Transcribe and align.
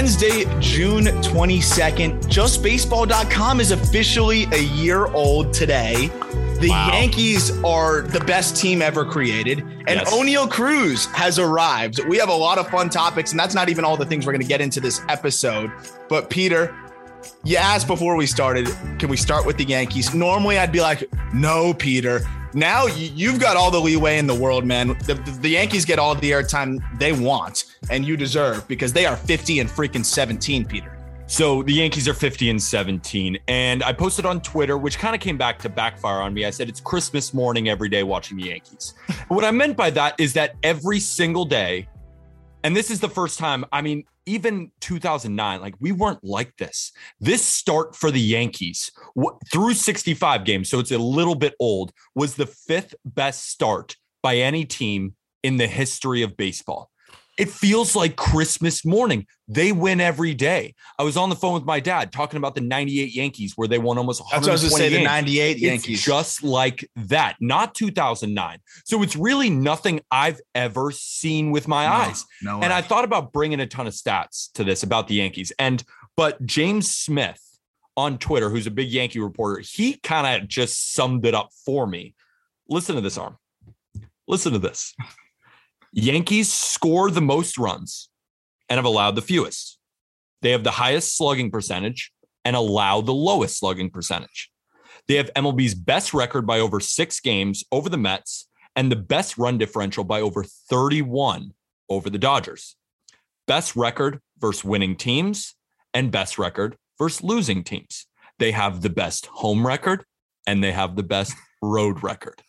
Wednesday, 0.00 0.46
June 0.60 1.04
22nd. 1.04 2.22
JustBaseball.com 2.22 3.60
is 3.60 3.70
officially 3.70 4.44
a 4.50 4.62
year 4.62 5.04
old 5.08 5.52
today. 5.52 6.06
The 6.58 6.70
Wow. 6.70 6.92
Yankees 6.94 7.50
are 7.62 8.00
the 8.00 8.20
best 8.20 8.56
team 8.56 8.80
ever 8.80 9.04
created, 9.04 9.58
and 9.58 10.00
Yes. 10.00 10.10
Oneil 10.10 10.50
Cruz 10.50 11.04
has 11.12 11.38
arrived. 11.38 12.02
We 12.08 12.16
have 12.16 12.30
a 12.30 12.34
lot 12.34 12.56
of 12.56 12.66
fun 12.70 12.88
topics, 12.88 13.32
and 13.32 13.38
that's 13.38 13.54
not 13.54 13.68
even 13.68 13.84
all 13.84 13.98
the 13.98 14.06
things 14.06 14.24
we're 14.24 14.32
going 14.32 14.40
to 14.40 14.48
get 14.48 14.62
into 14.62 14.80
this 14.80 15.02
episode. 15.10 15.70
But, 16.08 16.30
Peter, 16.30 16.74
you 17.44 17.58
asked 17.58 17.86
before 17.86 18.16
we 18.16 18.24
started, 18.24 18.74
can 18.98 19.10
we 19.10 19.18
start 19.18 19.44
with 19.44 19.58
the 19.58 19.64
Yankees? 19.64 20.14
Normally, 20.14 20.56
I'd 20.58 20.72
be 20.72 20.80
like, 20.80 21.04
no, 21.34 21.74
Peter. 21.74 22.22
Now 22.54 22.86
you- 22.86 23.12
you've 23.14 23.38
got 23.40 23.56
all 23.56 23.70
the 23.70 23.80
leeway 23.80 24.18
in 24.18 24.26
the 24.26 24.34
world, 24.34 24.64
man. 24.64 24.88
The, 25.06 25.14
the 25.40 25.50
Yankees 25.50 25.84
get 25.84 25.98
all 25.98 26.14
the 26.14 26.30
airtime 26.30 26.80
they 26.98 27.12
want 27.12 27.64
and 27.90 28.04
you 28.04 28.16
deserve 28.16 28.66
because 28.66 28.92
they 28.92 29.06
are 29.06 29.16
50 29.16 29.60
and 29.60 29.70
freaking 29.70 30.04
17, 30.04 30.64
Peter. 30.64 30.96
So 31.26 31.62
the 31.62 31.72
Yankees 31.72 32.08
are 32.08 32.14
50 32.14 32.50
and 32.50 32.60
17. 32.60 33.38
And 33.46 33.84
I 33.84 33.92
posted 33.92 34.26
on 34.26 34.40
Twitter, 34.40 34.76
which 34.76 34.98
kind 34.98 35.14
of 35.14 35.20
came 35.20 35.38
back 35.38 35.60
to 35.60 35.68
backfire 35.68 36.20
on 36.20 36.34
me. 36.34 36.44
I 36.44 36.50
said 36.50 36.68
it's 36.68 36.80
Christmas 36.80 37.32
morning 37.32 37.68
every 37.68 37.88
day 37.88 38.02
watching 38.02 38.36
the 38.36 38.48
Yankees. 38.48 38.94
what 39.28 39.44
I 39.44 39.52
meant 39.52 39.76
by 39.76 39.90
that 39.90 40.18
is 40.18 40.32
that 40.32 40.56
every 40.64 40.98
single 40.98 41.44
day, 41.44 41.88
and 42.64 42.76
this 42.76 42.90
is 42.90 42.98
the 42.98 43.08
first 43.08 43.38
time, 43.38 43.64
I 43.70 43.80
mean, 43.80 44.02
even 44.30 44.70
2009, 44.80 45.60
like 45.60 45.74
we 45.80 45.92
weren't 45.92 46.22
like 46.22 46.56
this. 46.56 46.92
This 47.18 47.44
start 47.44 47.96
for 47.96 48.10
the 48.10 48.20
Yankees 48.20 48.90
wh- 49.20 49.36
through 49.52 49.74
65 49.74 50.44
games, 50.44 50.70
so 50.70 50.78
it's 50.78 50.92
a 50.92 50.98
little 50.98 51.34
bit 51.34 51.54
old, 51.58 51.92
was 52.14 52.36
the 52.36 52.46
fifth 52.46 52.94
best 53.04 53.48
start 53.48 53.96
by 54.22 54.36
any 54.36 54.64
team 54.64 55.14
in 55.42 55.56
the 55.56 55.66
history 55.66 56.22
of 56.22 56.36
baseball. 56.36 56.90
It 57.40 57.48
feels 57.50 57.96
like 57.96 58.16
Christmas 58.16 58.84
morning. 58.84 59.26
They 59.48 59.72
win 59.72 60.00
every 60.00 60.34
day. 60.34 60.74
I 60.98 61.02
was 61.02 61.16
on 61.16 61.28
the 61.30 61.34
phone 61.36 61.54
with 61.54 61.64
my 61.64 61.80
dad 61.80 62.12
talking 62.12 62.36
about 62.36 62.54
the 62.54 62.60
98 62.60 63.14
Yankees 63.14 63.54
where 63.56 63.66
they 63.66 63.78
won 63.78 63.98
almost 63.98 64.22
That's 64.30 64.42
what 64.46 64.50
I 64.50 64.52
was 64.52 64.62
going 64.62 64.70
to 64.70 64.74
120 64.74 64.84
say. 64.84 64.88
The 64.90 64.96
games. 64.96 65.06
98 65.06 65.50
It's 65.50 65.62
Yankees. 65.62 66.04
just 66.04 66.42
like 66.42 66.88
that, 66.96 67.36
not 67.40 67.74
2009. 67.74 68.58
So 68.84 69.02
it's 69.02 69.16
really 69.16 69.50
nothing 69.50 70.00
I've 70.10 70.40
ever 70.54 70.90
seen 70.92 71.50
with 71.50 71.66
my 71.66 71.86
No, 71.86 71.92
eyes. 71.92 72.24
No, 72.42 72.52
And 72.60 72.70
way. 72.70 72.76
I 72.76 72.82
thought 72.82 73.04
about 73.04 73.32
bringing 73.32 73.60
a 73.60 73.66
ton 73.66 73.86
of 73.86 73.94
stats 73.94 74.52
to 74.52 74.62
this 74.64 74.82
about 74.82 75.08
the 75.08 75.14
Yankees. 75.14 75.52
And 75.58 75.82
but 76.16 76.44
James 76.44 76.94
Smith 76.94 77.40
on 77.96 78.18
Twitter, 78.18 78.50
who's 78.50 78.66
a 78.66 78.70
big 78.70 78.88
Yankee 78.90 79.18
reporter, 79.20 79.60
he 79.64 79.94
kind 80.02 80.42
of 80.42 80.48
just 80.48 80.92
summed 80.94 81.24
it 81.26 81.34
up 81.34 81.50
for 81.64 81.86
me. 81.86 82.14
Listen 82.68 82.94
to 82.96 83.00
this, 83.00 83.16
Aram. 83.18 83.36
Listen 84.28 84.52
to 84.52 84.58
this. 84.58 84.94
Yankees 85.92 86.52
score 86.52 87.10
the 87.10 87.20
most 87.20 87.58
runs 87.58 88.08
and 88.68 88.78
have 88.78 88.84
allowed 88.84 89.16
the 89.16 89.22
fewest. 89.22 89.78
They 90.42 90.52
have 90.52 90.64
the 90.64 90.70
highest 90.70 91.16
slugging 91.16 91.50
percentage 91.50 92.12
and 92.44 92.56
allow 92.56 93.00
the 93.00 93.12
lowest 93.12 93.58
slugging 93.58 93.90
percentage. 93.90 94.50
They 95.08 95.16
have 95.16 95.32
MLB's 95.34 95.74
best 95.74 96.14
record 96.14 96.46
by 96.46 96.60
over 96.60 96.78
six 96.80 97.20
games 97.20 97.64
over 97.72 97.88
the 97.88 97.98
Mets 97.98 98.48
and 98.76 98.90
the 98.90 98.96
best 98.96 99.36
run 99.36 99.58
differential 99.58 100.04
by 100.04 100.20
over 100.20 100.44
31 100.44 101.52
over 101.88 102.08
the 102.08 102.18
Dodgers. 102.18 102.76
Best 103.46 103.74
record 103.74 104.20
versus 104.38 104.64
winning 104.64 104.94
teams 104.96 105.56
and 105.92 106.12
best 106.12 106.38
record 106.38 106.76
versus 106.98 107.22
losing 107.24 107.64
teams. 107.64 108.06
They 108.38 108.52
have 108.52 108.82
the 108.82 108.90
best 108.90 109.26
home 109.26 109.66
record 109.66 110.04
and 110.46 110.62
they 110.62 110.72
have 110.72 110.94
the 110.94 111.02
best 111.02 111.34
road 111.60 112.02
record. 112.02 112.42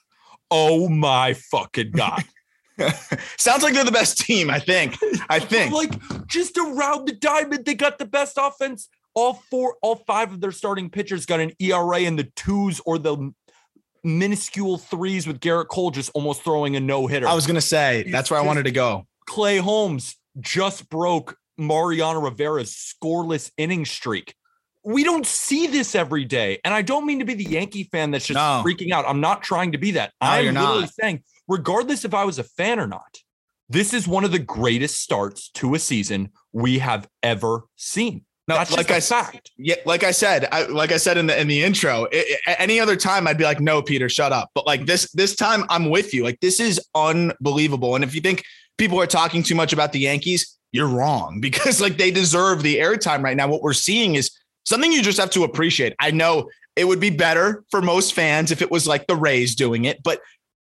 Oh 0.52 0.88
my 0.88 1.34
fucking 1.34 1.92
God. 1.92 2.24
Sounds 3.38 3.64
like 3.64 3.74
they're 3.74 3.84
the 3.84 3.92
best 3.92 4.18
team, 4.20 4.50
I 4.50 4.60
think. 4.60 4.98
I 5.30 5.40
think. 5.54 5.74
like 5.74 6.28
just 6.28 6.58
around 6.58 7.08
the 7.08 7.14
diamond, 7.14 7.66
they 7.66 7.76
got 7.76 7.98
the 8.00 8.06
best 8.06 8.38
offense. 8.40 8.90
All 9.14 9.34
four, 9.50 9.76
all 9.82 9.96
five 10.08 10.32
of 10.32 10.40
their 10.42 10.52
starting 10.54 10.90
pitchers 10.90 11.26
got 11.26 11.40
an 11.42 11.52
ERA 11.60 12.00
in 12.00 12.16
the 12.16 12.32
twos 12.36 12.80
or 12.86 12.98
the 12.98 13.34
minuscule 14.04 14.78
threes 14.78 15.28
with 15.28 15.40
Gerrit 15.40 15.68
Cole 15.68 15.92
just 15.92 16.10
almost 16.14 16.44
throwing 16.44 16.76
a 16.76 16.80
no 16.80 17.08
hitter. 17.08 17.28
I 17.28 17.34
was 17.34 17.46
going 17.46 17.56
to 17.56 17.62
say, 17.62 18.06
that's 18.10 18.32
where 18.32 18.40
I 18.40 18.44
wanted 18.44 18.64
to 18.64 18.72
go. 18.72 19.06
Clay 19.28 19.58
Holmes 19.58 20.16
just 20.40 20.90
broke 20.90 21.38
Mariano 21.58 22.20
Rivera's 22.22 22.72
scoreless 22.72 23.52
inning 23.58 23.86
streak. 23.86 24.34
We 24.84 25.04
don't 25.04 25.28
see 25.28 25.68
this 25.68 25.94
every 25.94 26.26
day. 26.26 26.60
And 26.66 26.74
I 26.74 26.82
don't 26.82 27.06
mean 27.06 27.20
to 27.20 27.26
be 27.26 27.36
the 27.36 27.44
Yankee 27.44 27.84
fan 27.84 28.10
that's 28.12 28.26
just 28.26 28.36
No. 28.38 28.64
freaking 28.66 28.92
out. 28.92 29.06
I'm 29.08 29.20
not 29.22 29.44
trying 29.44 29.74
to 29.74 29.78
be 29.78 29.92
that. 29.92 30.14
No, 30.22 30.28
I'm 30.28 30.46
literally 30.56 30.82
not. 30.82 30.94
saying, 31.00 31.24
regardless 31.52 32.06
if 32.06 32.14
I 32.14 32.24
was 32.26 32.40
a 32.40 32.44
fan 32.44 32.80
or 32.80 32.88
not, 32.88 33.18
this 33.70 33.94
is 33.94 34.08
one 34.08 34.24
of 34.26 34.32
the 34.32 34.40
greatest 34.40 35.00
starts 35.02 35.50
to 35.52 35.76
a 35.76 35.80
season 35.80 36.30
we 36.52 36.80
have 36.80 37.08
ever 37.24 37.64
seen. 37.76 38.26
No, 38.48 38.56
That's 38.56 38.72
like 38.76 38.88
just 38.88 39.12
I 39.12 39.18
a 39.18 39.22
s- 39.22 39.28
fact. 39.32 39.52
Yeah, 39.58 39.76
like 39.86 40.04
I 40.04 40.12
said, 40.12 40.48
I, 40.52 40.64
like 40.66 40.92
I 40.92 40.98
said 40.98 41.18
in 41.18 41.28
the 41.28 41.40
in 41.40 41.48
the 41.48 41.62
intro, 41.64 42.08
i 42.12 42.36
i- 42.48 42.54
any 42.60 42.80
other 42.80 42.96
time 42.96 43.28
I'd 43.28 43.38
be 43.38 43.44
like, 43.44 43.60
"No, 43.62 43.82
Peter, 43.82 44.10
shut 44.10 44.32
up." 44.34 44.50
But 44.56 44.66
like 44.66 44.86
this 44.88 45.10
this 45.12 45.36
time, 45.36 45.64
I'm 45.70 45.90
with 45.90 46.14
you. 46.14 46.24
Like 46.24 46.40
this 46.42 46.60
is 46.60 46.82
unbelievable. 46.96 47.96
And 47.96 48.04
if 48.04 48.16
you 48.16 48.22
think 48.22 48.44
people 48.78 49.00
are 49.00 49.08
talking 49.08 49.44
too 49.44 49.56
much 49.56 49.74
about 49.74 49.94
the 49.94 50.00
Yankees, 50.00 50.58
you're 50.72 50.88
wrong 50.88 51.40
because 51.48 51.80
like 51.82 51.98
they 51.98 52.12
deserve 52.12 52.64
the 52.64 52.78
airtime 52.78 53.24
right 53.24 53.38
now. 53.38 53.48
What 53.48 53.62
we're 53.62 53.74
seeing 53.74 54.16
is 54.16 54.32
something 54.66 54.92
you 54.92 55.02
just 55.04 55.20
have 55.20 55.32
to 55.32 55.44
appreciate. 55.44 55.94
I 56.00 56.12
know 56.12 56.50
it 56.76 56.86
would 56.86 57.00
be 57.00 57.10
better 57.10 57.64
for 57.70 57.82
most 57.82 58.14
fans 58.14 58.52
if 58.52 58.62
it 58.62 58.72
was 58.72 58.88
like 58.88 59.06
the 59.08 59.16
Rays 59.16 59.56
doing 59.56 59.86
it, 59.86 60.02
but 60.04 60.20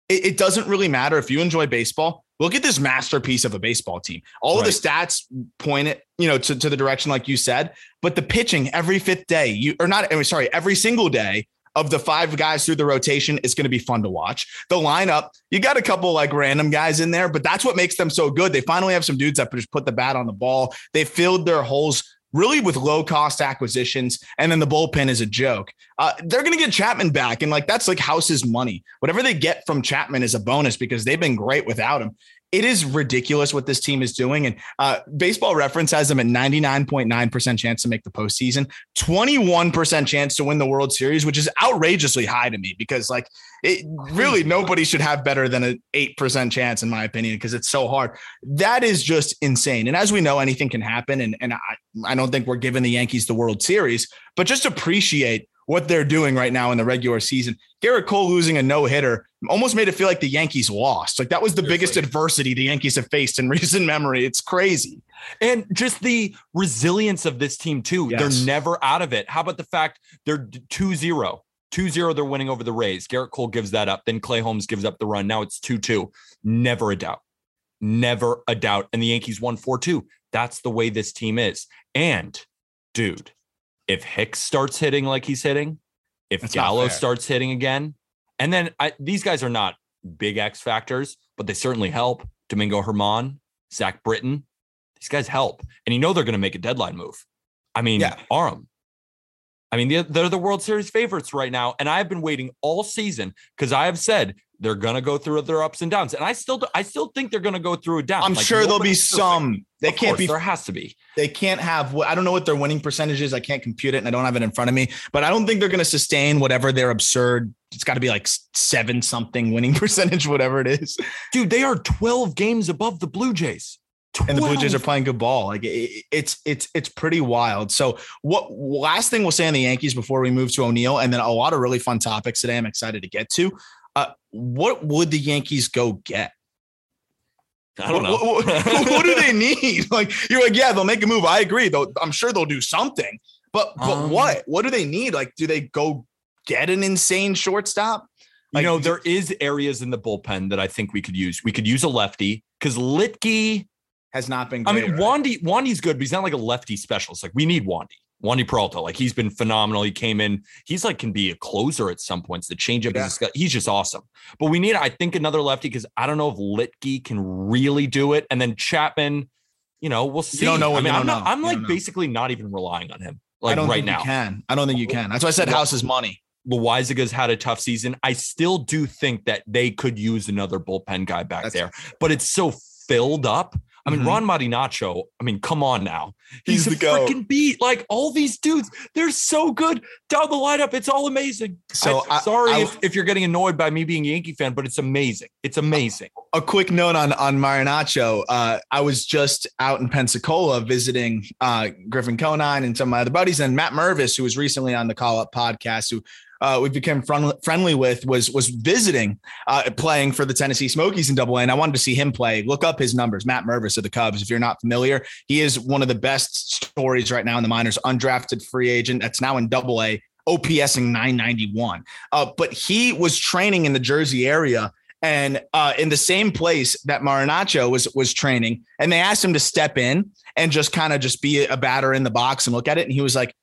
it, 0.09 0.25
it 0.25 0.38
doesn't 0.38 0.68
really 0.68 0.88
matter 0.88 1.18
if 1.18 1.31
you 1.31 1.40
enjoy 1.40 1.68
baseball. 1.68 2.25
Look 2.40 2.56
at 2.56 2.64
this 2.64 2.80
masterpiece 2.80 3.46
of 3.46 3.53
a 3.53 3.59
baseball 3.59 4.00
team. 4.00 4.22
All 4.42 4.59
of 4.59 4.66
the 4.66 4.72
stats 4.72 5.24
point 5.58 5.90
it, 5.90 6.03
you 6.18 6.28
know, 6.28 6.38
to, 6.38 6.56
to 6.56 6.70
the 6.70 6.78
direction 6.78 7.12
like 7.12 7.28
you 7.28 7.38
said, 7.38 7.74
but 8.02 8.16
the 8.16 8.22
pitching 8.22 8.70
every 8.70 8.97
fifth 8.97 9.28
day, 9.28 9.47
you 9.47 9.75
or 9.80 9.88
not, 9.88 10.12
I 10.12 10.16
mean, 10.16 10.24
sorry, 10.24 10.52
every 10.53 10.75
single 10.75 11.09
day 11.09 11.47
of 11.75 11.90
the 11.90 12.00
five 12.00 12.36
guys 12.38 12.66
through 12.66 12.75
the 12.75 12.86
rotation 12.86 13.38
is 13.40 13.53
going 13.53 13.66
to 13.66 13.70
be 13.70 13.78
fun 13.78 14.03
to 14.03 14.09
watch. 14.09 14.47
The 14.70 14.75
lineup, 14.75 15.30
you 15.52 15.59
got 15.59 15.78
a 15.78 15.81
couple 15.81 16.12
like 16.14 16.34
random 16.34 16.70
guys 16.70 17.00
in 17.00 17.12
there, 17.12 17.30
but 17.30 17.44
that's 17.44 17.66
what 17.66 17.76
makes 17.76 17.97
them 17.97 18.09
so 18.09 18.31
good. 18.31 18.53
They 18.53 18.62
finally 18.62 18.94
have 18.94 19.06
some 19.06 19.18
dudes 19.18 19.38
that 19.38 19.52
just 19.52 19.72
put 19.72 19.86
the 19.86 19.91
bat 19.91 20.16
on 20.16 20.26
the 20.26 20.34
ball. 20.34 20.74
They 20.94 21.03
filled 21.03 21.46
their 21.46 21.62
holes 21.62 22.03
really 22.34 22.62
with 22.62 22.75
low 22.75 23.03
cost 23.03 23.41
acquisitions, 23.41 24.19
and 24.38 24.51
then 24.51 24.59
the 24.59 24.67
bullpen 24.67 25.07
is 25.07 25.22
a 25.22 25.25
joke. 25.25 25.72
Uh, 25.97 26.13
they're 26.25 26.44
going 26.44 26.53
to 26.53 26.59
get 26.59 26.72
Chapman 26.72 27.09
back, 27.09 27.41
and 27.41 27.51
like 27.51 27.67
that's 27.67 27.87
like 27.87 27.99
House's 27.99 28.46
money. 28.46 28.84
Whatever 28.99 29.23
they 29.23 29.34
get 29.34 29.64
from 29.66 29.81
Chapman 29.81 30.23
is 30.23 30.35
a 30.35 30.40
bonus 30.40 30.78
because 30.78 31.03
they've 31.03 31.20
been 31.20 31.35
great 31.35 31.66
without 31.66 32.02
him. 32.02 32.16
It 32.51 32.66
is 32.66 32.84
ridiculous 32.84 33.53
what 33.53 33.67
this 33.67 33.79
team 33.79 34.01
is 34.01 34.13
doing, 34.13 34.47
and 34.47 34.55
uh, 34.79 35.01
Baseball 35.17 35.55
Reference 35.55 35.91
has 35.91 36.07
them 36.07 36.19
at 36.19 36.25
ninety 36.25 36.59
nine 36.59 36.85
point 36.85 37.07
nine 37.07 37.29
percent 37.29 37.59
chance 37.59 37.84
to 37.84 37.87
make 37.87 38.03
the 38.03 38.09
postseason, 38.09 38.72
twenty 38.96 39.37
one 39.37 39.72
percent 39.72 40.07
chance 40.07 40.35
to 40.37 40.43
win 40.43 40.57
the 40.57 40.66
World 40.66 40.91
Series, 40.91 41.28
which 41.28 41.37
is 41.37 41.47
outrageously 41.61 42.25
high 42.25 42.49
to 42.49 42.57
me 42.57 42.75
because 42.79 43.07
like 43.07 43.28
it 43.63 43.85
really 44.11 44.43
nobody 44.43 44.84
should 44.84 45.01
have 45.01 45.23
better 45.23 45.47
than 45.47 45.63
an 45.63 45.84
eight 45.93 46.17
percent 46.17 46.51
chance 46.51 46.81
in 46.81 46.90
my 46.90 47.03
opinion 47.03 47.35
because 47.35 47.53
it's 47.53 47.69
so 47.69 47.87
hard. 47.87 48.17
That 48.41 48.84
is 48.84 49.03
just 49.03 49.35
insane, 49.41 49.87
and 49.87 49.96
as 49.96 50.11
we 50.11 50.19
know, 50.19 50.40
anything 50.40 50.69
can 50.69 50.81
happen, 50.81 51.22
and 51.22 51.37
and 51.41 51.53
I 51.53 51.78
I 52.05 52.16
don't 52.16 52.31
think 52.31 52.47
we're 52.47 52.55
giving 52.55 52.81
the 52.81 52.90
Yankees 52.90 53.28
the 53.28 53.35
World 53.35 53.61
Series, 53.61 54.11
but 54.35 54.47
just 54.47 54.66
appreciate 54.66 55.47
what 55.70 55.88
they're 55.88 56.04
doing 56.04 56.34
right 56.34 56.52
now 56.52 56.72
in 56.72 56.80
the 56.80 56.84
regular 56.84 57.20
season. 57.20 57.56
Gerrit 57.80 58.08
Cole 58.08 58.28
losing 58.28 58.58
a 58.58 58.64
no 58.64 58.86
hitter 58.86 59.28
almost 59.50 59.76
made 59.76 59.88
it 59.88 59.92
feel 59.92 60.08
like 60.08 60.20
the 60.20 60.28
Yankees 60.28 60.68
lost. 60.68 61.20
Like 61.20 61.30
that 61.30 61.44
was 61.44 61.54
the 61.54 61.62
biggest 61.62 61.96
adversity 61.96 62.56
the 62.56 62.64
Yankees 62.64 62.96
have 62.96 63.08
faced 63.12 63.38
in 63.38 63.50
recent 63.50 63.86
memory. 63.86 64.26
It's 64.26 64.42
crazy. 64.42 65.04
And 65.42 65.68
just 65.72 66.02
the 66.02 66.36
resilience 66.56 67.28
of 67.28 67.38
this 67.38 67.56
team, 67.56 67.84
too. 67.84 68.08
Yes. 68.10 68.20
They're 68.20 68.46
never 68.48 68.84
out 68.84 69.04
of 69.04 69.14
it. 69.14 69.30
How 69.30 69.42
about 69.42 69.58
the 69.58 69.64
fact 69.64 70.00
they're 70.26 70.50
2 70.70 70.96
0 70.96 71.44
2-0, 71.72 72.16
they're 72.16 72.26
winning 72.26 72.50
over 72.50 72.64
the 72.64 72.74
Rays. 72.74 73.08
Gerrit 73.08 73.30
Cole 73.30 73.48
gives 73.48 73.70
that 73.70 73.88
up. 73.88 74.02
Then 74.08 74.20
Clay 74.20 74.40
Holmes 74.40 74.66
gives 74.66 74.86
up 74.86 74.98
the 74.98 75.06
run. 75.06 75.28
Now 75.28 75.44
it's 75.44 75.60
2-2. 75.60 76.12
Never 76.44 76.90
a 76.90 76.96
doubt. 76.96 77.20
Never 77.80 78.42
a 78.48 78.56
doubt. 78.56 78.88
And 78.92 79.04
the 79.04 79.08
Yankees 79.08 79.40
won 79.40 79.56
4-2. 79.56 80.02
That's 80.32 80.62
the 80.62 80.72
way 80.72 80.90
this 80.90 81.14
team 81.14 81.38
is. 81.38 81.68
And 81.94 82.44
dude, 82.96 83.34
if 83.90 84.03
Hicks 84.03 84.40
starts 84.40 84.78
hitting 84.78 85.03
like 85.03 85.26
he's 85.26 85.44
hitting, 85.44 85.80
if 86.30 86.41
That's 86.41 86.53
Gallo 86.53 86.88
starts 86.88 87.26
hitting 87.26 87.52
again, 87.52 87.96
and 88.38 88.53
then 88.53 88.70
I, 88.80 88.94
these 89.00 89.24
guys 89.24 89.44
are 89.44 89.50
not 89.50 89.76
big 90.18 90.38
X 90.38 90.62
factors, 90.62 91.18
but 91.36 91.47
they 91.47 91.56
certainly 91.56 91.90
help. 91.90 92.26
Domingo 92.47 92.82
Germán, 92.82 93.40
Zach 93.74 94.03
Britton, 94.03 94.46
these 95.00 95.09
guys 95.09 95.28
help. 95.28 95.62
And 95.86 95.94
you 95.94 96.00
know 96.00 96.14
they're 96.14 96.24
going 96.24 96.34
to 96.34 96.40
make 96.40 96.56
a 96.56 96.59
deadline 96.59 96.96
move. 96.96 97.26
I 97.76 97.82
mean, 97.82 98.00
Yeah. 98.00 98.16
Aram. 98.32 98.68
I 99.72 99.78
mean, 99.78 99.88
they're, 99.88 100.03
they're 100.03 100.30
the 100.30 100.38
World 100.38 100.64
Series 100.64 100.90
favorites 100.90 101.34
right 101.34 101.52
now. 101.52 101.76
And 101.80 101.90
I've 101.90 102.09
been 102.09 102.22
waiting 102.22 102.52
all 102.62 102.84
season 102.84 103.34
because 103.56 103.72
I 103.72 103.85
have 103.85 104.00
said 104.00 104.35
they're 104.59 104.76
going 104.76 104.96
to 104.96 105.02
go 105.02 105.17
through 105.17 105.41
their 105.44 105.64
ups 105.64 105.82
and 105.82 105.90
downs. 105.90 106.14
And 106.14 106.23
I 106.23 106.34
still, 106.34 106.61
I 106.76 106.82
still 106.82 107.08
think 107.16 107.32
they're 107.32 107.40
going 107.40 107.53
to 107.53 107.59
go 107.59 107.76
through 107.76 108.00
a 108.00 108.03
down. 108.03 108.23
I'm 108.23 108.34
Like, 108.34 108.46
sure 108.46 108.64
there'll 108.64 108.79
be 108.79 108.90
perfect. 108.90 109.00
some. 109.06 109.66
They 109.82 109.88
Of 109.90 109.96
can't 109.96 110.09
course, 110.09 110.17
be. 110.20 110.28
There 110.28 110.40
has 110.40 110.66
to 110.66 110.72
be. 110.73 110.96
They 111.16 111.28
can't 111.29 111.61
have. 111.61 111.96
I 111.96 112.14
don't 112.14 112.26
know 112.26 112.34
what 112.34 112.46
their 112.46 112.56
winning 112.56 112.82
percentage 112.82 113.22
is. 113.22 113.34
I 113.34 113.40
can't 113.40 113.64
compute 113.64 113.94
it, 113.94 114.00
and 114.00 114.08
I 114.08 114.11
don't 114.11 114.26
have 114.26 114.35
it 114.35 114.41
in 114.44 114.52
front 114.52 114.70
of 114.70 114.73
me. 114.76 114.90
But 115.14 115.23
I 115.23 115.29
don't 115.29 115.47
think 115.47 115.59
they're 115.61 115.70
going 115.70 115.79
to 115.79 115.85
sustain 115.85 116.40
whatever 116.41 116.72
their 116.73 116.90
absurd. 116.90 117.53
It's 117.72 117.84
got 117.85 117.94
to 117.94 118.00
be 118.02 118.09
like 118.09 118.28
seven 118.53 119.02
something 119.02 119.53
winning 119.53 119.73
percentage, 119.76 120.28
whatever 120.28 120.59
it 120.59 120.67
is. 120.67 120.97
Dude, 121.32 121.50
they 121.50 121.64
are 121.64 121.76
12 121.78 122.35
games 122.35 122.67
above 122.67 123.00
the 123.00 123.08
Blue 123.08 123.34
Jays. 123.34 123.79
and 124.28 124.38
the 124.38 124.41
Blue 124.41 124.58
Jays 124.58 124.73
are 124.76 124.79
playing 124.79 125.03
good 125.06 125.17
ball. 125.20 125.46
Like 125.47 125.64
it, 125.64 126.03
it's 126.11 126.40
it's 126.44 126.67
it's 126.73 126.90
pretty 126.90 127.22
wild. 127.22 127.72
So 127.72 127.97
what 128.23 128.52
last 128.52 129.09
thing 129.11 129.22
we'll 129.22 129.32
say 129.32 129.47
on 129.47 129.53
the 129.53 129.61
Yankees 129.61 129.94
before 129.94 130.20
we 130.20 130.32
move 130.32 130.52
to 130.56 130.61
Oneil, 130.61 131.02
and 131.02 131.14
then 131.14 131.22
a 131.22 131.32
lot 131.32 131.53
of 131.53 131.59
really 131.59 131.79
fun 131.79 132.00
topics 132.00 132.41
today. 132.41 132.58
I'm 132.58 132.66
excited 132.66 133.02
to 133.03 133.08
get 133.08 133.29
to. 133.32 133.52
Uh, 133.96 134.12
what 134.32 134.86
would 134.86 135.12
the 135.12 135.20
Yankees 135.20 135.68
go 135.68 135.94
get? 135.94 136.32
I 137.82 137.91
don't 137.91 138.03
know. 138.03 138.12
What, 138.18 138.46
what- 138.46 138.66
what 138.90 139.06
do 139.06 139.16
they 139.16 139.32
need? 139.34 139.86
Like 139.91 140.12
you're 140.30 140.41
like, 140.41 140.56
yeah, 140.56 140.72
they'll 140.74 140.84
make 140.84 141.02
a 141.03 141.08
move. 141.08 141.26
I 141.26 141.40
agree. 141.40 141.70
Though 141.70 141.91
I'm 142.02 142.12
sure 142.12 142.32
they'll 142.34 142.46
do 142.46 142.62
something. 142.62 143.20
But 143.53 143.74
but 143.78 143.91
Um, 144.03 144.09
what? 144.12 144.44
What 144.46 144.64
do 144.64 144.70
they 144.70 144.86
need? 144.86 145.14
Like, 145.14 145.34
do 145.36 145.47
they 145.47 145.62
go 145.62 146.06
get 146.46 146.70
an 146.70 146.84
insane 146.84 147.34
shortstop? 147.36 148.06
you 148.53 148.62
know, 148.64 148.80
there 148.80 149.00
is 149.06 149.34
areas 149.40 149.82
in 149.84 149.92
the 149.92 149.97
bullpen 149.97 150.50
that 150.50 150.59
I 150.59 150.68
think 150.68 150.92
we 150.94 151.02
could 151.02 151.16
use. 151.16 151.44
We 151.44 151.52
could 151.52 151.68
use 151.68 151.84
a 151.84 151.88
lefty 151.90 152.44
because 152.59 152.78
Litke, 152.78 153.68
Has 154.12 154.28
not 154.28 154.50
been. 154.50 154.68
I 154.68 154.74
mean, 154.74 154.92
right? 154.92 155.00
Wandy, 155.00 155.42
Wandy's 155.44 155.80
good, 155.82 155.97
but 155.97 156.02
he's 156.02 156.12
not 156.12 156.24
like 156.24 156.34
a 156.34 156.38
lefty 156.38 156.76
specialist. 156.76 157.22
Like 157.24 157.32
we 157.35 157.46
need 157.46 157.66
Wandy. 157.66 157.97
Wandy 158.24 158.48
Peralta, 158.48 158.82
like 158.82 158.98
he's 158.98 159.14
been 159.14 159.30
phenomenal. 159.30 159.84
He 159.84 159.92
came 159.92 160.20
in, 160.20 160.44
he's 160.66 160.84
like 160.84 160.98
can 161.00 161.12
be 161.12 161.32
a 161.32 161.36
closer 161.36 161.90
at 161.90 162.00
some 162.02 162.22
points. 162.22 162.48
The 162.48 162.56
changeup 162.56 162.96
Yeah. 162.96 163.06
is 163.06 163.20
he's 163.34 163.52
just 163.54 163.68
awesome. 163.70 164.02
But 164.40 164.50
we 164.50 164.60
need, 164.60 164.76
I 164.76 164.90
think, 164.90 165.16
another 165.16 165.42
lefty 165.42 165.70
because 165.70 165.86
I 165.96 166.06
don't 166.06 166.18
know 166.18 166.30
if 166.30 166.38
Litke 166.38 167.04
can 167.06 167.20
really 167.20 167.88
do 167.88 168.14
it. 168.14 168.28
And 168.30 168.42
then 168.42 168.56
Chapman, 168.58 169.30
you 169.80 169.88
know, 169.90 170.06
we'll 170.06 170.24
see. 170.24 170.40
You 170.46 170.52
don't 170.52 170.60
know 170.60 170.74
I 170.74 170.82
mean, 170.82 170.86
you 170.86 170.90
I'm, 170.92 170.96
don't 170.98 171.08
not, 171.08 171.24
know. 171.24 171.32
I'm 171.32 171.42
like 171.42 171.54
don't 171.54 171.62
know. 171.64 171.68
basically 171.70 172.08
not 172.08 172.32
even 172.32 172.52
relying 172.52 172.92
on 172.92 173.00
him. 173.02 173.22
I 173.42 173.46
Like 173.48 173.56
don't 173.56 173.70
right 173.70 173.76
think 173.76 173.86
now. 173.86 174.00
you 174.00 174.04
can. 174.06 174.44
I 174.50 174.56
don't 174.56 174.68
think 174.68 174.80
you 174.80 174.88
can. 174.88 175.10
That's 175.10 175.24
why 175.24 175.30
I 175.30 175.32
said 175.32 175.48
Well- 175.48 175.58
house 175.58 175.72
is 175.74 175.84
money. 175.84 176.22
Loaisiga's 176.50 177.12
had 177.12 177.30
a 177.30 177.38
tough 177.38 177.60
season. 177.60 177.96
I 178.04 178.14
still 178.14 178.58
do 178.60 178.86
think 178.86 179.26
that 179.26 179.44
they 179.46 179.72
could 179.72 180.00
use 180.00 180.28
another 180.30 180.60
bullpen 180.60 181.06
guy 181.06 181.24
back 181.24 181.44
That's- 181.44 181.54
there, 181.54 181.72
but 182.00 182.12
it's 182.12 182.30
so 182.30 182.54
filled 182.88 183.26
up. 183.26 183.56
I 183.94 183.96
mean, 183.97 184.02
Mhm. 184.02 184.08
Ron 184.08 184.26
Marinaccio, 184.26 185.03
I 185.20 185.24
mean, 185.24 185.40
come 185.40 185.64
on 185.64 185.84
now. 185.84 186.14
He's 186.46 186.66
He's, 186.66 186.78
the 186.80 186.88
a 186.88 186.91
freaking 187.00 187.28
beat. 187.28 187.59
Like 187.59 187.86
all 187.90 188.12
these 188.12 188.38
dudes, 188.38 188.70
they're 188.94 189.09
so 189.12 189.52
good 189.52 189.82
down 190.09 190.30
the 190.30 190.36
lineup. 190.36 190.74
It's 190.76 190.88
all 190.88 191.08
amazing. 191.08 191.58
So 191.74 192.06
I, 192.09 192.20
sorry 192.22 192.52
I- 192.52 192.59
if, 192.59 192.78
if 192.84 192.96
you're 192.96 193.03
getting 193.03 193.24
annoyed 193.24 193.58
by 193.58 193.70
me 193.72 193.84
being 193.84 194.06
a 194.06 194.09
Yankee 194.09 194.34
fan, 194.34 194.53
but 194.53 194.66
it's 194.66 194.78
amazing. 194.78 195.30
It's 195.44 195.58
amazing. 195.58 196.09
a 196.34 196.41
quick 196.41 196.70
note 196.72 196.96
on 196.96 197.12
on 197.14 197.38
Marinaccio. 197.40 198.24
Uh, 198.30 198.59
I 198.70 198.82
was 198.82 199.06
just 199.06 199.47
out 199.59 199.80
in 199.80 199.90
Pensacola 199.90 200.62
visiting 200.62 201.26
uh, 201.42 201.70
Griffin 201.90 202.18
Conine 202.18 202.64
and 202.64 202.78
some 202.78 202.90
of 202.90 202.92
my 202.92 203.02
other 203.02 203.09
buddies, 203.09 203.40
and 203.40 203.56
Matt 203.56 203.72
Mervis, 203.74 204.16
who 204.16 204.22
was 204.24 204.38
recently 204.38 204.76
on 204.76 204.88
the 204.88 204.94
Call 204.96 205.20
Up 205.20 205.34
podcast, 205.34 205.90
who 205.90 206.03
uh, 206.41 206.59
we 206.62 206.70
became 206.70 207.02
friendly, 207.02 207.34
friendly 207.44 207.76
with, 207.76 208.06
was 208.06 208.32
was 208.32 208.50
visiting, 208.50 209.20
uh, 209.47 209.70
playing 209.76 210.12
for 210.12 210.26
the 210.26 210.34
Tennessee 210.34 210.68
Smokies 210.68 211.09
in 211.09 211.16
Double 211.16 211.38
A, 211.38 211.41
and 211.41 211.52
I 211.52 211.56
wanted 211.56 211.74
to 211.74 211.80
see 211.80 211.96
him 211.96 212.12
play. 212.12 212.44
Look 212.44 212.64
up 212.64 212.80
his 212.80 212.96
numbers, 212.96 213.26
Matt 213.26 213.46
Mervis 213.46 213.78
of 213.78 213.84
the 213.84 213.90
Cubs. 213.90 214.22
If 214.22 214.30
you're 214.30 214.40
not 214.40 214.62
familiar, 214.62 215.06
he 215.28 215.41
is 215.41 215.59
one 215.59 215.82
of 215.82 215.88
the 215.88 215.96
best 215.96 216.66
stories 216.66 217.12
right 217.12 217.26
now 217.26 217.38
in 217.38 217.44
the 217.44 217.50
minors. 217.50 217.78
Undrafted 217.86 218.46
free 218.46 218.70
agent 218.70 219.02
that's 219.02 219.22
now 219.22 219.38
in 219.38 219.47
Double 219.47 219.82
A. 219.82 220.02
OPSing 220.28 220.91
991. 220.91 221.84
Uh, 222.12 222.32
but 222.38 222.53
he 222.53 222.94
was 222.94 223.18
training 223.18 223.66
in 223.66 223.74
the 223.74 223.80
Jersey 223.80 224.28
area 224.28 224.72
and 225.02 225.42
uh, 225.53 225.74
in 225.80 225.90
the 225.90 225.97
same 225.97 226.32
place 226.32 226.80
that 226.84 227.02
Marinaccio 227.02 227.70
was 227.70 227.88
was 227.96 228.14
training, 228.14 228.66
and 228.80 228.92
they 228.92 229.00
asked 229.00 229.24
him 229.24 229.34
to 229.34 229.40
step 229.40 229.78
in 229.78 230.12
and 230.35 230.52
just 230.52 230.72
kind 230.72 230.94
of 230.94 231.00
just 231.00 231.22
be 231.22 231.46
a 231.46 231.58
batter 231.58 231.94
in 231.94 232.03
the 232.03 232.09
box 232.09 232.47
and 232.47 232.56
look 232.56 232.68
at 232.68 232.78
it, 232.78 232.84
and 232.84 232.92
he 232.92 233.02
was 233.02 233.16
like, 233.16 233.34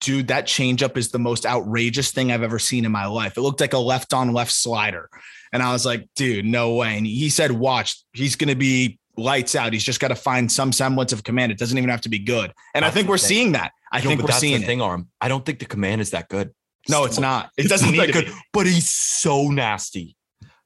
"Dude, 0.00 0.28
that 0.28 0.46
changeup 0.46 0.96
is 0.96 1.10
the 1.10 1.18
most 1.18 1.46
outrageous 1.46 2.10
thing 2.10 2.32
I've 2.32 2.42
ever 2.42 2.58
seen 2.58 2.84
in 2.84 2.92
my 2.92 3.06
life. 3.06 3.36
It 3.36 3.42
looked 3.42 3.60
like 3.60 3.72
a 3.72 3.78
left 3.78 4.12
on 4.12 4.32
left 4.32 4.52
slider," 4.52 5.08
and 5.52 5.62
I 5.62 5.72
was 5.72 5.84
like, 5.86 6.08
"Dude, 6.16 6.44
no 6.44 6.74
way." 6.74 6.96
And 6.96 7.06
he 7.06 7.28
said, 7.30 7.52
"Watch, 7.52 8.02
he's 8.12 8.36
going 8.36 8.48
to 8.48 8.56
be 8.56 8.98
lights 9.16 9.54
out. 9.54 9.72
He's 9.72 9.84
just 9.84 10.00
got 10.00 10.08
to 10.08 10.14
find 10.14 10.50
some 10.50 10.72
semblance 10.72 11.12
of 11.12 11.24
command. 11.24 11.52
It 11.52 11.58
doesn't 11.58 11.76
even 11.76 11.90
have 11.90 12.00
to 12.02 12.08
be 12.08 12.18
good." 12.18 12.52
And 12.74 12.84
I 12.84 12.90
think 12.90 13.08
we're 13.08 13.18
thing. 13.18 13.28
seeing 13.28 13.52
that. 13.52 13.72
I 13.92 14.00
think 14.00 14.20
we're 14.20 14.28
that's 14.28 14.40
seeing 14.40 14.58
the 14.58 14.64
it. 14.64 14.66
thing, 14.66 14.80
Aram. 14.82 15.08
I 15.20 15.28
don't 15.28 15.44
think 15.44 15.58
the 15.58 15.66
command 15.66 16.00
is 16.00 16.10
that 16.10 16.28
good. 16.28 16.52
No, 16.88 17.04
it's 17.04 17.18
not. 17.18 17.50
It 17.56 17.68
doesn't 17.68 17.90
need 17.90 18.12
good, 18.12 18.26
be. 18.26 18.32
but 18.52 18.66
he's 18.66 18.88
so 18.88 19.48
nasty. 19.48 20.16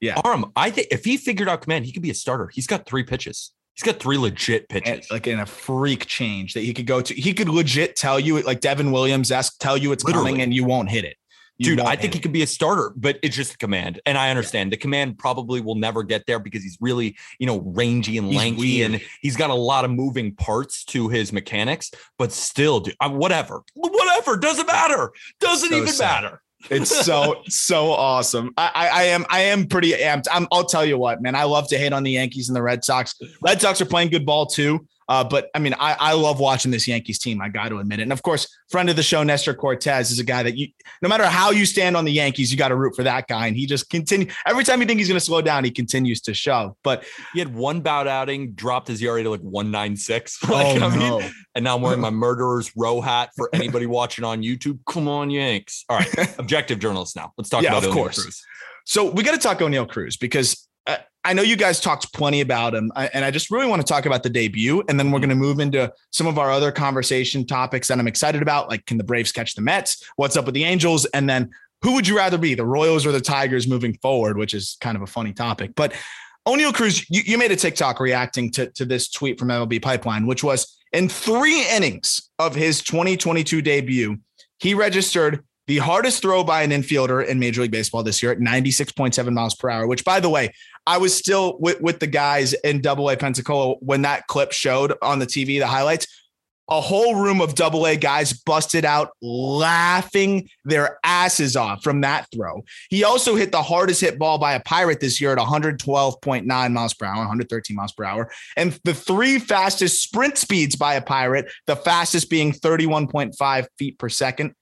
Yeah. 0.01 0.21
Aram, 0.25 0.53
I 0.55 0.71
think 0.71 0.89
if 0.91 1.05
he 1.05 1.17
figured 1.17 1.49
out 1.49 1.63
command, 1.63 1.87
he 1.87 1.93
could 1.93 2.03
be 2.03 2.11
a 2.11 2.15
starter. 2.15 2.49
He's 2.53 2.67
got 2.67 2.87
three 2.87 3.03
pitches. 3.03 3.53
He's 3.75 3.83
got 3.83 3.99
three 4.01 4.19
legit 4.19 4.69
pitches. 4.69 5.11
like 5.11 5.27
in 5.27 5.41
a 5.41 5.47
freak 5.47 6.07
change 6.07 6.55
that 6.55 6.61
he 6.61 6.73
could 6.73 6.87
go 6.87 7.01
to. 7.03 7.15
He 7.15 7.33
could 7.35 7.49
legit 7.49 7.97
tell 7.97 8.21
you, 8.21 8.41
like 8.43 8.61
Devin 8.61 8.93
Williams 8.93 9.31
esque, 9.33 9.59
tell 9.59 9.77
you 9.77 9.91
it's 9.93 10.05
Literally. 10.05 10.31
coming 10.31 10.43
and 10.43 10.55
you 10.55 10.65
won't 10.65 10.89
hit 10.91 11.05
it. 11.05 11.17
You 11.59 11.77
Dude, 11.77 11.81
I 11.87 11.95
think 11.95 12.15
he 12.15 12.19
it. 12.19 12.23
could 12.23 12.33
be 12.33 12.43
a 12.43 12.49
starter, 12.49 12.93
but 12.97 13.17
it's 13.23 13.37
just 13.37 13.53
the 13.53 13.59
command. 13.59 14.01
And 14.07 14.19
I 14.19 14.31
understand 14.31 14.73
the 14.73 14.77
command 14.77 15.19
probably 15.19 15.61
will 15.61 15.77
never 15.77 16.03
get 16.03 16.25
there 16.27 16.41
because 16.41 16.65
he's 16.65 16.77
really, 16.81 17.17
you 17.39 17.47
know, 17.47 17.61
rangy 17.61 18.19
and 18.19 18.27
He's 18.27 18.37
lanky 18.37 18.59
weird. 18.79 18.93
and 18.95 19.01
he's 19.21 19.37
got 19.37 19.51
a 19.51 19.55
lot 19.55 19.85
of 19.85 19.93
moving 19.93 20.35
parts 20.35 20.85
to 20.87 21.09
his 21.09 21.33
mechanics. 21.33 21.93
But 22.19 22.33
still, 22.33 22.81
dude, 22.81 22.97
uh, 23.01 23.11
whatever, 23.11 23.63
whatever, 23.75 24.37
doesn't 24.37 24.67
matter. 24.67 25.13
Doesn't 25.39 25.71
So 25.71 25.77
even 25.77 25.89
sad. 25.89 26.25
matter. 26.25 26.43
It's 26.71 27.05
so 27.05 27.43
so 27.49 27.93
awesome. 27.93 28.53
I, 28.57 28.71
I 28.75 28.89
I 28.89 29.03
am 29.05 29.27
I 29.29 29.41
am 29.41 29.67
pretty 29.67 29.93
amped. 29.93 30.27
I'm, 30.33 30.47
I'll 30.51 30.65
tell 30.65 30.85
you 30.85 30.99
what, 30.99 31.21
man. 31.21 31.35
I 31.35 31.45
love 31.45 31.69
to 31.69 31.79
hate 31.79 31.93
on 31.93 32.03
the 32.03 32.13
Yankees 32.13 32.49
and 32.49 32.57
the 32.57 32.63
Red 32.63 32.85
Sox. 32.85 33.15
Red 33.43 33.61
Sox 33.61 33.81
are 33.81 33.87
playing 33.87 34.11
good 34.11 34.27
ball 34.27 34.47
too. 34.47 34.87
Uh, 35.09 35.23
but 35.25 35.51
I 35.55 35.59
mean, 35.59 35.75
I, 35.79 35.97
I 35.99 36.13
love 36.15 36.41
watching 36.41 36.71
this 36.71 36.89
Yankees 36.89 37.19
team. 37.19 37.43
I 37.43 37.49
got 37.49 37.69
to 37.69 37.79
admit 37.79 37.99
it. 37.99 38.03
And 38.05 38.13
of 38.13 38.23
course, 38.23 38.49
friend 38.71 38.89
of 38.89 38.97
the 38.97 39.03
show, 39.03 39.23
Nestor 39.23 39.55
Cortes, 39.55 40.11
is 40.11 40.19
a 40.19 40.25
guy 40.25 40.43
that 40.43 40.57
you, 40.57 40.69
no 41.03 41.09
matter 41.09 41.25
how 41.27 41.51
you 41.51 41.67
stand 41.67 41.97
on 41.97 42.05
the 42.05 42.13
Yankees, 42.13 42.51
you 42.51 42.57
got 42.57 42.69
to 42.69 42.77
root 42.77 42.97
for 42.97 43.03
that 43.03 43.29
guy. 43.29 43.47
And 43.47 43.57
he 43.57 43.67
just 43.67 43.91
continue 43.91 44.29
every 44.47 44.65
time 44.65 44.81
you 44.81 44.87
think 44.87 44.99
he's 44.99 45.09
going 45.09 45.19
to 45.19 45.25
slow 45.25 45.43
down, 45.43 45.65
he 45.65 45.71
continues 45.71 46.21
to 46.23 46.35
shove. 46.35 46.75
But 46.83 47.05
He 47.33 47.39
had 47.39 47.55
one 47.55 47.81
bout 47.81 48.07
outing, 48.07 48.53
dropped 48.53 48.89
his 48.89 49.03
ERA 49.03 49.23
to 49.23 49.31
like 49.31 49.41
196. 49.41 50.43
like, 50.49 50.81
oh 50.83 50.87
I 50.87 50.89
mean, 50.91 50.99
no, 50.99 51.23
and 51.55 51.65
now 51.65 51.77
I'm 51.77 51.83
wearing 51.83 52.01
my 52.01 52.11
murderer's 52.25 52.73
row 52.77 53.01
hat 53.01 53.31
for 53.37 53.51
anybody 53.53 53.87
watching 53.87 54.25
on 54.25 54.43
YouTube. 54.43 54.79
Come 54.87 55.09
on, 55.09 55.31
Yanks. 55.31 55.85
All 55.89 55.99
right. 55.99 56.39
Objective 56.39 56.79
journalist 56.79 57.17
now. 57.17 57.33
Let's 57.37 57.51
talk 57.51 57.63
Yeah, 57.63 57.71
about 57.73 57.85
of 57.85 57.91
Oneil 57.91 57.95
course. 57.95 58.23
Cruz. 58.23 58.43
So 58.87 59.11
we 59.11 59.23
got 59.23 59.33
to 59.33 59.39
talk 59.39 59.59
Oneil 59.59 59.89
Cruz 59.89 60.17
because 60.17 60.64
I 61.25 61.33
know 61.33 61.41
you 61.41 61.57
guys 61.57 61.81
talked 61.81 62.13
plenty 62.13 62.43
about 62.43 62.75
him, 62.75 62.93
and 62.97 63.25
I 63.25 63.31
just 63.31 63.51
really 63.51 63.67
want 63.67 63.81
to 63.81 63.87
talk 63.87 64.05
about 64.05 64.23
the 64.23 64.29
debut, 64.29 64.85
and 64.89 65.01
then 65.01 65.11
we're 65.11 65.21
going 65.21 65.31
to 65.31 65.35
move 65.35 65.59
into 65.59 65.91
some 66.11 66.27
of 66.27 66.39
our 66.39 66.51
other 66.51 66.71
conversation 66.71 67.47
topics 67.47 67.89
that 67.89 67.99
I'm 67.99 68.07
excited 68.07 68.43
about, 68.43 68.69
like 68.69 68.85
can 68.85 68.99
the 68.99 69.05
Braves 69.05 69.33
catch 69.33 69.55
the 69.55 69.63
Mets? 69.63 70.05
What's 70.17 70.37
up 70.37 70.45
with 70.45 70.55
the 70.55 70.65
Angels? 70.65 71.07
And 71.07 71.29
then 71.29 71.51
who 71.81 71.95
would 71.95 72.07
you 72.07 72.15
rather 72.17 72.37
be, 72.37 72.55
the 72.55 72.67
Royals 72.67 73.07
or 73.07 73.13
the 73.13 73.23
Tigers, 73.23 73.67
moving 73.67 73.95
forward? 74.03 74.37
Which 74.37 74.53
is 74.53 74.77
kind 74.81 74.97
of 74.97 75.03
a 75.03 75.07
funny 75.07 75.33
topic, 75.33 75.73
but. 75.75 75.95
Oneil 76.47 76.75
Cruz, 76.75 77.09
you, 77.09 77.23
you 77.25 77.39
made 77.39 77.53
a 77.53 77.57
TikTok 77.57 77.99
reacting 77.99 78.51
to, 78.51 78.71
to 78.73 78.85
this 78.85 79.09
tweet 79.11 79.39
from 79.39 79.49
MLB 79.49 79.81
Pipeline, 79.81 80.27
which 80.27 80.45
was 80.45 80.77
in 80.93 81.09
three 81.09 81.67
innings 81.71 82.29
of 82.39 82.55
his 82.55 82.83
2022 82.83 83.63
debut, 83.63 84.19
he 84.59 84.75
registered 84.75 85.43
the 85.67 85.79
hardest 85.79 86.21
throw 86.21 86.45
by 86.45 86.63
an 86.63 86.71
infielder 86.71 87.27
in 87.27 87.39
Major 87.39 87.63
League 87.63 87.71
Baseball 87.71 88.03
this 88.03 88.23
year 88.23 88.33
at 88.33 88.39
96.7 88.39 89.33
miles 89.33 89.55
per 89.55 89.71
hour, 89.71 89.87
which, 89.87 90.05
by 90.05 90.21
the 90.21 90.29
way, 90.29 90.53
I 90.87 90.99
was 90.99 91.17
still 91.17 91.57
with, 91.59 91.81
with 91.81 92.01
the 92.01 92.07
guys 92.07 92.53
in 92.53 92.81
Double 92.81 93.09
A 93.09 93.17
Pensacola 93.17 93.77
when 93.81 94.03
that 94.03 94.27
clip 94.27 94.53
showed 94.53 94.95
on 95.01 95.19
the 95.19 95.27
TV, 95.27 95.59
the 95.59 95.67
highlights. 95.67 96.07
A 96.71 96.81
whole 96.81 97.17
room 97.17 97.43
of 97.43 97.55
Double 97.55 97.87
A 97.87 97.95
guys 97.95 98.33
busted 98.33 98.87
out 98.87 99.11
laughing 99.21 100.49
their 100.65 100.99
asses 101.05 101.57
off 101.57 101.83
from 101.83 102.01
that 102.01 102.27
throw. 102.35 102.63
He 102.89 103.05
also 103.05 103.37
hit 103.37 103.53
the 103.53 103.63
hardest 103.63 104.01
hit 104.01 104.19
ball 104.19 104.39
by 104.39 104.55
a 104.55 104.61
Pirate 104.61 104.99
this 104.99 105.21
year 105.21 105.33
at 105.33 105.39
112.9 105.39 106.73
miles 106.73 106.95
per 106.95 107.05
hour, 107.05 107.17
113 107.17 107.77
miles 107.77 107.93
per 107.93 108.05
hour, 108.05 108.31
and 108.57 108.79
the 108.85 108.95
three 108.95 109.39
fastest 109.39 110.03
sprint 110.03 110.39
speeds 110.39 110.75
by 110.75 110.95
a 110.95 111.03
Pirate, 111.03 111.53
the 111.67 111.77
fastest 111.77 112.31
being 112.31 112.53
31.5 112.53 113.67
feet 113.79 113.99
per 113.99 114.09
second 114.09 114.55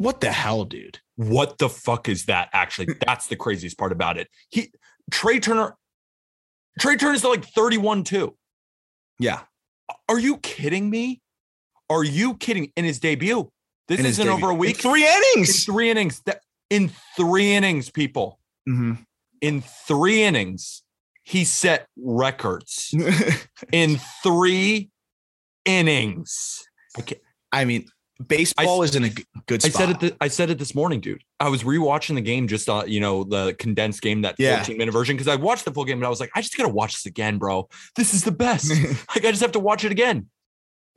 What 0.00 0.22
the 0.22 0.32
hell, 0.32 0.64
dude? 0.64 0.98
What 1.16 1.58
the 1.58 1.68
fuck 1.68 2.08
is 2.08 2.24
that? 2.24 2.48
Actually, 2.54 2.94
that's 3.06 3.26
the 3.26 3.36
craziest 3.36 3.76
part 3.76 3.92
about 3.92 4.16
it. 4.16 4.28
He 4.48 4.72
Trea 5.10 5.40
Turner, 5.40 5.76
Trea 6.80 6.96
Turner's 6.96 7.22
like 7.22 7.44
31 7.44 8.04
too. 8.04 8.34
Yeah. 9.18 9.40
Are 10.08 10.18
you 10.18 10.38
kidding 10.38 10.88
me? 10.88 11.20
Are 11.90 12.02
you 12.02 12.34
kidding? 12.38 12.72
In 12.76 12.86
his 12.86 12.98
debut, 12.98 13.50
this 13.88 14.00
In 14.00 14.06
isn't 14.06 14.26
over 14.26 14.46
a 14.48 14.52
In 14.52 14.58
week. 14.58 14.78
three 14.78 15.06
In 15.06 15.22
innings. 15.34 15.64
three 15.66 15.90
innings. 15.90 16.22
That, 16.24 16.40
in 16.70 16.90
three 17.14 17.52
innings, 17.52 17.90
people. 17.90 18.40
Mhm. 18.66 19.04
In 19.42 19.60
three 19.86 20.22
innings, 20.22 20.82
he 21.24 21.44
set 21.44 21.88
records. 21.98 22.94
In 23.72 24.00
three 24.22 24.88
innings. 25.66 26.62
I 26.96 27.02
I 27.52 27.64
mean, 27.66 27.84
baseball 28.26 28.82
is 28.82 28.94
in 28.94 29.04
a 29.04 29.10
good 29.46 29.62
spot. 29.62 29.74
I 29.74 29.84
said 29.84 29.90
it. 29.90 30.00
Th- 30.00 30.16
I 30.20 30.28
said 30.28 30.50
it 30.50 30.58
this 30.58 30.74
morning, 30.74 31.00
dude. 31.00 31.22
I 31.38 31.48
was 31.48 31.62
rewatching 31.62 32.14
the 32.14 32.20
game, 32.20 32.48
just 32.48 32.68
uh, 32.68 32.84
you 32.86 33.00
know, 33.00 33.24
the 33.24 33.54
condensed 33.58 34.02
game, 34.02 34.22
that 34.22 34.36
Yeah. 34.38 34.56
14 34.56 34.76
minute 34.76 34.92
version, 34.92 35.16
because 35.16 35.28
I 35.28 35.36
watched 35.36 35.64
the 35.64 35.72
full 35.72 35.84
game 35.84 35.98
and 35.98 36.06
I 36.06 36.10
was 36.10 36.20
like, 36.20 36.30
I 36.34 36.42
just 36.42 36.56
gotta 36.56 36.68
watch 36.68 36.92
this 36.92 37.06
again, 37.06 37.38
bro. 37.38 37.68
This 37.96 38.14
is 38.14 38.24
the 38.24 38.32
best. 38.32 38.70
like, 39.14 39.24
I 39.24 39.30
just 39.30 39.40
have 39.40 39.52
to 39.52 39.60
watch 39.60 39.84
it 39.84 39.92
again. 39.92 40.26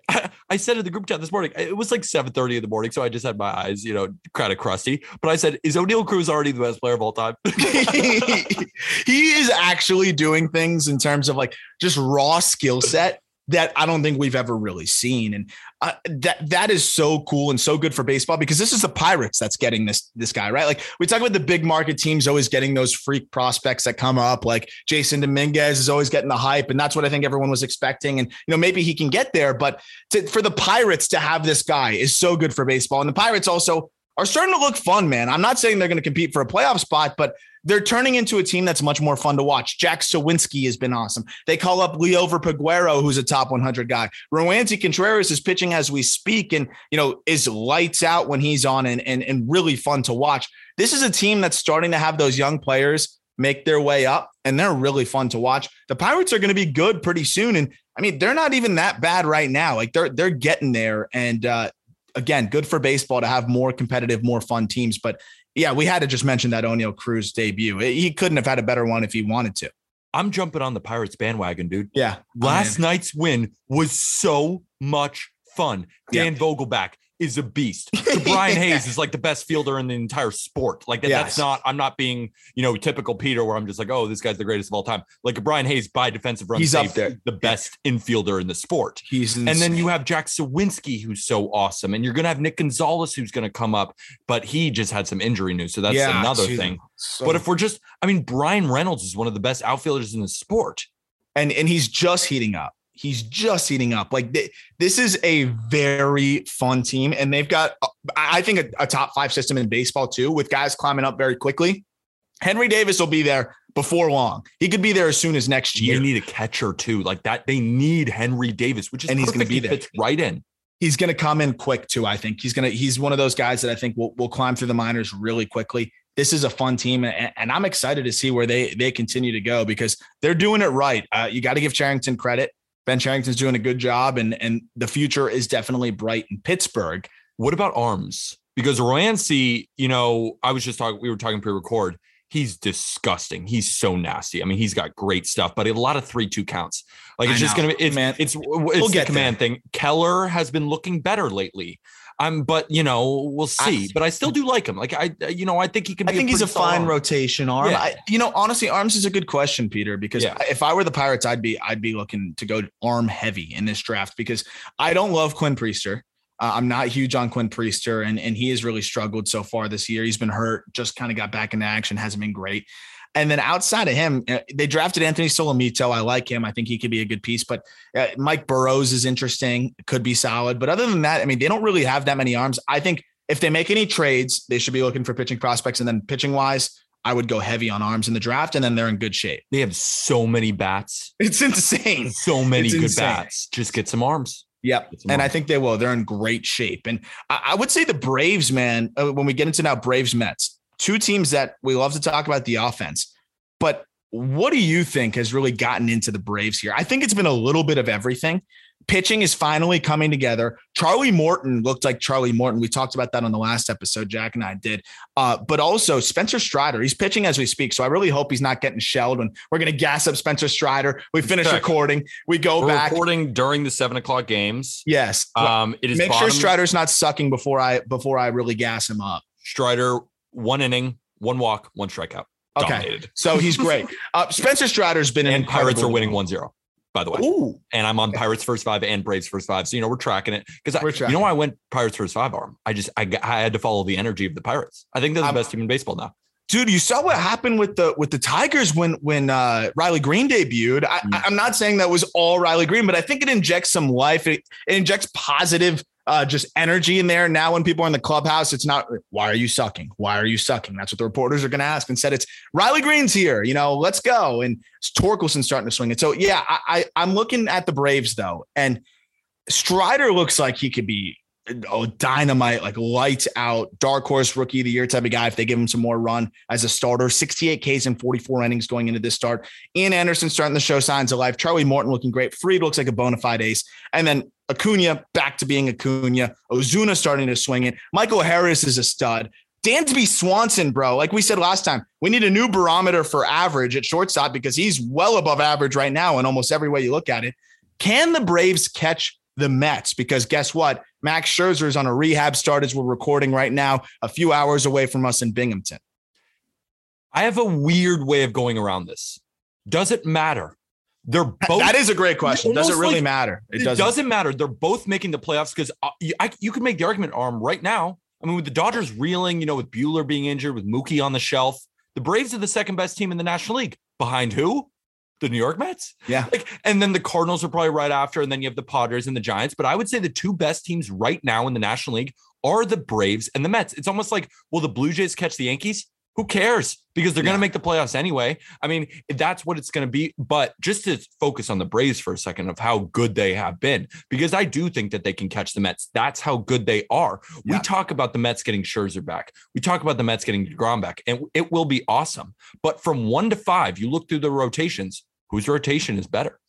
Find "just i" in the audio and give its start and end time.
97.55-98.05, 242.73-243.09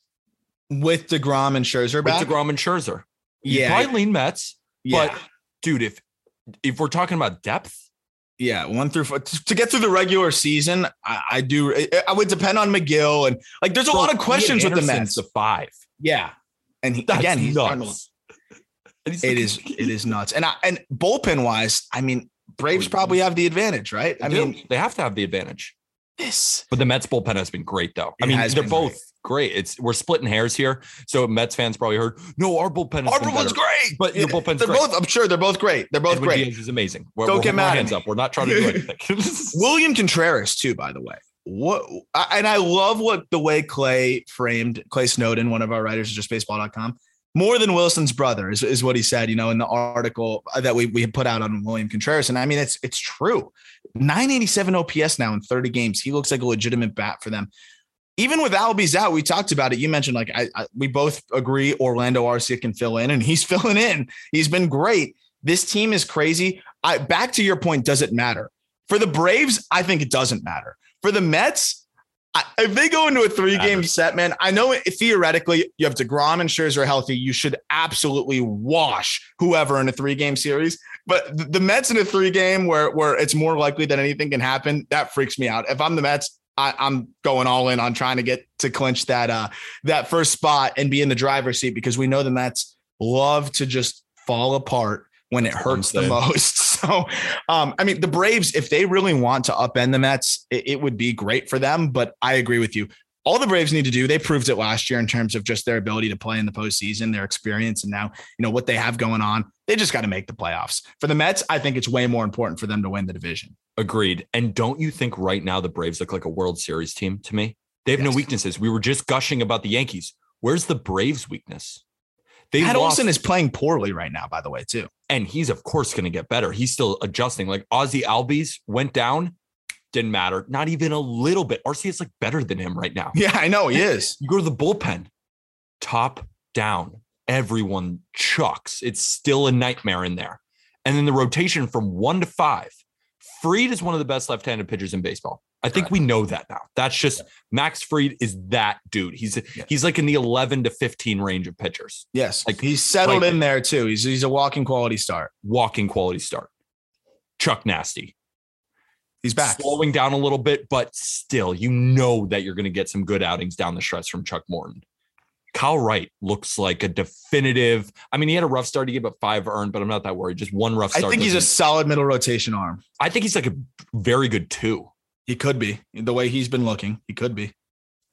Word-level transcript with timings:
With 0.70 1.06
DeGrom 1.06 1.56
and 1.56 1.64
Scherzer 1.64 2.04
back? 2.04 2.20
With 2.20 2.28
DeGrom 2.28 2.50
and 2.50 2.58
Scherzer. 2.58 3.04
Yeah. 3.42 3.68
Probably 3.68 4.00
lean 4.00 4.12
Mets. 4.12 4.58
Yeah. 4.84 5.08
But 5.08 5.18
dude, 5.62 5.82
if 5.82 6.02
if 6.62 6.78
we're 6.78 6.88
talking 6.88 7.16
about 7.16 7.42
depth, 7.42 7.90
yeah, 8.38 8.66
one 8.66 8.90
through 8.90 9.04
four 9.04 9.20
to 9.20 9.54
get 9.54 9.70
through 9.70 9.80
the 9.80 9.88
regular 9.88 10.30
season, 10.30 10.86
I, 11.02 11.22
I 11.32 11.40
do. 11.40 11.74
I 12.06 12.12
would 12.12 12.28
depend 12.28 12.58
on 12.58 12.70
Megill 12.70 13.26
and 13.26 13.40
like. 13.62 13.72
There's 13.72 13.88
a 13.88 13.96
lot 13.96 14.12
of 14.12 14.18
questions 14.18 14.64
with 14.64 14.74
the 14.74 14.82
Mets. 14.82 15.14
The 15.14 15.22
five, 15.22 15.70
yeah, 16.00 16.30
and 16.82 16.96
he, 16.96 17.02
again, 17.02 17.38
he's 17.38 17.54
nuts. 17.54 18.10
It 19.06 19.38
is 19.38 19.58
it 19.64 19.88
is 19.88 20.04
nuts, 20.04 20.32
and 20.32 20.44
I, 20.44 20.54
and 20.62 20.80
bullpen 20.92 21.44
wise, 21.44 21.86
I 21.92 22.00
mean, 22.00 22.28
Braves 22.56 22.88
probably 22.88 23.18
have 23.20 23.36
the 23.36 23.46
advantage, 23.46 23.92
right? 23.92 24.18
I 24.20 24.28
mean, 24.28 24.66
they 24.68 24.76
have 24.76 24.94
to 24.96 25.02
have 25.02 25.14
the 25.14 25.24
advantage 25.24 25.74
this. 26.18 26.64
But 26.71 26.78
the 26.78 26.85
Mets 26.85 27.06
bullpen 27.06 27.37
has 27.37 27.50
been 27.50 27.64
great, 27.64 27.94
though. 27.94 28.14
It 28.18 28.24
I 28.24 28.27
mean, 28.27 28.48
they're 28.50 28.62
both 28.62 28.92
great. 29.22 29.50
great. 29.50 29.53
It's 29.53 29.79
we're 29.81 29.92
splitting 29.92 30.27
hairs 30.27 30.55
here, 30.55 30.83
so 31.07 31.27
Mets 31.27 31.55
fans 31.55 31.77
probably 31.77 31.96
heard, 31.96 32.18
"No, 32.37 32.59
our 32.59 32.70
bullpen. 32.70 33.07
Our 33.09 33.18
bullpen's 33.18 33.53
better. 33.53 33.55
great." 33.55 33.98
But 33.98 34.14
your 34.16 34.29
bullpen's 34.29 34.59
they're 34.59 34.68
great. 34.68 34.79
both. 34.79 34.96
I'm 34.96 35.07
sure 35.07 35.29
they're 35.29 35.38
both 35.38 35.59
great. 35.59 35.88
They're 35.90 36.00
both 36.00 36.16
Edwin 36.16 36.29
great. 36.29 36.44
Diaz 36.44 36.59
is 36.59 36.68
amazing. 36.68 37.07
We're, 37.16 37.27
Don't 37.27 37.37
we're 37.37 37.42
get 37.42 37.55
mad. 37.55 37.77
Hands 37.77 37.92
up. 37.92 38.07
We're 38.07 38.14
not 38.14 38.33
trying 38.33 38.48
to 38.48 38.61
do 38.61 38.68
anything. 38.68 38.96
William 39.55 39.94
Contreras, 39.94 40.57
too, 40.57 40.74
by 40.74 40.92
the 40.92 41.00
way. 41.00 41.16
What 41.44 41.85
and 42.31 42.46
I 42.46 42.57
love 42.57 43.00
what 43.00 43.24
the 43.31 43.38
way 43.38 43.62
Clay 43.62 44.24
framed 44.29 44.83
Clay 44.90 45.07
Snowden, 45.07 45.50
one 45.50 45.62
of 45.62 45.72
our 45.72 45.83
writers, 45.83 46.11
just 46.11 46.31
baseball.com 46.31 46.98
more 47.35 47.59
than 47.59 47.75
Willson's 47.75 48.12
brother 48.12 48.51
is, 48.51 48.62
is 48.62 48.85
what 48.85 48.97
he 48.97 49.03
said, 49.03 49.29
you 49.29 49.37
know, 49.37 49.51
in 49.51 49.59
the 49.59 49.66
article 49.66 50.44
that 50.61 50.75
we, 50.75 50.87
we 50.87 51.07
put 51.07 51.27
out 51.27 51.42
on 51.42 51.64
William 51.64 51.88
Contreras. 51.88 52.29
And 52.29 52.38
I 52.38 52.47
mean, 52.47 52.59
it's, 52.59 52.79
it's 52.83 52.99
true. 52.99 53.53
987 53.97 54.75
OPS 54.75 55.18
now 55.18 55.33
in 55.33 55.40
30 55.40 55.70
games. 55.70 56.01
He 56.01 56.12
looks 56.12 56.31
like 56.31 56.42
a 56.42 56.47
legitimate 56.47 56.94
bat 56.94 57.23
for 57.23 57.31
them. 57.31 57.51
Even 58.16 58.40
with 58.40 58.53
Albies 58.53 58.94
out, 58.94 59.12
we 59.12 59.23
talked 59.23 59.51
about 59.51 59.73
it. 59.73 59.81
You 59.81 59.88
mentioned 59.88 60.14
like 60.14 60.31
I, 60.33 60.49
I, 60.55 60.66
we 60.77 60.87
both 60.87 61.23
agree 61.33 61.75
Orlando 61.75 62.25
Arcia 62.25 62.61
can 62.61 62.73
fill 62.73 62.99
in, 62.99 63.11
and 63.11 63.20
he's 63.20 63.42
filling 63.44 63.77
in. 63.77 64.09
He's 64.31 64.47
been 64.47 64.68
great. 64.68 65.16
This 65.42 65.68
team 65.68 65.92
is 65.92 66.05
crazy. 66.05 66.62
I 66.85 66.99
back 66.99 67.33
to 67.33 67.42
your 67.42 67.57
point, 67.57 67.85
does 67.85 68.03
it 68.03 68.12
matter? 68.12 68.53
For 68.88 69.01
the 69.01 69.09
Braves, 69.09 69.66
I 69.73 69.83
think 69.83 70.01
it 70.01 70.11
doesn't 70.11 70.44
matter. 70.44 70.77
For 71.03 71.11
the 71.11 71.20
Mets, 71.20 71.84
if 72.59 72.75
they 72.75 72.88
go 72.88 73.09
into 73.09 73.23
a 73.23 73.29
three 73.29 73.59
game 73.59 73.83
set, 73.85 74.16
man, 74.16 74.35
I 74.40 74.51
know 74.51 74.75
theoretically 74.75 75.70
you 75.79 75.87
have 75.87 75.94
DeGrom 75.94 76.40
and 76.40 76.49
Scherzer 76.49 76.85
healthy. 76.85 77.16
You 77.16 77.33
should 77.33 77.57
absolutely 77.70 78.40
wash 78.40 79.25
whoever 79.38 79.81
in 79.81 79.88
a 79.88 79.92
three 79.92 80.14
game 80.14 80.37
series. 80.37 80.79
But 81.07 81.53
the 81.53 81.61
Mets 81.61 81.90
in 81.90 81.97
a 81.97 82.05
three 82.05 82.31
game 82.31 82.66
where, 82.66 82.90
where 82.90 83.16
it's 83.16 83.35
more 83.35 83.57
likely 83.57 83.87
that 83.87 83.99
anything 83.99 84.31
can 84.31 84.40
happen, 84.40 84.87
that 84.90 85.12
freaks 85.12 85.38
me 85.38 85.49
out. 85.49 85.68
If 85.68 85.81
I'm 85.81 85.97
the 85.97 86.03
Mets, 86.03 86.38
I, 86.57 86.75
am 86.79 87.09
going 87.23 87.47
all 87.47 87.68
in 87.68 87.81
on 87.81 87.94
trying 87.94 88.16
to 88.16 88.23
get 88.23 88.47
to 88.61 88.70
clinch 88.70 89.07
that 89.07 89.29
uh, 89.31 89.49
that 89.85 90.09
first 90.09 90.33
spot 90.33 90.73
and 90.77 90.90
be 90.90 91.03
in 91.03 91.09
the 91.09 91.14
driver's 91.14 91.61
seat 91.61 91.75
because 91.75 91.99
we 91.99 92.07
know 92.07 92.23
the 92.23 92.31
Mets 92.31 92.77
love 93.01 93.51
to 93.53 93.66
just 93.66 94.05
fall 94.27 94.55
apart 94.55 95.07
when 95.35 95.47
it 95.47 95.53
hurts 95.53 95.92
the 95.92 96.03
most. 96.03 96.62
So, 96.85 97.07
um, 97.49 97.75
I 97.79 97.85
mean, 97.85 98.03
the 98.03 98.09
Braves, 98.09 98.55
if 98.55 98.68
they 98.68 98.85
really 98.85 99.14
want 99.14 99.47
to 99.47 99.53
upend 99.53 99.92
the 99.92 99.99
Mets, 99.99 100.44
it, 100.51 100.68
it, 100.68 100.81
would 100.83 100.99
be 100.99 101.14
great 101.14 101.49
for 101.49 101.59
them. 101.59 101.88
But 101.88 102.14
I 102.20 102.35
agree 102.35 102.59
with 102.59 102.77
you. 102.77 102.88
All 103.25 103.38
the 103.38 103.47
Braves 103.47 103.73
need 103.73 103.87
to 103.87 103.90
do, 103.90 104.07
they 104.07 104.18
proved 104.18 104.51
it 104.51 104.57
last 104.57 104.90
year 104.90 104.99
in 104.99 105.07
terms 105.07 105.35
of 105.35 105.44
just 105.44 105.64
their 105.64 105.79
ability 105.79 106.11
to 106.11 106.16
play 106.16 106.38
in 106.38 106.44
the 106.44 106.53
postseason, 106.53 107.11
their 107.11 107.25
experience, 107.25 107.85
and 107.85 107.90
now, 107.90 108.12
you 108.38 108.42
know, 108.42 108.51
what 108.51 108.66
they 108.66 108.77
have 108.77 108.99
going 108.99 109.23
on. 109.23 109.47
They 109.66 109.77
just 109.77 109.94
got 109.94 110.03
to 110.03 110.09
make 110.09 110.27
the 110.27 110.35
playoffs. 110.35 110.83
For 111.01 111.07
the 111.07 111.14
Mets, 111.14 111.42
I 111.49 111.59
think 111.59 111.79
it's 111.79 111.88
way 111.88 112.07
more 112.07 112.25
important 112.25 112.61
for 112.61 112.66
them 112.66 112.83
to 112.83 112.90
win 112.90 113.07
the 113.07 113.14
division. 113.14 113.57
Agreed. 113.79 114.27
And 114.35 114.55
don't 114.55 114.79
you 114.79 114.90
think 114.90 115.16
right 115.16 115.42
now 115.42 115.61
the 115.61 115.70
Braves 115.70 116.01
look 116.01 116.12
like 116.12 116.27
a 116.27 116.29
World 116.31 116.59
Series 116.59 116.92
team 116.92 117.18
to 117.20 117.35
me? 117.35 117.57
They 117.87 117.92
have 117.92 118.01
yes. 118.01 118.11
no 118.11 118.14
weaknesses. 118.14 118.61
We 118.61 118.68
were 118.68 118.81
just 118.81 119.07
gushing 119.07 119.40
about 119.40 119.62
the 119.62 119.70
Yankees. 119.70 120.14
Where's 120.40 120.66
the 120.66 120.75
Braves' 120.75 121.31
weakness? 121.31 121.83
They 122.54 122.62
Matt 122.62 122.76
lost, 122.76 123.00
is 123.00 123.18
playing 123.18 123.50
poorly 123.50 123.90
right 123.90 124.12
now, 124.12 124.28
by 124.30 124.40
the 124.40 124.48
way, 124.48 124.62
too. 124.62 124.86
And 125.08 125.26
he's 125.26 125.50
of 125.50 125.64
course 125.64 125.92
going 125.92 126.04
to 126.04 126.10
get 126.10 126.28
better. 126.28 126.52
He's 126.52 126.70
still 126.70 126.98
adjusting. 127.02 127.48
Like 127.48 127.66
Ozzy 127.72 128.02
Albies 128.02 128.60
went 128.68 128.92
down, 128.92 129.34
didn't 129.92 130.12
matter, 130.12 130.46
not 130.48 130.68
even 130.68 130.92
a 130.92 131.00
little 131.00 131.42
bit. 131.42 131.60
Arcia 131.64 131.88
is 131.88 131.98
like 131.98 132.10
better 132.20 132.44
than 132.44 132.58
him 132.58 132.78
right 132.78 132.94
now. 132.94 133.10
Yeah, 133.16 133.32
I 133.34 133.48
know 133.48 133.66
he 133.66 133.80
is. 133.80 134.16
you 134.20 134.28
go 134.28 134.38
to 134.38 134.44
the 134.44 134.52
bullpen, 134.52 135.06
top 135.80 136.24
down, 136.54 137.00
everyone 137.26 137.98
chucks. 138.14 138.84
It's 138.84 139.04
still 139.04 139.48
a 139.48 139.52
nightmare 139.52 140.04
in 140.04 140.14
there. 140.14 140.40
And 140.84 140.96
then 140.96 141.06
the 141.06 141.12
rotation 141.12 141.66
from 141.66 141.90
one 141.90 142.20
to 142.20 142.26
five. 142.26 142.70
Fried 143.42 143.72
is 143.72 143.82
one 143.82 143.94
of 143.94 143.98
the 143.98 144.04
best 144.04 144.28
left-handed 144.28 144.68
pitchers 144.68 144.94
in 144.94 145.02
baseball. 145.02 145.42
I 145.64 145.70
think 145.70 145.90
we 145.90 145.98
know 145.98 146.27
that 146.27 146.46
now. 146.50 146.61
That's 146.77 146.96
just 146.96 147.20
yeah. 147.20 147.27
Max 147.50 147.83
Fried 147.83 148.16
is 148.20 148.37
that 148.48 148.79
dude. 148.90 149.14
He's 149.14 149.37
yeah. 149.57 149.64
he's 149.68 149.83
like 149.83 149.98
in 149.98 150.07
the 150.07 150.14
11 150.14 150.64
to 150.64 150.70
15 150.70 151.20
range 151.20 151.48
of 151.48 151.57
pitchers. 151.57 152.07
Yes. 152.12 152.46
Like 152.46 152.61
he's 152.61 152.83
settled 152.83 153.22
like, 153.22 153.33
in 153.33 153.40
there 153.40 153.61
too. 153.61 153.87
He's 153.87 154.05
he's 154.05 154.22
a 154.22 154.29
walking 154.29 154.64
quality 154.64 154.98
start. 154.98 155.33
Walking 155.42 155.88
quality 155.88 156.18
start. 156.18 156.50
Chuck 157.38 157.64
Nasty. 157.64 158.14
He's 159.22 159.33
back. 159.33 159.59
Slowing 159.59 159.90
down 159.90 160.12
a 160.12 160.18
little 160.18 160.38
bit, 160.38 160.68
but 160.68 160.94
still, 160.94 161.55
you 161.55 161.70
know 161.70 162.27
that 162.27 162.42
you're 162.42 162.55
going 162.55 162.64
to 162.64 162.70
get 162.70 162.90
some 162.90 163.07
good 163.07 163.22
outings 163.22 163.57
down 163.57 163.74
the 163.74 163.81
stretch 163.81 164.11
from 164.11 164.22
Chuck 164.22 164.44
Morton. 164.50 164.83
Kyle 165.55 165.79
Wright 165.79 166.11
looks 166.20 166.59
like 166.59 166.83
a 166.83 166.88
definitive. 166.88 167.90
I 168.12 168.18
mean, 168.18 168.29
he 168.29 168.35
had 168.35 168.44
a 168.44 168.48
rough 168.48 168.66
start. 168.66 168.88
He 168.88 168.92
gave 168.92 169.07
up 169.07 169.14
five 169.20 169.48
earned, 169.48 169.72
but 169.72 169.81
I'm 169.81 169.88
not 169.88 170.03
that 170.03 170.16
worried. 170.16 170.37
Just 170.37 170.53
one 170.53 170.77
rough 170.77 170.90
start. 170.90 171.07
I 171.07 171.11
think 171.11 171.22
he's 171.22 171.35
a 171.35 171.40
solid 171.40 171.87
middle 171.87 172.05
rotation 172.05 172.53
arm. 172.53 172.83
I 173.00 173.09
think 173.09 173.22
he's 173.22 173.35
like 173.35 173.46
a 173.46 173.55
very 173.94 174.29
good 174.29 174.50
two. 174.50 174.90
He 175.26 175.37
could 175.37 175.58
be 175.58 175.80
the 175.92 176.12
way 176.12 176.28
he's 176.28 176.48
been 176.48 176.64
looking. 176.64 177.00
He 177.08 177.14
could 177.14 177.34
be. 177.34 177.52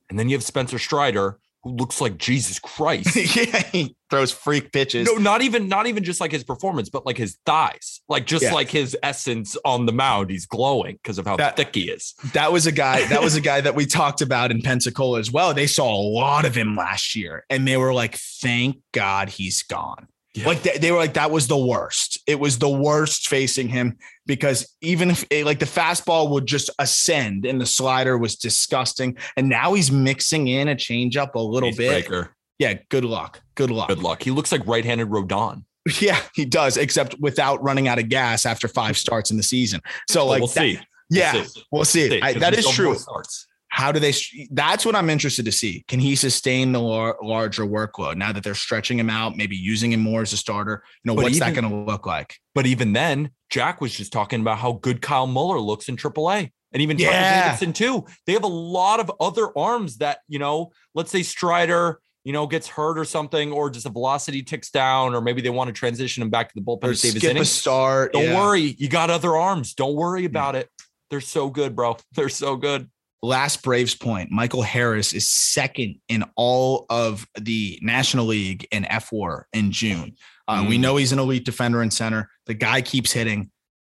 And 0.10 0.18
then 0.18 0.30
you 0.30 0.36
have 0.36 0.44
Spencer 0.44 0.78
Strider, 0.78 1.40
who 1.64 1.72
looks 1.72 2.02
like 2.02 2.18
Jesus 2.18 2.60
Christ. 2.60 3.16
yeah, 3.36 3.64
he 3.72 3.96
throws 4.10 4.32
freak 4.32 4.72
pitches. 4.72 5.08
No, 5.08 5.16
not 5.16 5.42
even 5.42 5.68
not 5.68 5.88
even 5.88 6.04
just 6.04 6.20
like 6.20 6.32
his 6.32 6.44
performance, 6.44 6.90
but 6.90 7.06
like 7.06 7.18
his 7.18 7.38
thighs, 7.46 8.02
like 8.10 8.26
just 8.26 8.44
yeah. 8.44 8.54
like 8.54 8.70
his 8.70 8.98
essence 9.04 9.56
on 9.64 9.86
the 9.86 9.92
mound. 9.92 10.30
He's 10.30 10.46
glowing 10.46 10.96
because 10.96 11.18
of 11.18 11.28
how 11.28 11.38
that, 11.38 11.56
thick 11.56 11.76
he 11.76 11.90
is. 11.90 12.14
That 12.34 12.52
was 12.52 12.66
a 12.66 12.72
guy. 12.72 13.06
That 13.08 13.22
was 13.22 13.36
a 13.36 13.42
guy 13.52 13.62
that 13.62 13.76
we 13.76 13.86
talked 13.86 14.22
about 14.22 14.52
in 14.52 14.62
Pensacola 14.62 15.20
as 15.20 15.32
well. 15.32 15.54
They 15.54 15.68
saw 15.68 15.94
a 15.94 16.02
lot 16.02 16.46
of 16.46 16.56
him 16.56 16.76
last 16.76 17.16
year, 17.16 17.46
and 17.50 17.68
they 17.68 17.78
were 17.78 17.94
like, 17.94 18.16
"Thank 18.16 18.78
God 18.92 19.30
he's 19.30 19.64
gone." 19.64 20.08
Yeah. 20.34 20.48
Like 20.48 20.64
they, 20.64 20.78
they 20.78 20.92
were 20.92 20.98
like 20.98 21.16
that 21.16 21.30
was 21.32 21.48
the 21.48 21.58
worst. 21.58 22.20
It 22.26 22.40
was 22.40 22.58
the 22.58 22.70
worst 22.70 23.28
facing 23.28 23.68
him 23.68 23.98
because 24.26 24.74
even 24.82 25.12
if 25.12 25.26
eh, 25.30 25.44
like 25.44 25.60
the 25.60 25.66
fastball 25.66 26.30
would 26.32 26.46
just 26.46 26.70
ascend 26.80 27.46
and 27.46 27.60
the 27.60 27.66
slider 27.66 28.18
was 28.18 28.36
disgusting, 28.38 29.18
and 29.36 29.50
now 29.50 29.74
he's 29.74 29.92
mixing 29.92 30.48
in 30.48 30.70
a 30.70 30.76
changeup 30.76 31.34
a 31.36 31.40
little 31.40 31.72
bit. 31.72 31.90
breaker. 32.08 32.36
Yeah, 32.60 32.76
good 32.90 33.04
luck. 33.04 33.42
Good 33.56 33.72
luck. 33.72 33.90
Good 33.90 34.00
luck. 34.04 34.24
He 34.24 34.32
looks 34.32 34.52
like 34.52 34.66
right-handed 34.68 35.08
Rodon. 35.10 35.64
Yeah, 36.00 36.20
he 36.36 36.46
does, 36.46 36.78
except 36.78 37.16
without 37.20 37.62
running 37.64 37.88
out 37.88 37.98
of 37.98 38.08
gas 38.08 38.46
after 38.46 38.68
five 38.68 38.98
starts 38.98 39.32
in 39.32 39.38
the 39.38 39.44
season. 39.44 39.82
So 40.10 40.20
Well, 40.22 40.28
like 40.28 40.40
we'll 40.42 40.48
that- 40.50 40.60
see. 40.62 40.80
Yeah, 41.10 41.34
We'll 41.34 41.44
see. 41.44 41.64
we'll 41.72 41.86
see. 41.86 42.10
See, 42.10 42.22
I, 42.22 42.34
that 42.34 42.54
is 42.54 42.60
still 42.60 42.72
have 42.72 42.86
more 42.86 42.94
true. 42.94 43.00
starts. 43.02 43.48
How 43.82 43.92
do 43.92 44.00
they? 44.00 44.14
That's 44.52 44.86
what 44.86 44.96
I'm 44.96 45.10
interested 45.10 45.44
to 45.46 45.52
see. 45.52 45.84
Can 45.88 46.00
he 46.00 46.16
sustain 46.16 46.72
the 46.72 46.80
lar- 46.80 47.18
larger 47.24 47.64
workload 47.64 48.16
now 48.16 48.32
that 48.32 48.44
they're 48.44 48.54
stretching 48.54 49.00
him 49.00 49.10
out, 49.10 49.36
maybe 49.36 49.56
using 49.56 49.92
him 49.92 50.02
more 50.02 50.22
as 50.22 50.32
a 50.34 50.38
starter? 50.38 50.84
You 51.04 51.10
know, 51.10 51.16
But 51.16 51.24
what's 51.24 51.40
that 51.40 51.56
going 51.56 51.68
to 51.68 51.76
look 51.76 52.06
like? 52.06 52.36
But 52.54 52.68
even 52.68 52.94
then, 52.94 53.32
Jack 53.50 53.82
was 53.82 53.92
just 53.92 54.14
talking 54.14 54.40
about 54.40 54.60
how 54.60 54.74
good 54.74 55.02
Kyle 55.02 55.26
Muller 55.26 55.60
looks 55.60 55.90
in 55.90 55.98
AAA. 55.98 56.52
And 56.72 56.82
even 56.82 56.96
Tucker 56.96 57.10
Yeah. 57.10 57.46
Davidson, 57.46 57.74
too. 57.74 58.06
They 58.28 58.34
have 58.34 58.44
a 58.44 58.48
lot 58.48 59.00
of 59.00 59.12
other 59.20 59.58
arms 59.58 59.98
that, 59.98 60.20
you 60.28 60.38
know, 60.38 60.72
let's 60.94 61.10
say 61.10 61.24
Strider, 61.24 62.00
you 62.24 62.34
know, 62.34 62.46
gets 62.46 62.68
hurt 62.68 63.00
or 63.00 63.06
something, 63.06 63.52
or 63.52 63.72
just 63.72 63.88
a 63.88 63.90
velocity 63.90 64.44
ticks 64.44 64.70
down, 64.70 65.16
or 65.16 65.22
maybe 65.22 65.42
they 65.42 65.50
want 65.50 65.70
to 65.70 65.74
transition 65.74 66.22
him 66.22 66.30
back 66.30 66.50
to 66.50 66.56
the 66.56 66.62
bullpen 66.62 66.84
Or 66.84 66.92
to 66.92 66.96
save 66.96 67.14
his 67.14 67.24
skip 67.24 67.36
a 67.36 67.46
start? 67.46 68.14
Don't 68.14 68.26
yeah. 68.26 68.38
worry. 68.38 68.76
You 68.78 68.90
got 68.90 69.10
other 69.10 69.36
arms. 69.36 69.74
Don't 69.74 69.96
worry 69.96 70.26
about 70.26 70.54
mm. 70.54 70.60
it. 70.60 70.70
They're 71.10 71.20
so 71.20 71.50
good, 71.50 71.76
bro. 71.76 71.98
They're 72.14 72.30
so 72.30 72.56
good. 72.56 72.90
Last 73.24 73.62
Braves 73.64 73.94
point: 73.96 74.32
Michael 74.32 74.64
Harris 74.64 75.14
is 75.14 75.30
second 75.30 75.96
in 76.10 76.24
all 76.36 76.86
of 76.90 77.28
the 77.40 77.78
National 77.82 78.26
League 78.26 78.68
in 78.72 78.84
fWAR 78.84 79.44
in 79.54 79.72
June. 79.72 80.16
Uh, 80.48 80.66
We 80.68 80.78
Mm. 80.78 80.82
know 80.82 80.96
he's 80.98 81.12
an 81.12 81.20
elite 81.20 81.46
defender 81.46 81.82
and 81.82 81.94
center. 81.94 82.30
The 82.48 82.54
guy 82.56 82.82
keeps 82.82 83.12
hitting. 83.12 83.52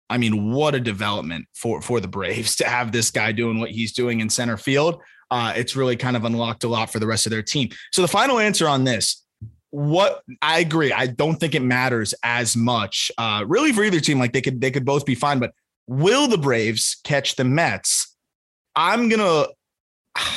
I 0.09 0.17
mean, 0.17 0.51
what 0.51 0.75
a 0.75 0.79
development 0.79 1.45
for 1.55 1.81
for 1.81 1.99
the 1.99 2.07
Braves 2.07 2.55
to 2.57 2.65
have 2.67 2.91
this 2.91 3.11
guy 3.11 3.31
doing 3.31 3.59
what 3.59 3.71
he's 3.71 3.93
doing 3.93 4.19
in 4.19 4.29
center 4.29 4.57
field. 4.57 5.01
Uh, 5.31 5.53
it's 5.55 5.75
really 5.75 5.95
kind 5.95 6.15
of 6.17 6.25
unlocked 6.25 6.63
a 6.63 6.67
lot 6.67 6.91
for 6.91 6.99
the 6.99 7.07
rest 7.07 7.25
of 7.25 7.31
their 7.31 7.41
team. 7.41 7.69
So 7.91 8.01
the 8.03 8.07
final 8.07 8.37
answer 8.37 8.67
on 8.67 8.83
this, 8.83 9.23
what 9.71 10.21
I 10.43 10.59
agree, 10.59 10.91
I 10.91 11.07
don't 11.07 11.37
think 11.39 11.55
it 11.55 11.61
matters 11.63 12.13
as 12.21 12.55
much, 12.55 13.11
uh, 13.17 13.43
really 13.47 13.71
for 13.71 13.83
either 13.83 13.99
team. 13.99 14.19
Like 14.19 14.33
they 14.33 14.41
could 14.41 14.61
they 14.61 14.69
could 14.69 14.85
both 14.85 15.05
be 15.05 15.15
fine, 15.15 15.39
but 15.39 15.53
will 15.87 16.27
the 16.27 16.37
Braves 16.37 16.97
catch 17.03 17.35
the 17.37 17.45
Mets? 17.45 18.12
I'm 18.75 19.09
gonna. 19.09 19.47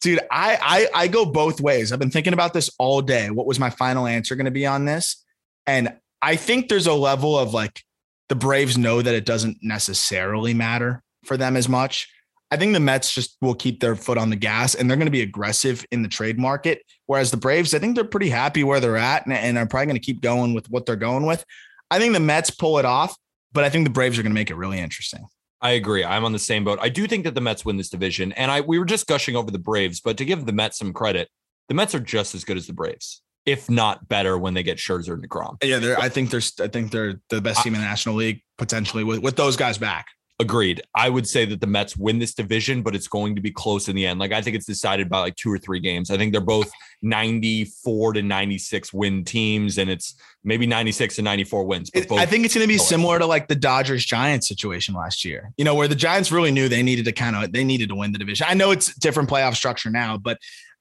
Dude, 0.00 0.20
I, 0.30 0.58
I 0.60 1.02
I 1.04 1.08
go 1.08 1.24
both 1.24 1.60
ways. 1.60 1.92
I've 1.92 1.98
been 1.98 2.10
thinking 2.10 2.34
about 2.34 2.52
this 2.52 2.70
all 2.78 3.00
day. 3.00 3.30
What 3.30 3.46
was 3.46 3.58
my 3.58 3.70
final 3.70 4.06
answer 4.06 4.36
going 4.36 4.44
to 4.44 4.50
be 4.50 4.66
on 4.66 4.84
this? 4.84 5.24
And 5.66 5.94
I 6.20 6.36
think 6.36 6.68
there's 6.68 6.86
a 6.86 6.92
level 6.92 7.38
of 7.38 7.54
like 7.54 7.82
the 8.28 8.34
Braves 8.34 8.76
know 8.76 9.00
that 9.02 9.14
it 9.14 9.24
doesn't 9.24 9.58
necessarily 9.62 10.54
matter 10.54 11.02
for 11.24 11.36
them 11.36 11.56
as 11.56 11.68
much. 11.68 12.08
I 12.50 12.56
think 12.56 12.72
the 12.72 12.80
Mets 12.80 13.12
just 13.12 13.36
will 13.40 13.54
keep 13.54 13.80
their 13.80 13.96
foot 13.96 14.18
on 14.18 14.30
the 14.30 14.36
gas 14.36 14.74
and 14.74 14.88
they're 14.88 14.96
going 14.96 15.06
to 15.06 15.12
be 15.12 15.22
aggressive 15.22 15.84
in 15.90 16.02
the 16.02 16.08
trade 16.08 16.38
market. 16.38 16.82
Whereas 17.06 17.30
the 17.30 17.36
Braves, 17.36 17.74
I 17.74 17.78
think 17.78 17.94
they're 17.94 18.04
pretty 18.04 18.28
happy 18.28 18.62
where 18.62 18.80
they're 18.80 18.96
at 18.96 19.26
and, 19.26 19.34
and 19.34 19.58
are 19.58 19.66
probably 19.66 19.86
going 19.86 19.96
to 19.96 20.04
keep 20.04 20.20
going 20.20 20.54
with 20.54 20.70
what 20.70 20.86
they're 20.86 20.96
going 20.96 21.26
with. 21.26 21.44
I 21.90 21.98
think 21.98 22.12
the 22.12 22.20
Mets 22.20 22.50
pull 22.50 22.78
it 22.78 22.84
off, 22.84 23.16
but 23.52 23.64
I 23.64 23.70
think 23.70 23.84
the 23.86 23.92
Braves 23.92 24.18
are 24.18 24.22
going 24.22 24.30
to 24.30 24.34
make 24.34 24.50
it 24.50 24.56
really 24.56 24.78
interesting. 24.78 25.26
I 25.64 25.70
agree. 25.70 26.04
I'm 26.04 26.26
on 26.26 26.32
the 26.32 26.38
same 26.38 26.62
boat. 26.62 26.78
I 26.82 26.90
do 26.90 27.06
think 27.06 27.24
that 27.24 27.34
the 27.34 27.40
Mets 27.40 27.64
win 27.64 27.78
this 27.78 27.88
division. 27.88 28.32
And 28.32 28.50
I 28.50 28.60
we 28.60 28.78
were 28.78 28.84
just 28.84 29.06
gushing 29.06 29.34
over 29.34 29.50
the 29.50 29.58
Braves, 29.58 30.00
but 30.00 30.18
to 30.18 30.24
give 30.26 30.44
the 30.44 30.52
Mets 30.52 30.78
some 30.78 30.92
credit, 30.92 31.30
the 31.68 31.74
Mets 31.74 31.94
are 31.94 32.00
just 32.00 32.34
as 32.34 32.44
good 32.44 32.58
as 32.58 32.66
the 32.66 32.74
Braves, 32.74 33.22
if 33.46 33.70
not 33.70 34.06
better 34.06 34.36
when 34.36 34.52
they 34.52 34.62
get 34.62 34.76
Scherzer 34.76 35.14
and 35.14 35.26
DeGrom. 35.26 35.56
Yeah, 35.64 35.78
they're, 35.78 35.98
I 35.98 36.10
think 36.10 36.28
they're 36.30 36.42
I 36.60 36.68
think 36.68 36.92
they're 36.92 37.18
the 37.30 37.40
best 37.40 37.62
team 37.62 37.74
in 37.74 37.80
the 37.80 37.86
National 37.86 38.16
League 38.16 38.42
potentially 38.58 39.04
with, 39.04 39.20
with 39.20 39.36
those 39.36 39.56
guys 39.56 39.78
back. 39.78 40.08
Agreed. 40.40 40.82
I 40.96 41.10
would 41.10 41.28
say 41.28 41.44
that 41.44 41.60
the 41.60 41.66
Mets 41.68 41.96
win 41.96 42.18
this 42.18 42.34
division, 42.34 42.82
but 42.82 42.96
it's 42.96 43.06
going 43.06 43.36
to 43.36 43.40
be 43.40 43.52
close 43.52 43.88
in 43.88 43.94
the 43.94 44.04
end. 44.04 44.18
Like 44.18 44.32
I 44.32 44.42
think 44.42 44.56
it's 44.56 44.66
decided 44.66 45.08
by 45.08 45.20
like 45.20 45.36
two 45.36 45.52
or 45.52 45.58
three 45.58 45.78
games. 45.78 46.10
I 46.10 46.16
think 46.16 46.32
they're 46.32 46.40
both 46.40 46.72
94 47.02 48.14
to 48.14 48.22
96 48.22 48.92
win 48.92 49.24
teams, 49.24 49.78
and 49.78 49.88
it's 49.88 50.14
maybe 50.42 50.66
96 50.66 51.16
to 51.16 51.22
94 51.22 51.64
wins. 51.64 51.90
But 51.90 52.02
It- 52.02 52.08
both, 52.08 52.18
I 52.18 52.26
think 52.26 52.44
it's 52.44 52.54
going 52.54 52.66
to 52.66 52.72
be 52.72 52.78
similar 52.78 53.20
to 53.20 53.26
like 53.26 53.46
the 53.46 53.54
Dodgers 53.54 54.04
Giants 54.04 54.48
situation 54.48 54.94
last 54.94 55.24
year. 55.24 55.52
You 55.56 55.64
know, 55.64 55.76
where 55.76 55.86
the 55.86 55.94
Giants 55.94 56.32
really 56.32 56.50
knew 56.50 56.68
they 56.68 56.82
needed 56.82 57.04
to 57.04 57.12
kind 57.12 57.36
of 57.36 57.52
they 57.52 57.62
needed 57.62 57.88
to 57.90 57.94
win 57.94 58.10
the 58.10 58.18
division. 58.18 58.46
I 58.50 58.54
know 58.54 58.72
it's 58.72 58.92
different 58.96 59.30
playoff 59.30 59.54
structure 59.54 59.90
now, 59.90 60.18
but 60.18 60.38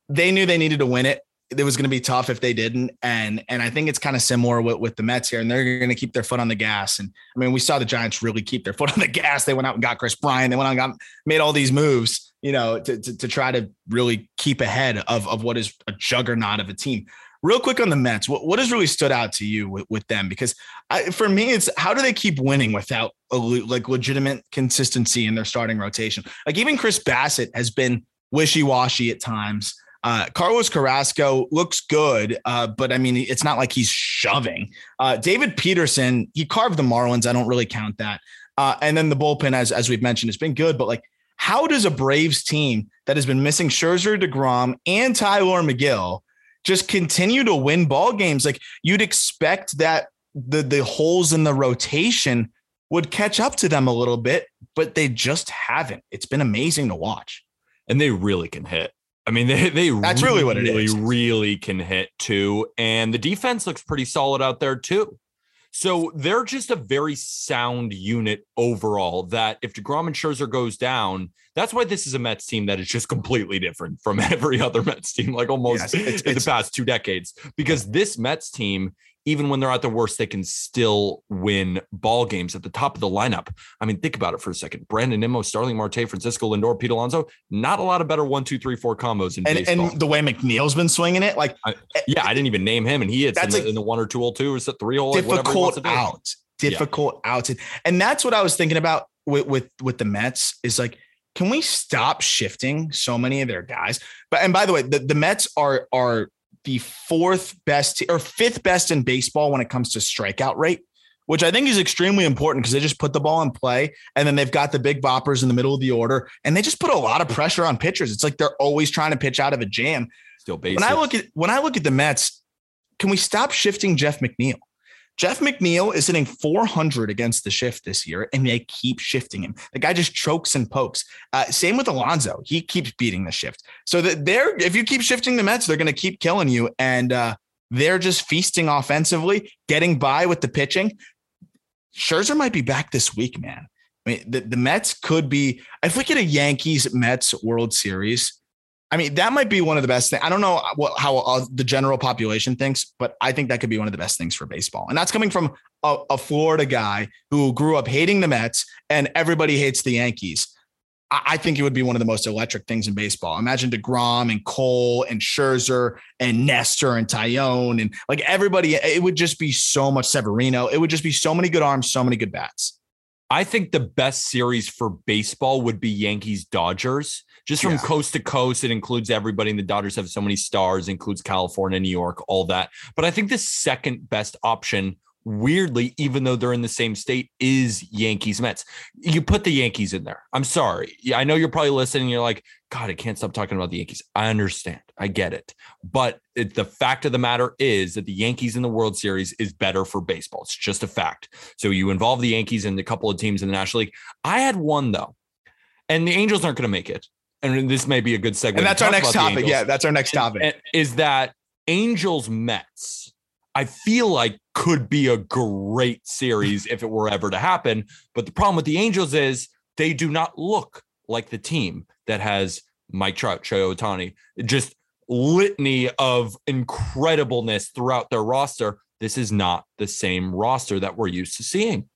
they 0.09 0.31
knew 0.31 0.45
they 0.47 0.57
needed 0.57 0.79
to 0.79 0.85
win 0.87 1.05
it. 1.05 1.19
It 1.49 1.63
was 1.63 1.77
going 1.77 1.83
to 1.83 1.89
be 1.89 1.99
tough 1.99 2.31
if 2.31 2.39
they 2.39 2.53
didn't, 2.53 2.91
and 3.03 3.43
and 3.47 3.61
I 3.61 3.69
think 3.69 3.87
it's 3.87 3.99
kind 3.99 4.15
of 4.15 4.21
similar 4.23 4.59
with, 4.61 4.77
with 4.77 4.95
the 4.95 5.03
Mets 5.03 5.29
here, 5.29 5.39
and 5.39 5.51
they're 5.51 5.77
going 5.77 5.89
to 5.89 5.95
keep 5.95 6.13
their 6.13 6.23
foot 6.23 6.39
on 6.39 6.47
the 6.47 6.55
gas. 6.55 6.97
And 6.97 7.11
I 7.35 7.39
mean, 7.39 7.51
we 7.51 7.59
saw 7.59 7.77
the 7.77 7.85
Giants 7.85 8.23
really 8.23 8.41
keep 8.41 8.63
their 8.63 8.73
foot 8.73 8.91
on 8.91 8.99
the 8.99 9.07
gas. 9.07 9.45
They 9.45 9.53
went 9.53 9.67
out 9.67 9.75
and 9.75 9.83
got 9.83 9.99
Kris 9.99 10.15
Bryant. 10.15 10.49
They 10.49 10.55
went 10.55 10.67
out 10.67 10.71
and 10.71 10.79
got 10.79 10.97
made 11.27 11.39
all 11.39 11.53
these 11.53 11.71
moves, 11.71 12.33
you 12.41 12.51
know, 12.51 12.79
to 12.79 12.99
to, 12.99 13.17
to 13.17 13.27
try 13.27 13.51
to 13.51 13.69
really 13.89 14.31
keep 14.37 14.61
ahead 14.61 14.97
of 15.07 15.27
of 15.27 15.43
what 15.43 15.57
is 15.57 15.73
a 15.87 15.91
juggernaut 15.91 16.59
of 16.59 16.69
a 16.69 16.73
team. 16.73 17.05
Real 17.43 17.59
quick 17.59 17.81
on 17.81 17.89
the 17.89 17.97
Mets, 17.97 18.29
what, 18.29 18.47
what 18.47 18.57
has 18.57 18.71
really 18.71 18.87
stood 18.87 19.11
out 19.11 19.33
to 19.33 19.45
you 19.45 19.69
with, 19.69 19.85
with 19.89 20.07
them? 20.07 20.29
Because 20.29 20.55
I, 20.89 21.11
for 21.11 21.27
me, 21.27 21.51
it's 21.51 21.69
how 21.77 21.93
do 21.93 22.01
they 22.01 22.13
keep 22.13 22.39
winning 22.39 22.71
without 22.71 23.11
a, 23.33 23.37
like 23.37 23.89
legitimate 23.89 24.45
consistency 24.53 25.27
in 25.27 25.35
their 25.35 25.43
starting 25.43 25.77
rotation? 25.77 26.23
Like 26.47 26.57
even 26.57 26.77
Chris 26.77 27.03
Bassitt 27.03 27.49
has 27.53 27.69
been 27.69 28.05
wishy 28.31 28.63
washy 28.63 29.11
at 29.11 29.19
times. 29.19 29.75
Uh, 30.03 30.25
Carlos 30.33 30.69
Carrasco 30.69 31.47
looks 31.51 31.79
good, 31.81 32.37
uh, 32.45 32.67
but 32.67 32.91
I 32.91 32.97
mean, 32.97 33.15
it's 33.17 33.43
not 33.43 33.57
like 33.57 33.71
he's 33.71 33.89
shoving. 33.89 34.71
Uh, 34.99 35.15
David 35.17 35.55
Peterson, 35.55 36.29
he 36.33 36.45
carved 36.45 36.77
the 36.77 36.83
Marlins. 36.83 37.25
I 37.25 37.33
don't 37.33 37.47
really 37.47 37.65
count 37.65 37.97
that. 37.99 38.19
Uh, 38.57 38.75
and 38.81 38.97
then 38.97 39.09
the 39.09 39.15
bullpen, 39.15 39.53
as 39.53 39.71
as 39.71 39.89
we've 39.89 40.01
mentioned, 40.01 40.27
has 40.29 40.37
been 40.37 40.53
good. 40.53 40.77
But 40.77 40.87
like, 40.87 41.03
how 41.37 41.67
does 41.67 41.85
a 41.85 41.89
Braves 41.91 42.43
team 42.43 42.89
that 43.05 43.17
has 43.17 43.25
been 43.25 43.41
missing 43.41 43.69
Scherzer, 43.69 44.21
Degrom, 44.21 44.75
and 44.85 45.15
Tylor 45.15 45.61
Megill 45.63 46.19
just 46.63 46.87
continue 46.87 47.43
to 47.45 47.55
win 47.55 47.85
ball 47.85 48.13
games? 48.13 48.45
Like 48.45 48.59
you'd 48.83 49.01
expect 49.01 49.77
that 49.77 50.07
the 50.35 50.61
the 50.63 50.83
holes 50.83 51.33
in 51.33 51.43
the 51.45 51.53
rotation 51.53 52.51
would 52.89 53.09
catch 53.09 53.39
up 53.39 53.55
to 53.55 53.69
them 53.69 53.87
a 53.87 53.93
little 53.93 54.17
bit, 54.17 54.47
but 54.75 54.93
they 54.95 55.07
just 55.07 55.49
haven't. 55.49 56.03
It's 56.11 56.25
been 56.27 56.41
amazing 56.41 56.89
to 56.89 56.95
watch. 56.95 57.43
and 57.87 57.99
they 57.99 58.11
really 58.11 58.47
can 58.49 58.65
hit. 58.65 58.91
I 59.25 59.31
mean, 59.31 59.47
they 59.47 59.69
they 59.69 59.89
That's 59.89 60.21
really 60.21 60.43
what 60.43 60.57
it 60.57 60.61
really, 60.63 60.85
is. 60.85 60.95
really 60.95 61.57
can 61.57 61.79
hit 61.79 62.09
too. 62.19 62.67
And 62.77 63.13
the 63.13 63.17
defense 63.17 63.65
looks 63.67 63.83
pretty 63.83 64.05
solid 64.05 64.41
out 64.41 64.59
there 64.59 64.75
too. 64.75 65.17
So 65.75 66.11
they're 66.15 66.43
just 66.43 66.69
a 66.69 66.75
very 66.75 67.15
sound 67.15 67.93
unit 67.93 68.45
overall. 68.57 69.23
That 69.23 69.57
if 69.63 69.73
DeGrom 69.73 70.05
and 70.05 70.15
Scherzer 70.15 70.47
goes 70.47 70.77
down, 70.77 71.31
that's 71.55 71.73
why 71.73 71.83
this 71.83 72.05
is 72.05 72.13
a 72.13 72.19
Mets 72.19 72.45
team 72.45 72.67
that 72.67 72.79
is 72.79 72.87
just 72.87 73.09
completely 73.09 73.57
different 73.57 73.99
from 74.01 74.19
every 74.19 74.61
other 74.61 74.83
Mets 74.83 75.13
team, 75.13 75.33
like 75.33 75.49
almost 75.49 75.81
Yes, 75.81 75.93
it's- 75.95 76.21
in 76.21 76.35
the 76.35 76.41
past 76.41 76.75
two 76.75 76.85
decades. 76.85 77.33
Because 77.57 77.89
this 77.89 78.19
Mets 78.19 78.51
team, 78.51 78.93
even 79.25 79.49
when 79.49 79.59
they're 79.59 79.71
at 79.71 79.81
their 79.81 79.91
worst, 79.91 80.17
they 80.17 80.25
can 80.25 80.43
still 80.43 81.23
win 81.29 81.81
ball 81.91 82.25
games 82.25 82.55
at 82.55 82.63
the 82.63 82.69
top 82.69 82.95
of 82.95 83.01
the 83.01 83.07
lineup. 83.07 83.47
I 83.79 83.85
mean, 83.85 83.99
think 83.99 84.15
about 84.15 84.33
it 84.33 84.41
for 84.41 84.49
a 84.49 84.55
second. 84.55 84.87
Brandon 84.87 85.19
Nimmo, 85.19 85.41
Starling 85.41 85.77
Marte, 85.77 86.07
Francisco 86.09 86.53
Lindor, 86.53 86.77
Pete 86.77 86.91
Alonso, 86.91 87.27
not 87.49 87.79
a 87.79 87.83
lot 87.83 88.01
of 88.01 88.07
better 88.07 88.25
one, 88.25 88.43
two, 88.43 88.59
three, 88.59 88.75
four 88.75 88.95
combos 88.95 89.37
in 89.37 89.47
And 89.47 89.59
baseball. 89.59 89.89
and 89.91 89.99
the 89.99 90.07
way 90.07 90.19
McNeil's 90.19 90.75
been 90.75 90.89
swinging 90.89 91.23
it, 91.23 91.37
like 91.37 91.55
eh, 91.65 91.73
eh, 91.95 92.01
yeah, 92.07 92.25
I 92.25 92.33
didn't 92.33 92.47
even 92.47 92.63
name 92.63 92.85
him, 92.85 93.01
and 93.01 93.09
he 93.09 93.23
hits 93.23 93.41
in 93.41 93.49
the, 93.49 93.67
in 93.69 93.75
the 93.75 93.81
one 93.81 93.99
or 93.99 94.05
two 94.05 94.19
hole 94.19 94.33
two 94.33 94.55
or 94.55 94.59
three 94.59 94.97
hole, 94.97 95.13
like 95.13 95.25
whatever 95.25 95.51
he 95.51 95.57
wants 95.57 95.75
difficult 95.77 95.83
do. 95.83 95.89
out, 95.89 96.35
difficult 96.59 97.21
outs, 97.23 97.51
and 97.85 98.01
that's 98.01 98.25
what 98.25 98.33
I 98.33 98.41
was 98.41 98.55
thinking 98.55 98.77
about 98.77 99.07
with 99.25 99.45
with 99.47 99.69
with 99.81 99.97
the 99.97 100.05
Mets 100.05 100.59
is 100.63 100.77
like, 100.79 100.97
can 101.35 101.49
we 101.49 101.61
stop 101.61 102.21
shifting 102.21 102.91
so 102.91 103.17
many 103.17 103.41
of 103.41 103.47
their 103.47 103.61
guys? 103.61 103.99
But 104.29 104.41
and 104.41 104.51
by 104.53 104.65
the 104.65 104.73
way, 104.73 104.81
the, 104.81 104.99
the 104.99 105.15
Mets 105.15 105.47
are 105.55 105.87
are 105.93 106.29
the 106.63 106.79
fourth 106.79 107.55
best 107.65 108.03
or 108.09 108.19
fifth 108.19 108.63
best 108.63 108.91
in 108.91 109.03
baseball 109.03 109.51
when 109.51 109.61
it 109.61 109.69
comes 109.69 109.91
to 109.93 109.99
strikeout 109.99 110.57
rate. 110.57 110.81
Which 111.25 111.41
I 111.41 111.51
think 111.51 111.69
is 111.69 111.79
extremely 111.79 112.25
important 112.25 112.63
because 112.63 112.73
they 112.73 112.81
just 112.81 112.99
put 112.99 113.13
the 113.13 113.21
ball 113.21 113.41
in 113.43 113.51
play 113.51 113.95
and 114.17 114.27
then 114.27 114.35
they've 114.35 114.51
got 114.51 114.73
the 114.73 114.79
big 114.79 115.01
boppers 115.01 115.41
in 115.41 115.47
the 115.47 115.53
middle 115.53 115.73
of 115.73 115.79
the 115.79 115.89
order 115.91 116.29
and 116.43 116.55
they 116.55 116.61
just 116.61 116.81
put 116.81 116.89
a 116.89 116.97
lot 116.97 117.21
of 117.21 117.29
pressure 117.29 117.63
on 117.63 117.77
pitchers. 117.77 118.11
It's 118.11 118.25
like 118.25 118.35
they're 118.35 118.57
always 118.61 118.91
trying 118.91 119.11
to 119.11 119.17
pitch 119.17 119.39
out 119.39 119.53
of 119.53 119.61
a 119.61 119.65
jam 119.65 120.09
Still 120.39 120.57
basic. 120.57 120.81
when 120.81 120.89
I 120.89 120.93
look 120.99 121.13
at 121.15 121.27
when 121.33 121.49
I 121.49 121.59
look 121.59 121.77
at 121.77 121.85
the 121.85 121.91
Mets, 121.91 122.41
can 122.99 123.09
we 123.09 123.15
stop 123.15 123.51
shifting 123.51 123.95
Jeff 123.95 124.19
McNeil? 124.19 124.55
Jeff 125.17 125.39
McNeil 125.39 125.93
is 125.93 126.07
hitting 126.07 126.25
400 126.25 127.09
against 127.09 127.43
the 127.43 127.51
shift 127.51 127.85
this 127.85 128.07
year, 128.07 128.29
and 128.33 128.47
they 128.47 128.59
keep 128.59 128.99
shifting 128.99 129.43
him. 129.43 129.55
The 129.71 129.79
guy 129.79 129.93
just 129.93 130.13
chokes 130.13 130.55
and 130.55 130.69
pokes. 130.69 131.05
Uh, 131.31 131.45
same 131.45 131.77
with 131.77 131.87
Alonso; 131.87 132.41
he 132.45 132.61
keeps 132.61 132.91
beating 132.93 133.25
the 133.25 133.31
shift. 133.31 133.63
So 133.85 134.01
that 134.01 134.25
they're 134.25 134.55
if 134.57 134.75
you 134.75 134.83
keep 134.83 135.01
shifting 135.01 135.35
the 135.35 135.43
Mets, 135.43 135.67
they're 135.67 135.77
going 135.77 135.87
to 135.87 135.93
keep 135.93 136.19
killing 136.19 136.49
you, 136.49 136.69
and 136.79 137.13
uh, 137.13 137.35
they're 137.69 137.99
just 137.99 138.27
feasting 138.27 138.67
offensively, 138.67 139.51
getting 139.67 139.99
by 139.99 140.25
with 140.25 140.41
the 140.41 140.47
pitching. 140.47 140.97
Scherzer 141.95 142.35
might 142.35 142.53
be 142.53 142.61
back 142.61 142.91
this 142.91 143.15
week, 143.15 143.39
man. 143.39 143.67
I 144.05 144.09
mean, 144.09 144.23
the, 144.27 144.41
the 144.41 144.57
Mets 144.57 144.93
could 144.93 145.29
be 145.29 145.61
if 145.83 145.95
we 145.95 146.03
get 146.03 146.17
a 146.17 146.23
Yankees 146.23 146.93
Mets 146.93 147.33
World 147.43 147.73
Series. 147.73 148.39
I 148.93 148.97
mean, 148.97 149.15
that 149.15 149.33
might 149.33 149.49
be 149.49 149.59
one 149.59 149.75
of 149.75 149.81
the 149.81 149.87
best 149.87 150.11
things. 150.11 150.21
I 150.23 150.29
don't 150.29 150.39
know 150.39 150.61
what, 150.75 150.93
how 150.99 151.17
uh, 151.17 151.45
the 151.51 151.63
general 151.63 151.97
population 151.97 152.55
thinks, 152.55 152.93
but 152.99 153.17
I 153.21 153.31
think 153.31 153.49
that 153.49 153.59
could 153.59 153.71
be 153.71 153.79
one 153.79 153.87
of 153.87 153.91
the 153.91 153.97
best 153.97 154.19
things 154.19 154.35
for 154.35 154.45
baseball. 154.45 154.85
And 154.87 154.95
that's 154.95 155.11
coming 155.11 155.31
from 155.31 155.55
a, 155.81 155.97
a 156.11 156.17
Florida 156.19 156.63
guy 156.63 157.07
who 157.31 157.53
grew 157.53 157.75
up 157.75 157.87
hating 157.87 158.19
the 158.19 158.27
Mets 158.27 158.67
and 158.91 159.09
everybody 159.15 159.57
hates 159.57 159.81
the 159.81 159.93
Yankees. 159.93 160.47
I, 161.09 161.21
I 161.25 161.37
think 161.37 161.57
it 161.57 161.63
would 161.63 161.73
be 161.73 161.81
one 161.81 161.95
of 161.95 162.01
the 162.01 162.05
most 162.05 162.27
electric 162.27 162.67
things 162.67 162.87
in 162.87 162.93
baseball. 162.93 163.39
Imagine 163.39 163.71
DeGrom 163.71 164.31
and 164.31 164.45
Cole 164.45 165.07
and 165.09 165.19
Scherzer 165.19 165.97
and 166.19 166.45
Nestor 166.45 166.95
and 166.95 167.07
Taillon 167.07 167.81
and 167.81 167.95
like 168.07 168.21
everybody. 168.21 168.75
It 168.75 169.01
would 169.01 169.15
just 169.15 169.39
be 169.39 169.51
so 169.51 169.89
much 169.89 170.05
Severino. 170.05 170.67
It 170.67 170.77
would 170.77 170.91
just 170.91 171.03
be 171.03 171.11
so 171.11 171.33
many 171.33 171.49
good 171.49 171.63
arms, 171.63 171.91
so 171.91 172.03
many 172.03 172.15
good 172.15 172.31
bats. 172.31 172.79
I 173.31 173.43
think 173.43 173.71
the 173.71 173.79
best 173.79 174.29
series 174.29 174.69
for 174.69 174.91
baseball 175.07 175.63
would 175.63 175.79
be 175.79 175.89
Yankees 175.89 176.45
Dodgers 176.45 177.23
just 177.45 177.61
from 177.61 177.73
yeah. 177.73 177.77
coast 177.77 178.13
to 178.13 178.19
coast. 178.19 178.63
It 178.63 178.71
includes 178.71 179.09
everybody. 179.09 179.49
And 179.49 179.59
the 179.59 179.63
Dodgers 179.63 179.95
have 179.95 180.09
so 180.09 180.21
many 180.21 180.35
stars, 180.35 180.87
includes 180.87 181.21
California, 181.21 181.79
New 181.79 181.89
York, 181.89 182.23
all 182.27 182.45
that. 182.45 182.69
But 182.95 183.05
I 183.05 183.11
think 183.11 183.29
the 183.29 183.37
second 183.37 184.09
best 184.09 184.35
option 184.43 184.97
weirdly, 185.25 185.93
even 185.97 186.23
though 186.23 186.35
they're 186.35 186.53
in 186.53 186.61
the 186.61 186.67
same 186.67 186.95
state, 186.95 187.31
is 187.39 187.83
Yankees 187.91 188.41
Mets. 188.41 188.65
You 188.95 189.21
put 189.21 189.43
the 189.43 189.51
Yankees 189.51 189.93
in 189.93 190.03
there. 190.03 190.23
I'm 190.33 190.43
sorry. 190.43 190.97
I 191.13 191.23
know 191.23 191.35
you're 191.35 191.49
probably 191.49 191.69
listening. 191.69 192.09
You're 192.09 192.21
like, 192.21 192.43
God, 192.69 192.89
I 192.89 192.93
can't 192.93 193.17
stop 193.17 193.33
talking 193.33 193.57
about 193.57 193.71
the 193.71 193.77
Yankees. 193.77 194.03
I 194.15 194.29
understand. 194.29 194.81
I 194.97 195.07
get 195.07 195.33
it. 195.33 195.53
But 195.83 196.19
it, 196.35 196.55
the 196.55 196.65
fact 196.65 197.05
of 197.05 197.11
the 197.11 197.17
matter 197.17 197.55
is 197.59 197.93
that 197.95 198.05
the 198.05 198.13
Yankees 198.13 198.55
in 198.55 198.61
the 198.61 198.69
World 198.69 198.97
Series 198.97 199.33
is 199.33 199.53
better 199.53 199.85
for 199.85 200.01
baseball. 200.01 200.41
It's 200.43 200.55
just 200.55 200.83
a 200.83 200.87
fact. 200.87 201.29
So 201.57 201.69
you 201.69 201.89
involve 201.89 202.21
the 202.21 202.29
Yankees 202.29 202.65
and 202.65 202.79
a 202.79 202.83
couple 202.83 203.09
of 203.09 203.17
teams 203.17 203.41
in 203.41 203.47
the 203.47 203.53
National 203.53 203.81
League. 203.81 203.93
I 204.23 204.39
had 204.39 204.55
one 204.55 204.91
though, 204.91 205.15
and 205.89 206.07
the 206.07 206.13
Angels 206.13 206.43
aren't 206.43 206.57
going 206.57 206.63
to 206.63 206.69
make 206.69 206.89
it 206.89 207.07
and 207.43 207.69
this 207.69 207.85
may 207.85 208.01
be 208.01 208.15
a 208.15 208.17
good 208.17 208.35
segment. 208.35 208.59
And 208.59 208.67
that's 208.67 208.81
our 208.81 208.91
next 208.91 209.11
topic. 209.11 209.45
Yeah, 209.45 209.63
that's 209.65 209.85
our 209.85 209.91
next 209.91 210.11
topic. 210.11 210.41
And, 210.41 210.53
and 210.53 210.63
is 210.73 210.95
that 210.95 211.33
Angels 211.67 212.29
Mets? 212.29 213.13
I 213.53 213.65
feel 213.65 214.07
like 214.07 214.39
could 214.55 214.89
be 214.89 215.07
a 215.07 215.17
great 215.17 216.07
series 216.07 216.65
if 216.65 216.81
it 216.81 216.89
were 216.89 217.09
ever 217.09 217.29
to 217.29 217.37
happen. 217.37 217.85
But 218.15 218.25
the 218.25 218.31
problem 218.31 218.55
with 218.55 218.65
the 218.65 218.77
Angels 218.77 219.13
is 219.13 219.49
they 219.77 219.93
do 219.93 220.09
not 220.09 220.39
look 220.39 220.81
like 221.07 221.29
the 221.29 221.37
team 221.37 221.85
that 222.07 222.21
has 222.21 222.61
Mike 222.91 223.15
Trout, 223.15 223.43
Shohei 223.43 223.75
Ohtani, 223.75 224.13
just 224.45 224.75
litany 225.09 225.89
of 225.99 226.35
incredibleness 226.47 227.73
throughout 227.73 228.09
their 228.09 228.23
roster. 228.23 228.79
This 228.99 229.17
is 229.17 229.31
not 229.31 229.65
the 229.77 229.87
same 229.87 230.33
roster 230.33 230.79
that 230.79 230.97
we're 230.97 231.07
used 231.07 231.37
to 231.37 231.43
seeing. 231.43 231.89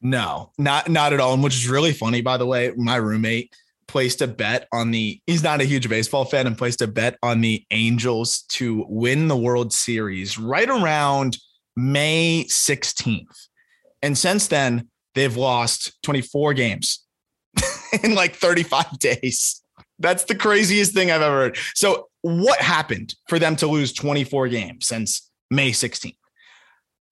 No, 0.00 0.52
not 0.58 0.88
not 0.88 1.12
at 1.12 1.20
all. 1.20 1.34
And 1.34 1.42
which 1.42 1.54
is 1.54 1.68
really 1.68 1.92
funny, 1.92 2.20
by 2.20 2.36
the 2.36 2.46
way. 2.46 2.72
My 2.76 2.96
roommate 2.96 3.54
placed 3.86 4.22
a 4.22 4.26
bet 4.26 4.68
on 4.72 4.90
the 4.90 5.20
he's 5.26 5.42
not 5.42 5.60
a 5.60 5.64
huge 5.64 5.88
baseball 5.88 6.24
fan 6.24 6.46
and 6.46 6.58
placed 6.58 6.82
a 6.82 6.86
bet 6.86 7.18
on 7.22 7.40
the 7.40 7.64
Angels 7.70 8.42
to 8.48 8.84
win 8.88 9.28
the 9.28 9.36
World 9.36 9.72
Series 9.72 10.38
right 10.38 10.68
around 10.68 11.38
May 11.76 12.46
16th. 12.48 13.48
And 14.02 14.16
since 14.16 14.48
then, 14.48 14.88
they've 15.14 15.36
lost 15.36 15.96
24 16.02 16.54
games 16.54 17.04
in 18.02 18.14
like 18.14 18.34
35 18.34 18.98
days. 18.98 19.62
That's 19.98 20.24
the 20.24 20.34
craziest 20.34 20.92
thing 20.92 21.10
I've 21.10 21.22
ever 21.22 21.34
heard. 21.34 21.58
So, 21.74 22.08
what 22.22 22.60
happened 22.60 23.14
for 23.28 23.38
them 23.38 23.54
to 23.56 23.66
lose 23.66 23.92
24 23.92 24.48
games 24.48 24.86
since 24.86 25.30
May 25.50 25.70
16th? 25.70 26.16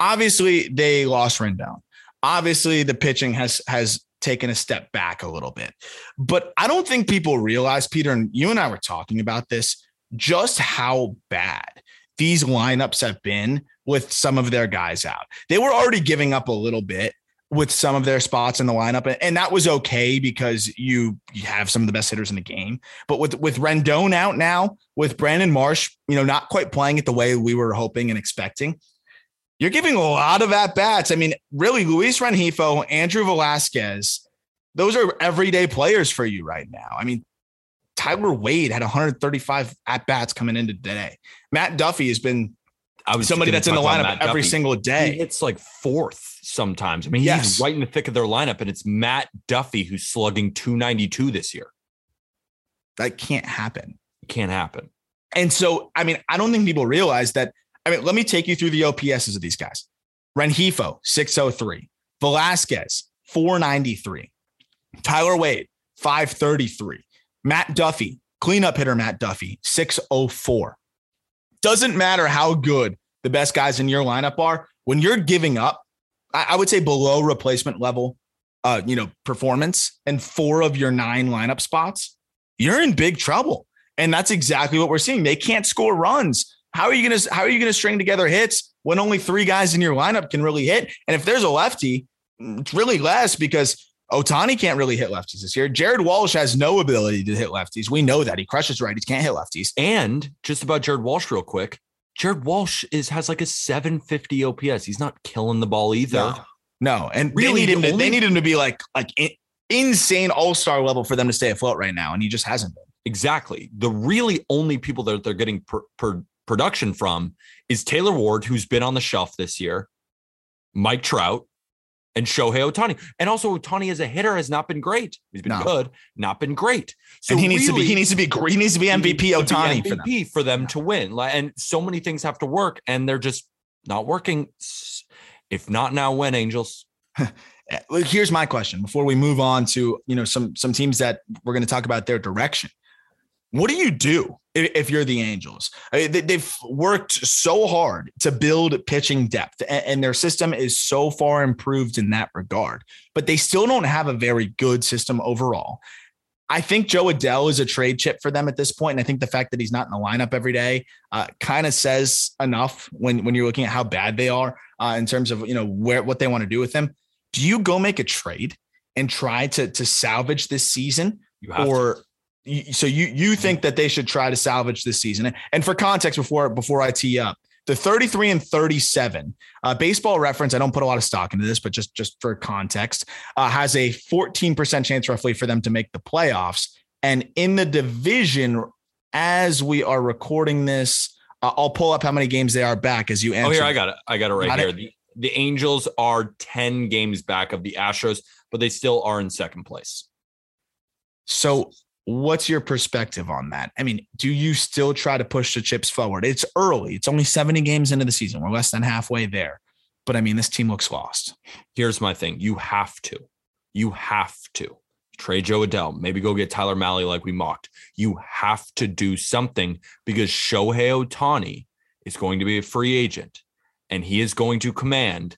Obviously, 0.00 0.68
they 0.68 1.06
lost 1.06 1.38
Rendon. 1.38 1.80
Obviously, 2.22 2.82
the 2.82 2.94
pitching 2.94 3.34
has 3.34 3.60
has 3.68 4.04
taken 4.22 4.50
a 4.50 4.54
step 4.54 4.90
back 4.92 5.22
a 5.22 5.28
little 5.28 5.50
bit. 5.50 5.72
But 6.18 6.52
I 6.56 6.66
don't 6.66 6.86
think 6.86 7.08
people 7.08 7.38
realize, 7.38 7.86
Peter, 7.86 8.12
and 8.12 8.30
you 8.32 8.50
and 8.50 8.58
I 8.58 8.68
were 8.68 8.78
talking 8.78 9.20
about 9.20 9.48
this, 9.48 9.84
just 10.16 10.58
how 10.58 11.16
bad 11.28 11.82
these 12.18 12.44
lineups 12.44 13.00
have 13.00 13.20
been 13.22 13.62
with 13.84 14.12
some 14.12 14.38
of 14.38 14.50
their 14.50 14.66
guys 14.66 15.04
out. 15.04 15.26
They 15.48 15.58
were 15.58 15.72
already 15.72 16.00
giving 16.00 16.32
up 16.32 16.48
a 16.48 16.52
little 16.52 16.82
bit 16.82 17.14
with 17.50 17.70
some 17.70 17.94
of 17.94 18.06
their 18.06 18.20
spots 18.20 18.60
in 18.60 18.66
the 18.66 18.72
lineup, 18.72 19.14
and 19.20 19.36
that 19.36 19.52
was 19.52 19.68
okay 19.68 20.18
because 20.18 20.72
you 20.78 21.18
you 21.34 21.44
have 21.44 21.68
some 21.68 21.82
of 21.82 21.86
the 21.86 21.92
best 21.92 22.08
hitters 22.08 22.30
in 22.30 22.36
the 22.36 22.42
game. 22.42 22.80
But 23.08 23.18
with 23.18 23.38
with 23.38 23.58
Rendon 23.58 24.14
out 24.14 24.38
now, 24.38 24.78
with 24.96 25.18
Brandon 25.18 25.50
Marsh, 25.50 25.90
you 26.08 26.16
know, 26.16 26.24
not 26.24 26.48
quite 26.48 26.72
playing 26.72 26.96
it 26.96 27.04
the 27.04 27.12
way 27.12 27.36
we 27.36 27.54
were 27.54 27.74
hoping 27.74 28.08
and 28.10 28.18
expecting, 28.18 28.80
you're 29.62 29.70
giving 29.70 29.94
a 29.94 30.00
lot 30.00 30.42
of 30.42 30.50
at 30.50 30.74
bats. 30.74 31.12
I 31.12 31.14
mean, 31.14 31.34
really, 31.52 31.84
Luis 31.84 32.18
Rengifo, 32.18 32.84
Andrew 32.90 33.24
Velazquez, 33.24 34.26
those 34.74 34.96
are 34.96 35.14
everyday 35.20 35.68
players 35.68 36.10
for 36.10 36.26
you 36.26 36.44
right 36.44 36.66
now. 36.68 36.88
I 36.98 37.04
mean, 37.04 37.24
Tyler 37.94 38.32
Wade 38.32 38.72
had 38.72 38.82
135 38.82 39.76
at 39.86 40.04
bats 40.08 40.32
coming 40.32 40.56
into 40.56 40.74
today. 40.74 41.16
Matt 41.52 41.76
Duffy 41.76 42.08
has 42.08 42.18
been 42.18 42.56
I 43.06 43.16
was 43.16 43.28
somebody 43.28 43.52
that's 43.52 43.68
in 43.68 43.76
the 43.76 43.80
lineup 43.80 44.18
every 44.18 44.40
Duffy. 44.40 44.50
single 44.50 44.74
day. 44.74 45.12
He 45.12 45.18
hits 45.18 45.40
like 45.40 45.60
fourth 45.60 46.38
sometimes. 46.42 47.06
I 47.06 47.10
mean, 47.10 47.22
yes. 47.22 47.44
he's 47.44 47.60
right 47.60 47.72
in 47.72 47.78
the 47.78 47.86
thick 47.86 48.08
of 48.08 48.14
their 48.14 48.24
lineup, 48.24 48.60
and 48.60 48.68
it's 48.68 48.84
Matt 48.84 49.28
Duffy 49.46 49.84
who's 49.84 50.08
slugging 50.08 50.54
292 50.54 51.30
this 51.30 51.54
year. 51.54 51.68
That 52.96 53.16
can't 53.16 53.46
happen. 53.46 54.00
It 54.24 54.28
can't 54.28 54.50
happen. 54.50 54.90
And 55.36 55.52
so, 55.52 55.92
I 55.94 56.02
mean, 56.02 56.18
I 56.28 56.36
don't 56.36 56.50
think 56.50 56.66
people 56.66 56.84
realize 56.84 57.32
that 57.34 57.52
I 57.84 57.90
mean, 57.90 58.04
let 58.04 58.14
me 58.14 58.24
take 58.24 58.46
you 58.46 58.56
through 58.56 58.70
the 58.70 58.82
OPSs 58.82 59.34
of 59.34 59.42
these 59.42 59.56
guys. 59.56 59.86
Rengifo, 60.38 60.98
603. 61.02 61.88
Velazquez, 62.20 63.04
493. 63.28 64.30
Tyler 65.02 65.36
Wade, 65.36 65.68
533. 65.98 67.04
Matt 67.44 67.74
Duffy, 67.74 68.20
cleanup 68.40 68.76
hitter 68.76 68.94
Matt 68.94 69.18
Duffy, 69.18 69.58
604. 69.62 70.76
Doesn't 71.60 71.96
matter 71.96 72.28
how 72.28 72.54
good 72.54 72.96
the 73.22 73.30
best 73.30 73.54
guys 73.54 73.80
in 73.80 73.88
your 73.88 74.04
lineup 74.04 74.38
are, 74.38 74.68
when 74.84 75.00
you're 75.00 75.16
giving 75.16 75.58
up, 75.58 75.82
I, 76.34 76.56
would 76.56 76.68
say 76.68 76.80
below 76.80 77.20
replacement 77.20 77.80
level, 77.80 78.16
uh, 78.64 78.80
you 78.86 78.96
know, 78.96 79.10
performance 79.24 80.00
and 80.06 80.22
four 80.22 80.62
of 80.62 80.76
your 80.76 80.90
nine 80.90 81.28
lineup 81.28 81.60
spots, 81.60 82.16
you're 82.58 82.80
in 82.80 82.92
big 82.92 83.18
trouble. 83.18 83.66
And 83.98 84.12
that's 84.12 84.30
exactly 84.30 84.78
what 84.78 84.88
we're 84.88 84.98
seeing. 84.98 85.22
They 85.22 85.36
can't 85.36 85.66
score 85.66 85.94
runs. 85.94 86.56
How 86.72 86.84
are 86.84 86.94
you 86.94 87.08
gonna 87.08 87.20
how 87.30 87.42
are 87.42 87.48
you 87.48 87.58
gonna 87.58 87.72
string 87.72 87.98
together 87.98 88.26
hits 88.26 88.74
when 88.82 88.98
only 88.98 89.18
three 89.18 89.44
guys 89.44 89.74
in 89.74 89.80
your 89.80 89.94
lineup 89.94 90.30
can 90.30 90.42
really 90.42 90.66
hit? 90.66 90.92
And 91.06 91.14
if 91.14 91.24
there's 91.24 91.42
a 91.42 91.50
lefty, 91.50 92.06
it's 92.38 92.74
really 92.74 92.98
less 92.98 93.36
because 93.36 93.92
Ohtani 94.10 94.58
can't 94.58 94.78
really 94.78 94.96
hit 94.96 95.10
lefties 95.10 95.40
this 95.40 95.56
year. 95.56 95.68
Jared 95.68 96.02
Walsh 96.02 96.34
has 96.34 96.56
no 96.56 96.80
ability 96.80 97.24
to 97.24 97.36
hit 97.36 97.48
lefties. 97.48 97.90
We 97.90 98.02
know 98.02 98.24
that 98.24 98.38
he 98.38 98.44
crushes 98.44 98.80
righties, 98.80 99.06
can't 99.06 99.24
hit 99.24 99.32
lefties. 99.32 99.72
And 99.76 100.30
just 100.42 100.62
about 100.62 100.82
Jared 100.82 101.02
Walsh, 101.02 101.30
real 101.30 101.42
quick. 101.42 101.78
Jared 102.16 102.44
Walsh 102.44 102.84
is 102.92 103.08
has 103.08 103.28
like 103.28 103.40
a 103.40 103.46
750 103.46 104.44
OPS. 104.44 104.84
He's 104.84 104.98
not 105.00 105.22
killing 105.22 105.60
the 105.60 105.66
ball 105.66 105.94
either. 105.94 106.18
No, 106.18 106.34
no. 106.80 107.10
and 107.14 107.32
really, 107.34 107.64
they 107.64 107.74
need 107.74 107.84
him. 107.84 107.92
To, 107.92 107.96
they 107.96 108.10
need 108.10 108.22
him 108.22 108.34
to 108.34 108.42
be 108.42 108.54
like 108.54 108.82
like 108.94 109.12
insane 109.70 110.30
all 110.30 110.54
star 110.54 110.82
level 110.82 111.04
for 111.04 111.16
them 111.16 111.26
to 111.26 111.32
stay 111.32 111.50
afloat 111.50 111.78
right 111.78 111.94
now, 111.94 112.12
and 112.12 112.22
he 112.22 112.28
just 112.28 112.44
hasn't 112.44 112.74
been. 112.74 112.84
Exactly. 113.04 113.70
The 113.76 113.90
really 113.90 114.44
only 114.50 114.78
people 114.78 115.04
that 115.04 115.24
they're 115.24 115.34
getting 115.34 115.62
per, 115.62 115.80
per 115.96 116.22
production 116.46 116.94
from 116.94 117.34
is 117.68 117.84
Taylor 117.84 118.12
Ward, 118.12 118.44
who's 118.44 118.66
been 118.66 118.82
on 118.82 118.94
the 118.94 119.00
shelf 119.00 119.36
this 119.36 119.60
year, 119.60 119.88
Mike 120.74 121.02
Trout, 121.02 121.46
and 122.14 122.26
Shohei 122.26 122.70
Ohtani. 122.70 122.98
And 123.18 123.28
also 123.28 123.56
Ohtani 123.56 123.90
as 123.90 124.00
a 124.00 124.06
hitter 124.06 124.36
has 124.36 124.50
not 124.50 124.68
been 124.68 124.80
great. 124.80 125.18
He's 125.32 125.42
been 125.42 125.58
no. 125.58 125.62
good, 125.62 125.90
not 126.16 126.40
been 126.40 126.54
great. 126.54 126.94
So 127.20 127.32
and 127.32 127.40
he 127.40 127.48
needs 127.48 127.66
to 127.66 127.74
be 127.74 127.84
he 127.84 127.94
needs 127.94 128.10
to 128.10 128.16
be 128.16 128.28
he 128.48 128.56
needs 128.56 128.74
to 128.74 128.80
be 128.80 128.86
MVP 128.86 129.32
Ohtani 129.32 129.82
MVP 129.82 129.84
for 129.84 129.96
them. 129.96 130.24
for 130.26 130.42
them 130.42 130.66
to 130.68 130.78
win. 130.78 131.18
And 131.18 131.52
so 131.56 131.80
many 131.80 132.00
things 132.00 132.22
have 132.22 132.38
to 132.40 132.46
work 132.46 132.80
and 132.86 133.08
they're 133.08 133.18
just 133.18 133.48
not 133.86 134.06
working. 134.06 134.48
If 135.50 135.68
not 135.68 135.92
now, 135.92 136.12
when 136.12 136.34
Angels? 136.34 136.86
Here's 137.90 138.32
my 138.32 138.46
question 138.46 138.82
before 138.82 139.04
we 139.04 139.14
move 139.14 139.40
on 139.40 139.64
to 139.66 139.98
you 140.06 140.16
know 140.16 140.24
some 140.24 140.56
some 140.56 140.72
teams 140.72 140.98
that 140.98 141.20
we're 141.44 141.52
going 141.52 141.62
to 141.62 141.68
talk 141.68 141.84
about 141.84 142.06
their 142.06 142.18
direction. 142.18 142.70
What 143.52 143.68
do 143.68 143.76
you 143.76 143.90
do 143.90 144.38
if 144.54 144.90
you're 144.90 145.04
the 145.04 145.20
Angels? 145.20 145.70
They've 145.92 146.52
worked 146.68 147.12
so 147.12 147.66
hard 147.66 148.10
to 148.20 148.32
build 148.32 148.86
pitching 148.86 149.28
depth, 149.28 149.62
and 149.68 150.02
their 150.02 150.14
system 150.14 150.52
is 150.54 150.80
so 150.80 151.10
far 151.10 151.42
improved 151.42 151.98
in 151.98 152.10
that 152.10 152.30
regard, 152.34 152.82
but 153.14 153.26
they 153.26 153.36
still 153.36 153.66
don't 153.66 153.84
have 153.84 154.08
a 154.08 154.14
very 154.14 154.46
good 154.46 154.82
system 154.82 155.20
overall. 155.20 155.80
I 156.48 156.60
think 156.60 156.86
Jo 156.86 157.04
Adell 157.04 157.48
is 157.48 157.60
a 157.60 157.64
trade 157.64 157.98
chip 157.98 158.18
for 158.20 158.30
them 158.30 158.46
at 158.46 158.56
this 158.56 158.72
point, 158.72 158.98
and 158.98 159.00
I 159.00 159.04
think 159.04 159.20
the 159.20 159.26
fact 159.26 159.52
that 159.52 159.60
he's 159.60 159.72
not 159.72 159.86
in 159.86 159.90
the 159.90 159.98
lineup 159.98 160.34
every 160.34 160.52
day 160.52 160.84
uh, 161.10 161.26
kind 161.40 161.66
of 161.66 161.72
says 161.72 162.32
enough 162.40 162.90
when 162.92 163.24
when 163.24 163.34
you're 163.34 163.46
looking 163.46 163.64
at 163.64 163.70
how 163.70 163.84
bad 163.84 164.18
they 164.18 164.28
are 164.28 164.58
uh, 164.78 164.96
in 164.98 165.06
terms 165.06 165.30
of 165.30 165.46
you 165.46 165.54
know 165.54 165.64
where 165.64 166.02
what 166.02 166.18
they 166.18 166.26
want 166.26 166.42
to 166.42 166.48
do 166.48 166.60
with 166.60 166.74
him. 166.74 166.94
Do 167.32 167.46
you 167.46 167.58
go 167.60 167.78
make 167.78 167.98
a 167.98 168.04
trade 168.04 168.54
and 168.96 169.08
try 169.08 169.46
to 169.48 169.68
to 169.68 169.86
salvage 169.86 170.48
this 170.48 170.70
season, 170.70 171.20
or 171.66 171.94
to 171.94 172.02
so 172.72 172.86
you 172.86 173.06
you 173.06 173.36
think 173.36 173.62
that 173.62 173.76
they 173.76 173.88
should 173.88 174.06
try 174.06 174.30
to 174.30 174.36
salvage 174.36 174.84
this 174.84 175.00
season? 175.00 175.34
And 175.52 175.64
for 175.64 175.74
context, 175.74 176.16
before 176.16 176.48
before 176.48 176.82
I 176.82 176.90
tee 176.90 177.18
up, 177.18 177.38
the 177.66 177.76
33 177.76 178.30
and 178.30 178.42
37 178.42 179.34
uh, 179.62 179.72
baseball 179.76 180.18
reference 180.18 180.52
i 180.52 180.58
don't 180.58 180.74
put 180.74 180.82
a 180.82 180.86
lot 180.86 180.96
of 180.96 181.04
stock 181.04 181.32
into 181.32 181.46
this 181.46 181.60
but 181.60 181.70
just 181.70 181.94
just 181.94 182.20
for 182.20 182.34
context 182.34 183.04
uh, 183.36 183.48
has 183.48 183.76
a 183.76 183.90
14% 183.90 184.84
chance 184.84 185.08
roughly 185.08 185.32
for 185.32 185.46
them 185.46 185.60
to 185.60 185.70
make 185.70 185.92
the 185.92 186.00
playoffs 186.00 186.70
and 187.04 187.28
in 187.36 187.54
the 187.54 187.64
division 187.64 188.64
as 189.12 189.62
we 189.62 189.82
are 189.82 190.00
recording 190.00 190.64
this, 190.64 191.16
uh, 191.42 191.52
I'll 191.56 191.70
pull 191.70 191.92
up 191.92 192.02
how 192.02 192.12
many 192.12 192.26
games 192.26 192.54
they 192.54 192.62
are 192.62 192.76
back 192.76 193.10
as 193.10 193.22
you 193.22 193.34
answer. 193.34 193.48
Oh, 193.48 193.52
here 193.52 193.64
I 193.64 193.72
got 193.72 193.88
it. 193.88 193.96
I 194.06 194.18
got 194.18 194.30
it 194.30 194.34
right 194.34 194.48
Got 194.48 194.58
here. 194.58 194.68
it? 194.68 194.76
The, 194.76 194.92
the 195.16 195.32
Angels 195.32 195.88
are 195.98 196.34
10 196.38 196.88
games 196.88 197.22
back 197.22 197.52
of 197.52 197.62
the 197.62 197.76
Astros, 197.78 198.22
but 198.50 198.60
they 198.60 198.68
still 198.68 199.02
are 199.02 199.20
in 199.20 199.28
second 199.28 199.64
place. 199.64 200.08
So, 201.26 201.72
what's 202.04 202.48
your 202.48 202.60
perspective 202.60 203.30
on 203.30 203.50
that? 203.50 203.72
I 203.78 203.82
mean, 203.82 204.06
do 204.16 204.30
you 204.30 204.54
still 204.54 204.94
try 204.94 205.18
to 205.18 205.24
push 205.24 205.54
the 205.54 205.60
chips 205.60 205.90
forward? 205.90 206.24
It's 206.24 206.44
early. 206.56 206.94
It's 206.94 207.08
only 207.08 207.24
70 207.24 207.60
games 207.60 207.92
into 207.92 208.04
the 208.04 208.12
season. 208.12 208.40
We're 208.40 208.50
less 208.50 208.70
than 208.70 208.82
halfway 208.82 209.26
there. 209.26 209.60
But 210.04 210.16
I 210.16 210.20
mean, 210.20 210.36
this 210.36 210.48
team 210.48 210.68
looks 210.68 210.90
lost. 210.90 211.34
Here's 211.74 212.00
my 212.00 212.14
thing. 212.14 212.40
You 212.40 212.56
have 212.56 213.00
to. 213.02 213.18
You 213.72 213.90
have 213.90 214.36
to. 214.54 214.76
Trade 215.18 215.44
Jo 215.44 215.60
Adell. 215.60 215.98
Maybe 215.98 216.20
go 216.20 216.34
get 216.34 216.50
Tyler 216.50 216.74
Mahle 216.74 217.06
like 217.06 217.24
we 217.24 217.32
mocked. 217.32 217.68
You 217.94 218.18
have 218.28 218.64
to 218.76 218.88
do 218.88 219.16
something 219.16 219.78
because 220.04 220.30
Shohei 220.30 221.06
Ohtani 221.06 221.66
is 222.04 222.16
going 222.16 222.40
to 222.40 222.44
be 222.44 222.58
a 222.58 222.62
free 222.62 222.96
agent 222.96 223.40
and 223.90 224.04
he 224.04 224.20
is 224.20 224.34
going 224.34 224.58
to 224.60 224.72
command 224.72 225.36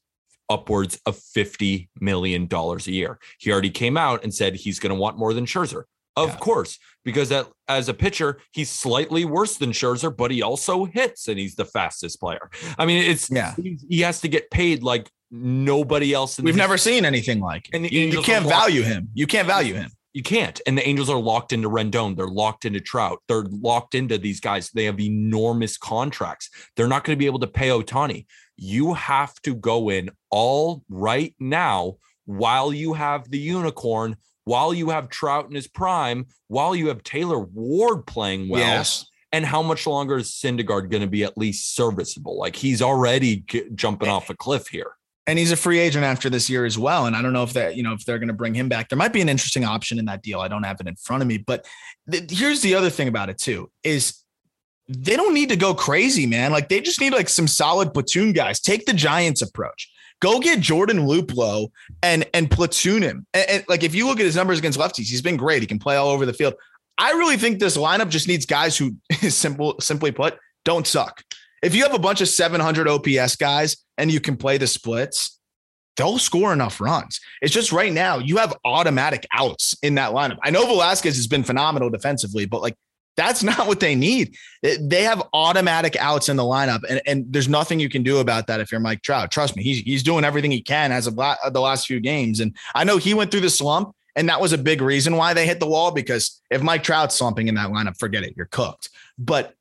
upwards 0.49 0.99
of 1.05 1.19
$50 1.19 1.89
million 2.01 2.49
a 2.51 2.77
year. 2.91 3.19
He 3.39 3.53
already 3.53 3.71
came 3.71 3.97
out 3.97 4.23
and 4.23 4.33
said 4.33 4.55
he's 4.55 4.79
going 4.79 4.95
to 4.95 5.01
want 5.01 5.19
more 5.19 5.35
than 5.35 5.45
Scherzer. 5.45 5.85
Of 6.17 6.31
Yeah. 6.31 6.37
course, 6.37 6.79
because 7.05 7.29
that, 7.31 7.49
as 7.69 7.89
a 7.89 7.95
pitcher, 7.95 8.39
he's 8.53 8.71
slightly 8.71 9.25
worse 9.25 9.57
than 9.57 9.73
Scherzer, 9.73 10.17
but 10.17 10.31
he 10.31 10.43
also 10.43 10.85
hits 10.85 11.27
and 11.29 11.39
he's 11.39 11.57
the 11.57 11.65
fastest 11.65 12.21
player. 12.21 12.51
I 12.79 12.87
mean, 12.87 13.03
it's 13.03 13.29
Yeah. 13.31 13.55
he- 13.89 14.01
has 14.03 14.21
to 14.21 14.29
get 14.29 14.51
paid 14.51 14.83
like 14.83 15.11
nobody 15.31 16.13
else. 16.15 16.39
In 16.39 16.45
We've 16.45 16.55
never 16.57 16.79
seen 16.79 17.05
anything 17.05 17.41
like 17.41 17.69
it. 17.69 17.75
And 17.77 17.91
You, 17.91 18.07
you 18.07 18.23
can't 18.23 18.47
value 18.47 18.83
him. 18.83 19.09
You 19.15 19.27
can't 19.27 19.47
value 19.49 19.75
him. 19.75 19.91
You 20.13 20.23
can't. 20.23 20.61
And 20.65 20.79
the 20.79 20.87
Angels 20.89 21.11
are 21.11 21.21
locked 21.21 21.53
into 21.53 21.69
Rendon. 21.69 22.17
They're 22.17 22.29
locked 22.29 22.65
into 22.65 22.79
Trout. 22.81 23.19
They're 23.27 23.43
locked 23.51 23.97
into 23.97 24.17
these 24.17 24.39
guys. 24.39 24.71
They 24.71 24.85
have 24.85 25.01
enormous 25.01 25.77
contracts. 25.77 26.49
They're 26.77 26.87
not 26.87 27.03
going 27.03 27.17
to 27.17 27.19
be 27.19 27.27
able 27.27 27.41
to 27.41 27.49
pay 27.49 27.71
Ohtani. 27.71 28.27
You 28.57 28.95
have 28.95 29.35
to 29.43 29.57
go 29.57 29.89
in 29.89 30.11
all 30.31 30.85
right 30.89 31.35
now 31.41 31.97
while 32.27 32.73
you 32.73 32.93
have 32.93 33.29
the 33.29 33.39
unicorn, 33.41 34.17
while 34.45 34.73
you 34.75 34.91
have 34.91 35.09
Trout 35.09 35.47
in 35.49 35.55
his 35.55 35.67
prime, 35.67 36.27
while 36.49 36.75
you 36.75 36.89
have 36.89 37.03
Taylor 37.03 37.39
Ward 37.39 38.07
playing 38.07 38.49
well. 38.49 38.61
yes. 38.61 39.07
And 39.33 39.45
how 39.45 39.63
much 39.63 39.85
longer 39.85 40.19
is 40.19 40.31
Syndergaard 40.31 40.91
going 40.91 41.01
to 41.01 41.09
be 41.09 41.25
at 41.25 41.37
least 41.37 41.75
serviceable? 41.75 42.39
Like 42.39 42.55
he's 42.55 42.81
already 42.81 43.39
g- 43.39 43.65
jumping 43.75 44.09
off 44.09 44.31
a 44.31 44.37
cliff 44.37 44.69
here. 44.69 44.93
And 45.27 45.39
he's 45.39 45.51
a 45.51 45.57
free 45.57 45.81
agent 45.81 46.05
after 46.05 46.31
this 46.31 46.49
year 46.49 46.65
as 46.65 46.79
well. 46.79 47.07
And 47.07 47.17
I 47.17 47.23
don't 47.23 47.33
know 47.33 47.43
if 47.43 47.55
that, 47.55 47.75
you 47.77 47.83
know, 47.83 47.95
if 47.95 48.05
they're 48.05 48.19
going 48.21 48.29
to 48.29 48.35
bring 48.35 48.55
him 48.55 48.69
back. 48.69 48.91
There 48.91 48.99
might 48.99 49.13
be 49.13 49.23
an 49.23 49.29
interesting 49.29 49.65
option 49.65 49.99
in 49.99 50.05
that 50.05 50.23
deal. 50.23 50.39
I 50.41 50.47
don't 50.47 50.63
have 50.63 50.81
it 50.81 50.87
in 50.87 50.95
front 50.95 51.23
of 51.23 51.27
me. 51.27 51.39
But 51.39 51.67
th- 52.09 52.31
here's 52.31 52.61
the 52.61 52.77
other 52.77 52.91
thing 52.91 53.09
about 53.09 53.29
it 53.29 53.39
too 53.39 53.71
is 53.83 54.23
they 54.87 55.17
don't 55.17 55.35
need 55.35 55.49
to 55.49 55.57
go 55.57 55.75
crazy, 55.75 56.27
man. 56.27 56.53
Like 56.53 56.69
they 56.69 56.81
just 56.81 57.01
need 57.01 57.15
like 57.15 57.29
some 57.29 57.49
solid 57.49 57.93
platoon 57.93 58.35
guys. 58.35 58.61
Take 58.61 58.85
the 58.87 58.93
Giants 58.93 59.43
approach. 59.43 59.91
Go 60.25 60.41
get 60.41 60.61
Jordan 60.61 61.01
Luplow 61.01 61.69
and 62.03 62.27
and 62.33 62.51
platoon 62.51 63.03
him. 63.03 63.27
And, 63.35 63.51
and, 63.51 63.65
like 63.69 63.83
if 63.83 63.95
you 63.95 64.07
look 64.07 64.19
at 64.19 64.25
his 64.25 64.35
numbers 64.35 64.59
against 64.59 64.79
lefties, 64.79 65.11
he's 65.11 65.21
been 65.21 65.37
great. 65.37 65.61
He 65.61 65.67
can 65.67 65.79
play 65.79 65.97
all 65.97 66.09
over 66.09 66.25
the 66.25 66.33
field. 66.33 66.55
I 66.97 67.11
really 67.11 67.37
think 67.37 67.59
this 67.59 67.77
lineup 67.77 68.09
just 68.09 68.27
needs 68.27 68.47
guys 68.47 68.75
who 68.79 68.97
simple 69.29 69.79
simply 69.81 70.13
put 70.13 70.39
don't 70.65 70.87
suck. 70.87 71.23
If 71.63 71.75
you 71.75 71.83
have 71.83 71.93
a 71.93 71.99
bunch 71.99 72.23
of 72.23 72.29
700 72.29 72.89
OPS 72.89 73.37
guys 73.37 73.77
and 73.99 74.11
you 74.11 74.19
can 74.19 74.39
play 74.39 74.57
the 74.57 74.67
splits, 74.67 75.39
they'll 75.99 76.17
score 76.17 76.55
enough 76.55 76.81
runs. 76.81 77.21
It's 77.43 77.53
just 77.53 77.71
right 77.71 77.93
now 77.93 78.17
you 78.17 78.39
have 78.39 78.55
automatic 78.65 79.27
outs 79.31 79.77
in 79.83 79.97
that 79.97 80.13
lineup. 80.13 80.39
I 80.43 80.49
know 80.49 80.65
Velazquez 80.65 81.17
has 81.17 81.27
been 81.27 81.45
phenomenal 81.45 81.91
defensively, 81.91 82.47
but 82.47 82.63
like 82.63 82.77
that's 83.17 83.43
not 83.51 83.67
what 83.67 83.81
they 83.81 83.95
need. 83.95 84.37
They 84.63 85.03
have 85.03 85.23
automatic 85.33 85.97
outs 85.97 86.29
in 86.29 86.37
the 86.37 86.43
lineup, 86.43 86.81
and, 86.89 87.01
and 87.07 87.33
there's 87.33 87.49
nothing 87.49 87.81
you 87.81 87.89
can 87.89 88.03
do 88.03 88.19
about 88.19 88.47
that 88.47 88.61
if 88.61 88.73
you're 88.73 88.81
Mike 88.81 89.03
Trout. 89.03 89.31
Trust 89.31 89.57
me, 89.57 89.63
he's 89.63 89.79
he's 89.81 90.03
doing 90.03 90.25
everything 90.25 90.51
he 90.51 90.63
can 90.63 90.93
as 90.93 91.07
of 91.07 91.15
la- 91.15 91.37
uh, 91.43 91.51
the 91.51 91.61
last 91.61 91.87
few 91.87 92.01
games. 92.01 92.41
And 92.41 92.57
I 92.75 92.85
know 92.85 92.97
he 92.97 93.15
went 93.15 93.31
through 93.31 93.41
the 93.41 93.51
slump, 93.51 93.95
and 94.17 94.29
that 94.29 94.41
was 94.41 94.53
a 94.53 94.59
big 94.59 94.81
reason 94.81 95.17
why 95.17 95.35
they 95.35 95.47
hit 95.47 95.61
the 95.61 95.67
wall. 95.67 95.91
Because 95.91 96.41
if 96.51 96.63
Mike 96.63 96.83
Trout's 96.83 97.15
slumping 97.15 97.49
in 97.49 97.55
that 97.57 97.71
lineup, 97.71 97.99
forget 97.99 98.25
it, 98.25 98.35
you're 98.37 98.47
cooked. 98.47 98.91
But 99.19 99.55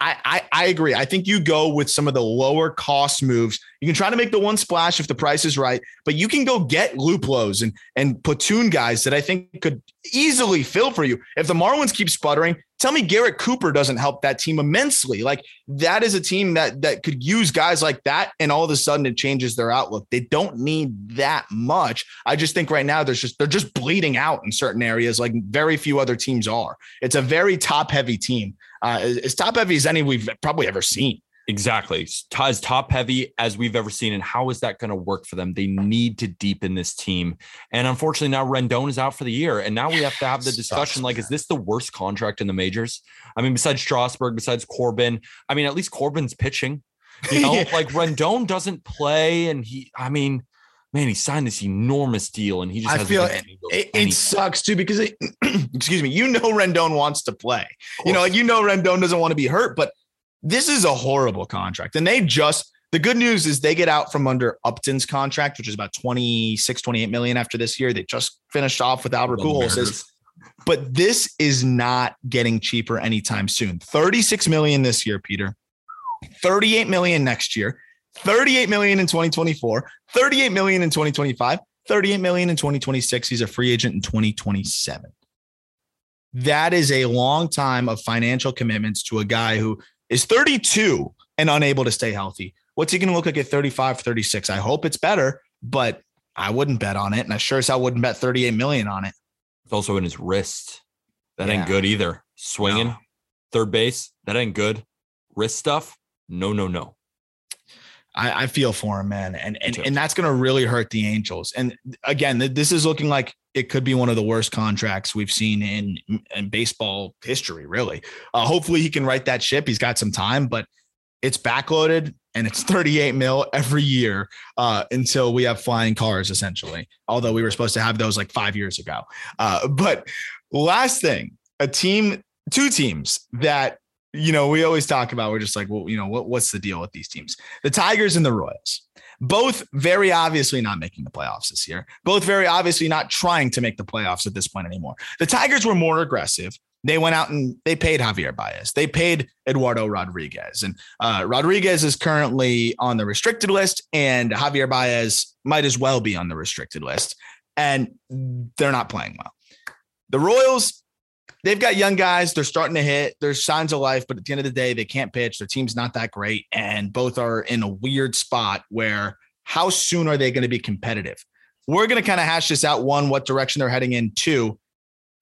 I, 0.00 0.16
I 0.24 0.42
I 0.50 0.64
agree. 0.66 0.94
I 0.94 1.04
think 1.04 1.26
you 1.26 1.40
go 1.40 1.68
with 1.68 1.90
some 1.90 2.08
of 2.08 2.14
the 2.14 2.22
lower 2.22 2.70
cost 2.70 3.22
moves. 3.22 3.60
You 3.82 3.86
can 3.86 3.94
try 3.94 4.08
to 4.08 4.16
make 4.16 4.32
the 4.32 4.38
one 4.38 4.56
splash 4.56 4.98
if 4.98 5.08
the 5.08 5.14
price 5.14 5.44
is 5.44 5.58
right, 5.58 5.82
but 6.06 6.14
you 6.14 6.26
can 6.26 6.44
go 6.44 6.60
get 6.60 6.94
Luplows 6.94 7.62
and 7.62 7.74
and 7.94 8.22
platoon 8.24 8.70
guys 8.70 9.04
that 9.04 9.12
I 9.12 9.20
think 9.20 9.60
could 9.60 9.82
easily 10.12 10.62
fill 10.62 10.90
for 10.90 11.04
you. 11.04 11.18
If 11.36 11.48
the 11.48 11.54
Marlins 11.54 11.92
keep 11.92 12.08
sputtering, 12.08 12.56
tell 12.78 12.92
me 12.92 13.02
Garrett 13.02 13.36
Cooper 13.36 13.70
doesn't 13.70 13.98
help 13.98 14.22
that 14.22 14.38
team 14.38 14.58
immensely. 14.58 15.22
Like 15.22 15.44
that 15.68 16.02
is 16.02 16.14
a 16.14 16.20
team 16.20 16.54
that 16.54 16.80
that 16.82 17.02
could 17.02 17.22
use 17.22 17.50
guys 17.50 17.82
like 17.82 18.02
that, 18.04 18.32
and 18.40 18.50
all 18.50 18.64
of 18.64 18.70
a 18.70 18.76
sudden 18.76 19.04
it 19.04 19.18
changes 19.18 19.54
their 19.54 19.70
outlook. 19.70 20.06
They 20.10 20.20
don't 20.20 20.56
need 20.58 21.10
that 21.16 21.46
much. 21.50 22.06
I 22.24 22.36
just 22.36 22.54
think 22.54 22.70
right 22.70 22.86
now 22.86 23.04
there's 23.04 23.20
just 23.20 23.36
they're 23.38 23.46
just 23.46 23.74
bleeding 23.74 24.16
out 24.16 24.40
in 24.44 24.52
certain 24.52 24.82
areas, 24.82 25.20
like 25.20 25.32
very 25.44 25.76
few 25.76 26.00
other 26.00 26.16
teams 26.16 26.48
are. 26.48 26.78
It's 27.02 27.16
a 27.16 27.22
very 27.22 27.58
top 27.58 27.90
heavy 27.90 28.16
team, 28.16 28.56
uh, 28.82 28.98
as, 29.00 29.18
as 29.18 29.34
top 29.34 29.56
heavy 29.56 29.76
as 29.76 29.86
any 29.86 30.02
we've 30.02 30.28
probably 30.40 30.66
ever 30.66 30.82
seen. 30.82 31.20
Exactly. 31.48 32.06
As 32.38 32.60
top 32.60 32.92
heavy 32.92 33.32
as 33.38 33.56
we've 33.56 33.74
ever 33.74 33.88
seen. 33.88 34.12
And 34.12 34.22
how 34.22 34.50
is 34.50 34.60
that 34.60 34.78
going 34.78 34.90
to 34.90 34.96
work 34.96 35.24
for 35.24 35.36
them? 35.36 35.54
They 35.54 35.66
need 35.66 36.18
to 36.18 36.26
deepen 36.26 36.74
this 36.74 36.94
team. 36.94 37.38
And 37.72 37.86
unfortunately, 37.86 38.28
now 38.28 38.44
Rendon 38.44 38.90
is 38.90 38.98
out 38.98 39.14
for 39.14 39.24
the 39.24 39.32
year. 39.32 39.58
And 39.58 39.74
now 39.74 39.88
we 39.88 40.02
have 40.02 40.18
to 40.18 40.26
have 40.26 40.44
the 40.44 40.52
discussion 40.52 41.02
like, 41.02 41.16
is 41.16 41.28
this 41.28 41.46
the 41.46 41.56
worst 41.56 41.94
contract 41.94 42.42
in 42.42 42.46
the 42.46 42.52
majors? 42.52 43.00
I 43.34 43.40
mean, 43.40 43.54
besides 43.54 43.80
Strasburg, 43.80 44.34
besides 44.34 44.66
Corbin, 44.66 45.22
I 45.48 45.54
mean, 45.54 45.64
at 45.64 45.74
least 45.74 45.90
Corbin's 45.90 46.34
pitching. 46.34 46.82
You 47.32 47.40
know, 47.40 47.64
like 47.72 47.88
Rendon 47.88 48.46
doesn't 48.46 48.84
play. 48.84 49.48
And 49.48 49.64
he, 49.64 49.90
I 49.96 50.10
mean, 50.10 50.42
man, 50.92 51.08
he 51.08 51.14
signed 51.14 51.46
this 51.46 51.62
enormous 51.62 52.30
deal 52.30 52.62
and 52.62 52.72
he 52.72 52.80
just 52.80 52.94
I 52.94 53.04
feel 53.04 53.24
it, 53.24 53.44
it, 53.70 53.90
it 53.94 54.12
sucks 54.12 54.62
too 54.62 54.76
because 54.76 54.98
it, 54.98 55.16
excuse 55.74 56.02
me, 56.02 56.08
you 56.08 56.28
know 56.28 56.40
Rendon 56.40 56.96
wants 56.96 57.22
to 57.24 57.32
play. 57.32 57.66
You 58.04 58.12
know, 58.12 58.20
like 58.20 58.34
you 58.34 58.44
know 58.44 58.62
Rendon 58.62 59.00
doesn't 59.00 59.18
want 59.18 59.32
to 59.32 59.36
be 59.36 59.46
hurt, 59.46 59.76
but 59.76 59.92
this 60.42 60.68
is 60.68 60.84
a 60.84 60.94
horrible 60.94 61.46
contract. 61.46 61.96
And 61.96 62.06
they 62.06 62.20
just 62.20 62.72
the 62.90 62.98
good 62.98 63.18
news 63.18 63.46
is 63.46 63.60
they 63.60 63.74
get 63.74 63.88
out 63.88 64.10
from 64.10 64.26
under 64.26 64.58
Upton's 64.64 65.04
contract, 65.04 65.58
which 65.58 65.68
is 65.68 65.74
about 65.74 65.92
26, 65.92 66.80
28 66.80 67.10
million 67.10 67.36
after 67.36 67.58
this 67.58 67.78
year. 67.78 67.92
They 67.92 68.04
just 68.04 68.40
finished 68.50 68.80
off 68.80 69.04
with 69.04 69.12
Albert 69.12 69.40
Pujols. 69.40 70.04
But 70.64 70.94
this 70.94 71.34
is 71.38 71.64
not 71.64 72.16
getting 72.28 72.60
cheaper 72.60 72.98
anytime 72.98 73.48
soon. 73.48 73.78
36 73.78 74.48
million 74.48 74.82
this 74.82 75.04
year, 75.04 75.18
Peter. 75.18 75.54
38 76.42 76.88
million 76.88 77.24
next 77.24 77.56
year. 77.56 77.78
38 78.22 78.68
million 78.68 78.98
in 79.00 79.06
2024, 79.06 79.90
38 80.14 80.48
million 80.52 80.82
in 80.82 80.90
2025, 80.90 81.58
38 81.86 82.18
million 82.18 82.50
in 82.50 82.56
2026. 82.56 83.28
He's 83.28 83.40
a 83.40 83.46
free 83.46 83.70
agent 83.70 83.94
in 83.94 84.00
2027. 84.00 85.12
That 86.34 86.74
is 86.74 86.92
a 86.92 87.06
long 87.06 87.48
time 87.48 87.88
of 87.88 88.00
financial 88.02 88.52
commitments 88.52 89.02
to 89.04 89.18
a 89.20 89.24
guy 89.24 89.58
who 89.58 89.78
is 90.10 90.24
32 90.26 91.12
and 91.38 91.48
unable 91.48 91.84
to 91.84 91.90
stay 91.90 92.12
healthy. 92.12 92.54
What's 92.74 92.92
he 92.92 92.98
going 92.98 93.08
to 93.08 93.14
look 93.14 93.26
like 93.26 93.36
at 93.38 93.48
35, 93.48 94.00
36? 94.00 94.50
I 94.50 94.56
hope 94.56 94.84
it's 94.84 94.96
better, 94.98 95.40
but 95.62 96.02
I 96.36 96.50
wouldn't 96.50 96.80
bet 96.80 96.96
on 96.96 97.14
it. 97.14 97.20
And 97.20 97.32
I 97.32 97.38
sure 97.38 97.58
as 97.58 97.68
hell 97.68 97.80
wouldn't 97.80 98.02
bet 98.02 98.16
38 98.18 98.52
million 98.52 98.86
on 98.88 99.04
it. 99.04 99.14
It's 99.64 99.72
also 99.72 99.96
in 99.96 100.04
his 100.04 100.20
wrist. 100.20 100.82
That 101.38 101.48
Yeah. 101.48 101.54
ain't 101.54 101.66
good 101.66 101.84
either. 101.84 102.24
Swinging, 102.36 102.88
No. 102.88 102.96
third 103.52 103.70
base, 103.70 104.12
that 104.24 104.36
ain't 104.36 104.54
good. 104.54 104.84
Wrist 105.34 105.56
stuff, 105.56 105.96
no, 106.28 106.52
no, 106.52 106.68
no. 106.68 106.94
I, 108.18 108.42
I 108.42 108.46
feel 108.48 108.72
for 108.72 109.00
him, 109.00 109.08
man, 109.08 109.36
and 109.36 109.56
and 109.62 109.78
and 109.78 109.96
that's 109.96 110.12
going 110.12 110.26
to 110.26 110.34
really 110.34 110.64
hurt 110.64 110.90
the 110.90 111.06
Angels. 111.06 111.52
And 111.56 111.76
again, 112.02 112.38
this 112.38 112.72
is 112.72 112.84
looking 112.84 113.08
like 113.08 113.32
it 113.54 113.70
could 113.70 113.84
be 113.84 113.94
one 113.94 114.08
of 114.08 114.16
the 114.16 114.22
worst 114.22 114.50
contracts 114.50 115.14
we've 115.14 115.30
seen 115.30 115.62
in 115.62 115.98
in 116.34 116.48
baseball 116.48 117.14
history. 117.24 117.64
Really, 117.66 118.02
uh, 118.34 118.44
hopefully 118.44 118.82
he 118.82 118.90
can 118.90 119.06
right 119.06 119.24
that 119.24 119.40
ship. 119.40 119.68
He's 119.68 119.78
got 119.78 119.98
some 119.98 120.10
time, 120.10 120.48
but 120.48 120.66
it's 121.22 121.38
backloaded 121.38 122.12
and 122.34 122.46
it's 122.46 122.62
38 122.64 123.14
mil 123.14 123.46
every 123.52 123.84
year 123.84 124.28
uh, 124.56 124.84
until 124.90 125.32
we 125.32 125.44
have 125.44 125.60
flying 125.60 125.94
cars, 125.94 126.30
essentially. 126.30 126.88
Although 127.06 127.32
we 127.32 127.42
were 127.42 127.52
supposed 127.52 127.74
to 127.74 127.80
have 127.80 127.98
those 127.98 128.16
like 128.16 128.32
five 128.32 128.56
years 128.56 128.80
ago. 128.80 129.02
Uh, 129.38 129.68
but 129.68 130.08
last 130.50 131.00
thing, 131.00 131.36
a 131.60 131.68
team, 131.68 132.20
two 132.50 132.68
teams 132.68 133.20
that 133.34 133.78
you 134.12 134.32
know, 134.32 134.48
we 134.48 134.64
always 134.64 134.86
talk 134.86 135.12
about, 135.12 135.30
we're 135.30 135.38
just 135.38 135.56
like, 135.56 135.68
well, 135.68 135.88
you 135.88 135.96
know, 135.96 136.06
what, 136.06 136.28
what's 136.28 136.50
the 136.50 136.58
deal 136.58 136.80
with 136.80 136.92
these 136.92 137.08
teams? 137.08 137.36
The 137.62 137.70
Tigers 137.70 138.16
and 138.16 138.24
the 138.24 138.32
Royals, 138.32 138.88
both 139.20 139.66
very 139.72 140.12
obviously 140.12 140.60
not 140.60 140.78
making 140.78 141.04
the 141.04 141.10
playoffs 141.10 141.50
this 141.50 141.68
year, 141.68 141.86
both 142.04 142.24
very 142.24 142.46
obviously 142.46 142.88
not 142.88 143.10
trying 143.10 143.50
to 143.50 143.60
make 143.60 143.76
the 143.76 143.84
playoffs 143.84 144.26
at 144.26 144.34
this 144.34 144.48
point 144.48 144.66
anymore. 144.66 144.94
The 145.18 145.26
Tigers 145.26 145.66
were 145.66 145.74
more 145.74 146.00
aggressive. 146.00 146.58
They 146.84 146.96
went 146.96 147.16
out 147.16 147.28
and 147.28 147.56
they 147.64 147.74
paid 147.74 148.00
Javier 148.00 148.34
Baez. 148.34 148.72
They 148.72 148.86
paid 148.86 149.28
Eduardo 149.48 149.86
Rodriguez. 149.86 150.62
And 150.62 150.76
uh, 151.00 151.24
Rodriguez 151.26 151.82
is 151.82 151.96
currently 151.96 152.76
on 152.78 152.96
the 152.96 153.04
restricted 153.04 153.50
list, 153.50 153.82
and 153.92 154.30
Javier 154.30 154.70
Baez 154.70 155.34
might 155.44 155.64
as 155.64 155.76
well 155.76 156.00
be 156.00 156.16
on 156.16 156.28
the 156.28 156.36
restricted 156.36 156.82
list. 156.82 157.16
And 157.56 157.96
they're 158.08 158.70
not 158.70 158.88
playing 158.88 159.16
well. 159.18 159.32
The 160.10 160.20
Royals, 160.20 160.84
they've 161.44 161.58
got 161.58 161.76
young 161.76 161.96
guys. 161.96 162.32
They're 162.32 162.44
starting 162.44 162.74
to 162.74 162.82
hit. 162.82 163.16
There's 163.20 163.44
signs 163.44 163.72
of 163.72 163.80
life, 163.80 164.06
but 164.06 164.16
at 164.16 164.24
the 164.24 164.32
end 164.32 164.40
of 164.40 164.44
the 164.44 164.52
day, 164.52 164.72
they 164.72 164.84
can't 164.84 165.12
pitch. 165.12 165.38
Their 165.38 165.48
team's 165.48 165.76
not 165.76 165.94
that 165.94 166.10
great, 166.10 166.46
and 166.52 166.92
both 166.92 167.18
are 167.18 167.40
in 167.40 167.62
a 167.62 167.68
weird 167.68 168.14
spot 168.14 168.64
where 168.70 169.16
how 169.44 169.70
soon 169.70 170.08
are 170.08 170.16
they 170.16 170.30
going 170.30 170.42
to 170.42 170.48
be 170.48 170.58
competitive? 170.58 171.24
We're 171.66 171.86
going 171.86 172.02
to 172.02 172.06
kind 172.06 172.20
of 172.20 172.26
hash 172.26 172.48
this 172.48 172.64
out. 172.64 172.84
One, 172.84 173.08
what 173.08 173.26
direction 173.26 173.60
they're 173.60 173.68
heading 173.68 173.92
in. 173.92 174.12
Two, 174.14 174.58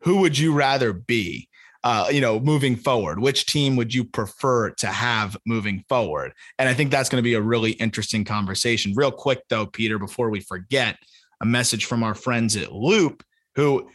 who 0.02 0.18
would 0.18 0.38
you 0.38 0.52
rather 0.52 0.92
be? 0.92 1.48
Uh, 1.84 2.08
you 2.10 2.20
know, 2.20 2.40
moving 2.40 2.74
forward, 2.74 3.20
which 3.20 3.46
team 3.46 3.76
would 3.76 3.94
you 3.94 4.04
prefer 4.04 4.70
to 4.70 4.88
have 4.88 5.36
moving 5.46 5.84
forward? 5.88 6.32
And 6.58 6.68
I 6.68 6.74
think 6.74 6.90
that's 6.90 7.08
going 7.08 7.22
to 7.22 7.24
be 7.24 7.34
a 7.34 7.40
really 7.40 7.72
interesting 7.72 8.24
conversation. 8.24 8.92
Real 8.96 9.12
quick, 9.12 9.42
though, 9.48 9.66
Peter, 9.66 9.96
before 9.96 10.28
we 10.28 10.40
forget, 10.40 10.96
a 11.40 11.46
message 11.46 11.84
from 11.84 12.02
our 12.02 12.16
friends 12.16 12.56
at 12.56 12.72
Loupe, 12.72 13.22
who 13.54 13.88